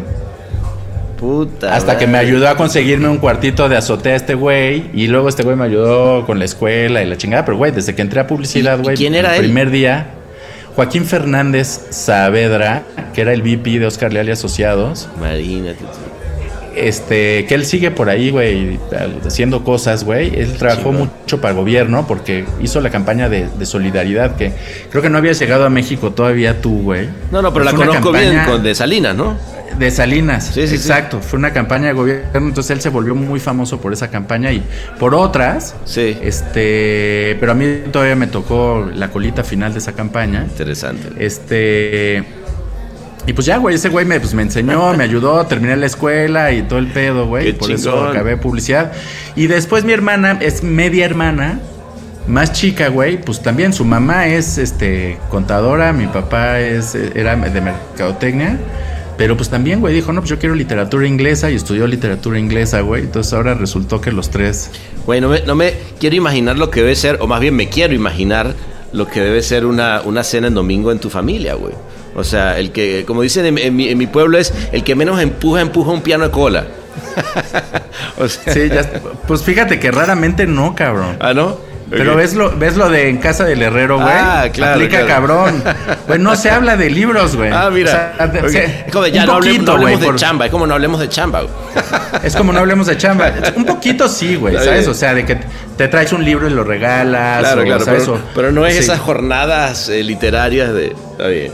Puta. 1.19 1.75
Hasta 1.75 1.97
que 1.99 2.07
me 2.07 2.19
ayudó 2.19 2.49
a 2.49 2.57
conseguirme 2.57 3.09
un 3.09 3.19
cuartito 3.19 3.69
de 3.69 3.77
azotea 3.77 4.15
este 4.17 4.35
güey. 4.35 4.91
Y 4.95 5.07
luego 5.09 5.29
este 5.29 5.43
güey 5.43 5.57
me 5.57 5.65
ayudó 5.65 6.27
con 6.27 6.39
la 6.39 6.45
escuela 6.45 7.03
y 7.03 7.07
la 7.07 7.17
chingada. 7.17 7.45
Pero, 7.45 7.57
güey, 7.57 7.73
desde 7.73 7.95
que 7.95 8.03
entré 8.03 8.21
a 8.21 8.27
publicidad, 8.27 8.77
¿Y- 8.79 8.81
y 8.81 8.85
güey. 8.85 8.97
quién 8.97 9.15
era 9.15 9.31
el 9.31 9.37
él? 9.37 9.41
primer 9.47 9.71
día. 9.71 10.07
Joaquín 10.77 11.05
Fernández 11.05 11.87
Saavedra, 11.91 12.83
que 13.15 13.21
era 13.21 13.33
el 13.33 13.43
VP 13.43 13.79
de 13.79 13.87
Oscar 13.87 14.13
Leal 14.13 14.29
y 14.29 14.33
Asociados. 14.33 15.09
Imagínate. 15.17 15.79
Este, 16.77 17.47
que 17.47 17.55
él 17.55 17.65
sigue 17.65 17.91
por 17.91 18.09
ahí, 18.09 18.31
güey, 18.31 18.79
haciendo 19.27 19.65
cosas, 19.65 20.05
güey. 20.05 20.39
Él 20.39 20.55
trabajó 20.59 20.93
mucho 20.93 21.41
para 21.41 21.53
el 21.53 21.57
gobierno 21.59 22.07
porque 22.07 22.45
hizo 22.63 22.81
la 22.81 22.91
campaña 22.91 23.29
de, 23.29 23.49
de 23.49 23.67
solidaridad 23.67 24.37
que 24.37 24.53
creo 24.91 25.03
que 25.03 25.11
no 25.11 25.19
había 25.19 25.33
llegado 25.33 25.65
a 25.65 25.71
México 25.71 26.13
todavía 26.13 26.61
tú, 26.61 26.83
güey. 26.83 27.09
No, 27.31 27.43
no, 27.43 27.53
pero 27.53 27.65
la 27.65 27.73
conozco 27.73 28.13
bien 28.13 28.43
con 28.47 28.63
de 28.63 28.75
Salinas, 28.75 29.15
¿no? 29.15 29.37
de 29.79 29.91
Salinas, 29.91 30.53
Sí, 30.55 30.63
sí, 30.63 30.69
sí. 30.69 30.75
exacto. 30.77 31.21
Fue 31.21 31.39
una 31.39 31.53
campaña 31.53 31.89
de 31.89 31.95
gobierno, 31.95 32.49
entonces 32.49 32.71
él 32.71 32.81
se 32.81 32.89
volvió 32.91 33.15
muy 33.15 33.41
famoso 33.41 33.81
por 33.81 33.93
esa 33.93 34.09
campaña 34.09 34.53
y 34.53 34.63
por 34.99 35.15
otras. 35.15 35.75
Sí. 35.85 36.17
Este, 36.23 37.37
pero 37.41 37.53
a 37.53 37.55
mí 37.55 37.67
todavía 37.91 38.17
me 38.17 38.27
tocó 38.27 38.89
la 38.95 39.09
colita 39.11 39.43
final 39.43 39.73
de 39.73 39.79
esa 39.81 39.93
campaña. 39.93 40.45
Interesante. 40.45 41.09
Este. 41.19 42.25
Y 43.27 43.33
pues 43.33 43.47
ya, 43.47 43.57
güey, 43.57 43.77
ese 43.77 43.89
güey 43.89 44.05
me, 44.05 44.21
pues, 44.21 44.35
me 44.35 44.43
enseñó, 44.43 44.95
me 44.95 45.05
ayudó, 45.05 45.45
terminé 45.47 45.77
la 45.77 45.87
escuela 45.87 46.53
y 46.53 46.63
todo 46.63 46.79
el 46.79 46.89
pedo, 46.89 47.27
güey. 47.27 47.53
Por 47.55 47.71
eso 47.71 48.05
acabé 48.05 48.37
publicidad. 48.37 48.93
Y 49.35 49.47
después 49.47 49.85
mi 49.85 49.93
hermana 49.93 50.39
es 50.41 50.63
media 50.63 51.07
hermana, 51.07 51.61
más 52.27 52.53
chica, 52.53 52.89
güey. 52.89 53.21
Pues 53.21 53.43
también 53.43 53.73
su 53.73 53.85
mamá 53.85 54.27
es 54.27 54.59
este 54.59 55.19
contadora, 55.31 55.93
mi 55.93 56.07
papá 56.07 56.61
es 56.61 56.95
era 56.95 57.37
de 57.37 57.61
mercadotecnia. 57.61 58.59
Pero 59.17 59.37
pues 59.37 59.49
también, 59.49 59.81
güey, 59.81 59.95
dijo, 59.95 60.13
no, 60.13 60.21
pues 60.21 60.31
yo 60.31 60.39
quiero 60.39 60.55
literatura 60.57 61.07
inglesa 61.07 61.51
y 61.51 61.55
estudió 61.55 61.87
literatura 61.87 62.39
inglesa, 62.39 62.81
güey. 62.81 63.03
Entonces 63.03 63.33
ahora 63.33 63.55
resultó 63.55 64.01
que 64.01 64.11
los 64.11 64.29
tres... 64.31 64.73
Güey, 65.07 65.21
no 65.21 65.29
me, 65.29 65.41
no 65.43 65.55
me 65.55 65.75
quiero 66.01 66.17
imaginar 66.17 66.59
lo 66.59 66.71
que 66.71 66.81
debe 66.81 66.97
ser, 66.97 67.19
o 67.21 67.29
más 67.29 67.41
bien 67.41 67.55
me 67.55 67.69
quiero 67.69 67.95
imaginar 67.95 68.55
lo 68.95 69.09
que 69.09 69.21
debe 69.21 69.43
ser 69.43 69.67
una, 69.67 70.01
una 70.05 70.23
cena 70.23 70.47
en 70.47 70.55
domingo 70.55 70.93
en 70.93 71.01
tu 71.01 71.11
familia, 71.11 71.55
güey. 71.55 71.75
O 72.15 72.23
sea, 72.23 72.59
el 72.59 72.71
que, 72.71 73.05
como 73.05 73.23
dicen 73.23 73.45
en, 73.45 73.59
en 73.59 73.75
mi, 73.75 73.89
en 73.89 73.99
mi 73.99 74.07
pueblo, 74.07 74.39
es 74.39 74.55
el 74.73 74.85
que 74.85 74.95
menos 74.95 75.21
empuja, 75.21 75.61
empuja 75.61 75.91
un 75.91 76.01
piano 76.01 76.25
de 76.25 76.31
cola. 76.31 76.67
o 78.19 78.29
sea, 78.29 78.53
sí, 78.55 78.69
ya, 78.69 78.89
pues 79.27 79.43
fíjate 79.43 79.81
que 79.81 79.91
raramente 79.91 80.47
no, 80.47 80.77
cabrón. 80.77 81.17
Ah, 81.19 81.35
¿no? 81.35 81.59
Pero 81.91 82.17
ves 82.17 82.35
lo, 82.35 82.57
ves 82.57 82.77
lo 82.77 82.89
de 82.89 83.09
en 83.09 83.19
casa 83.19 83.45
del 83.45 83.61
herrero, 83.63 83.97
güey. 84.01 84.09
Ah, 84.11 84.49
claro, 84.53 84.75
Aplica 84.75 85.05
claro. 85.05 85.07
cabrón. 85.09 85.63
Pues 86.07 86.19
no 86.19 86.35
se 86.35 86.51
habla 86.51 86.77
de 86.77 86.89
libros, 86.91 87.37
güey. 87.37 87.51
Ah, 87.53 87.71
mira. 87.71 88.15
O 88.19 88.49
sea, 88.49 88.49
se- 88.49 88.65
Es 88.87 88.93
como 88.93 89.05
de, 89.05 89.13
ya 89.13 89.27
no 89.27 89.35
hablemos, 89.35 89.57
poquito, 89.59 89.73
no 89.73 89.73
hablemos 89.73 89.91
güey, 89.93 90.01
de 90.01 90.07
por- 90.07 90.17
chamba. 90.17 90.45
Es 90.47 90.51
como 90.51 90.67
no 90.67 90.75
hablemos 90.75 91.01
de 91.01 91.09
chamba. 91.09 91.43
güey. 91.43 91.55
Es 92.25 92.35
como 92.37 92.53
no 92.53 92.59
hablemos 92.61 92.87
de 92.87 92.97
chamba. 92.97 93.33
Un 93.57 93.65
poquito 93.65 94.09
sí, 94.09 94.37
güey, 94.37 94.55
¿sabes? 94.57 94.81
bien. 94.81 94.91
O 94.91 94.95
sea, 94.95 95.15
de 95.15 95.25
que 95.27 95.39
te 95.77 95.89
traes 95.89 96.13
un 96.13 96.25
libro 96.25 96.49
y 96.49 96.53
lo 96.53 96.65
regalas. 96.65 97.41
Claro, 97.41 97.63
o, 97.63 97.65
claro. 97.65 97.85
¿sabes? 97.85 98.09
Pero, 98.35 98.51
no 98.51 98.65
es 98.67 98.75
sí. 98.75 98.81
esas 98.81 99.01
jornadas 99.01 99.89
eh, 99.89 100.03
literarias 100.03 100.73
de. 100.73 100.87
Está 100.87 101.27
bien. 101.29 101.53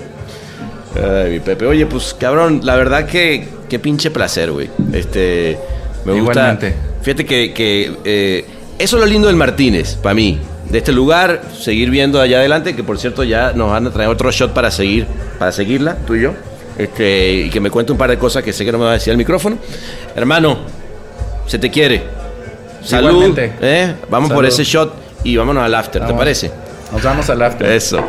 Ay, 0.97 1.31
mi 1.33 1.41
Pepe. 1.41 1.67
Oye, 1.67 1.87
pues 1.87 2.15
cabrón, 2.19 2.61
la 2.65 2.77
verdad 2.77 3.07
que 3.07 3.47
qué 3.69 3.79
pinche 3.79 4.11
placer, 4.11 4.51
güey. 4.53 4.71
Este. 4.93 5.59
Me 6.05 6.13
gusta. 6.13 6.33
Igualmente. 6.33 6.75
Fíjate 7.03 7.25
que, 7.27 7.53
que, 7.55 7.97
eh, 8.05 8.45
eso 8.81 8.97
es 8.97 9.01
lo 9.01 9.07
lindo 9.07 9.29
del 9.29 9.37
Martínez, 9.37 9.95
para 9.97 10.15
mí. 10.15 10.39
De 10.71 10.79
este 10.79 10.91
lugar, 10.93 11.43
seguir 11.59 11.91
viendo 11.91 12.19
allá 12.19 12.39
adelante, 12.39 12.75
que 12.75 12.83
por 12.83 12.99
cierto 12.99 13.25
ya 13.25 13.53
nos 13.53 13.71
van 13.71 13.87
a 13.87 13.91
traer 13.91 14.09
otro 14.09 14.31
shot 14.31 14.53
para 14.53 14.71
seguir, 14.71 15.07
para 15.39 15.53
seguirla, 15.53 15.97
tú 16.07 16.15
y 16.15 16.23
yo. 16.23 16.33
Este, 16.79 17.33
y 17.33 17.51
que 17.51 17.61
me 17.61 17.71
cuente 17.71 17.93
un 17.93 17.99
par 17.99 18.09
de 18.09 18.19
cosas 18.19 18.43
que 18.43 18.55
sé 18.55 18.65
que 18.65 18.73
no 18.73 18.79
me 18.79 18.85
va 18.85 18.91
a 18.91 18.95
decir 18.95 19.11
al 19.11 19.19
micrófono. 19.19 19.59
Hermano, 20.17 20.61
se 21.47 21.59
te 21.59 21.71
quiere. 21.71 22.05
Salud. 22.83 23.39
¿eh? 23.39 23.95
Vamos 24.09 24.33
por 24.33 24.47
ese 24.47 24.65
shot 24.65 24.95
y 25.25 25.37
vámonos 25.37 25.63
al 25.63 25.75
after, 25.75 26.07
¿te 26.07 26.15
parece? 26.15 26.51
Nos 26.91 27.03
vamos 27.03 27.29
al 27.29 27.43
after. 27.43 27.71
Eso. 27.71 28.03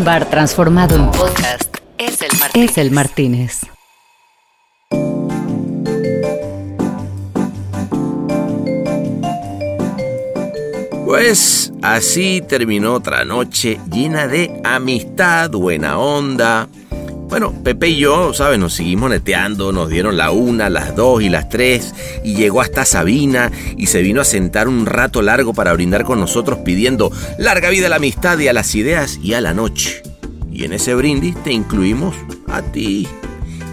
Un 0.00 0.06
bar 0.06 0.30
transformado 0.30 0.96
en 0.96 1.10
Podcast 1.10 1.76
es 1.98 2.22
el 2.22 2.30
Martínez. 2.38 2.70
es 2.70 2.78
el 2.78 2.90
Martínez. 2.90 3.60
Pues 11.04 11.70
así 11.82 12.40
terminó 12.48 12.94
otra 12.94 13.26
noche 13.26 13.78
llena 13.92 14.26
de 14.26 14.62
amistad, 14.64 15.50
buena 15.50 15.98
onda. 15.98 16.66
Bueno, 17.30 17.54
Pepe 17.62 17.90
y 17.90 17.96
yo, 17.96 18.34
¿sabes? 18.34 18.58
Nos 18.58 18.74
seguimos 18.74 19.08
neteando, 19.08 19.70
nos 19.70 19.88
dieron 19.88 20.16
la 20.16 20.32
una, 20.32 20.68
las 20.68 20.96
dos 20.96 21.22
y 21.22 21.28
las 21.28 21.48
tres, 21.48 21.94
y 22.24 22.34
llegó 22.34 22.60
hasta 22.60 22.84
Sabina 22.84 23.52
y 23.76 23.86
se 23.86 24.02
vino 24.02 24.20
a 24.20 24.24
sentar 24.24 24.66
un 24.66 24.84
rato 24.84 25.22
largo 25.22 25.54
para 25.54 25.72
brindar 25.72 26.02
con 26.02 26.18
nosotros 26.18 26.58
pidiendo 26.64 27.12
larga 27.38 27.70
vida 27.70 27.86
a 27.86 27.88
la 27.88 27.96
amistad 27.96 28.36
y 28.40 28.48
a 28.48 28.52
las 28.52 28.74
ideas 28.74 29.20
y 29.22 29.34
a 29.34 29.40
la 29.40 29.54
noche. 29.54 30.02
Y 30.50 30.64
en 30.64 30.72
ese 30.72 30.92
brindis 30.96 31.40
te 31.44 31.52
incluimos 31.52 32.16
a 32.48 32.62
ti 32.62 33.06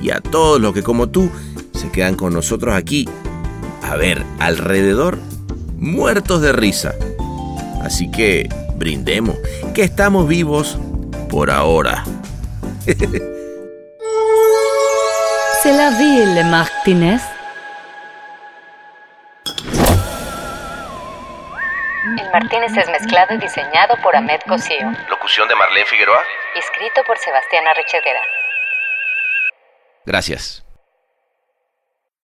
y 0.04 0.12
a 0.12 0.22
todos 0.22 0.62
los 0.62 0.76
que 0.76 0.84
como 0.84 1.10
tú 1.10 1.32
se 1.74 1.90
quedan 1.90 2.14
con 2.14 2.34
nosotros 2.34 2.76
aquí, 2.76 3.10
a 3.82 3.96
ver, 3.96 4.24
alrededor, 4.38 5.18
muertos 5.80 6.44
de 6.44 6.52
risa. 6.54 6.94
Así 7.82 8.12
que 8.12 8.50
brindemos, 8.78 9.36
que 9.74 9.82
estamos 9.84 10.28
vivos 10.28 10.78
por 11.28 11.50
ahora. 11.50 12.04
C'est 15.68 15.73
la 15.73 15.89
ville, 15.89 16.45
Martínez. 16.45 17.22
El 22.06 22.31
Martínez 22.31 22.77
es 22.77 22.88
mezclado 22.88 23.34
y 23.34 23.38
diseñado 23.38 23.98
por 24.02 24.15
Ahmed 24.15 24.39
Cosío. 24.48 24.94
Locución 25.10 25.45
de 25.49 25.56
Marlene 25.56 25.85
Figueroa. 25.85 26.23
Escrito 26.56 27.03
por 27.03 27.18
Sebastián 27.18 27.68
Arrechedera. 27.68 28.22
Gracias. 30.06 30.66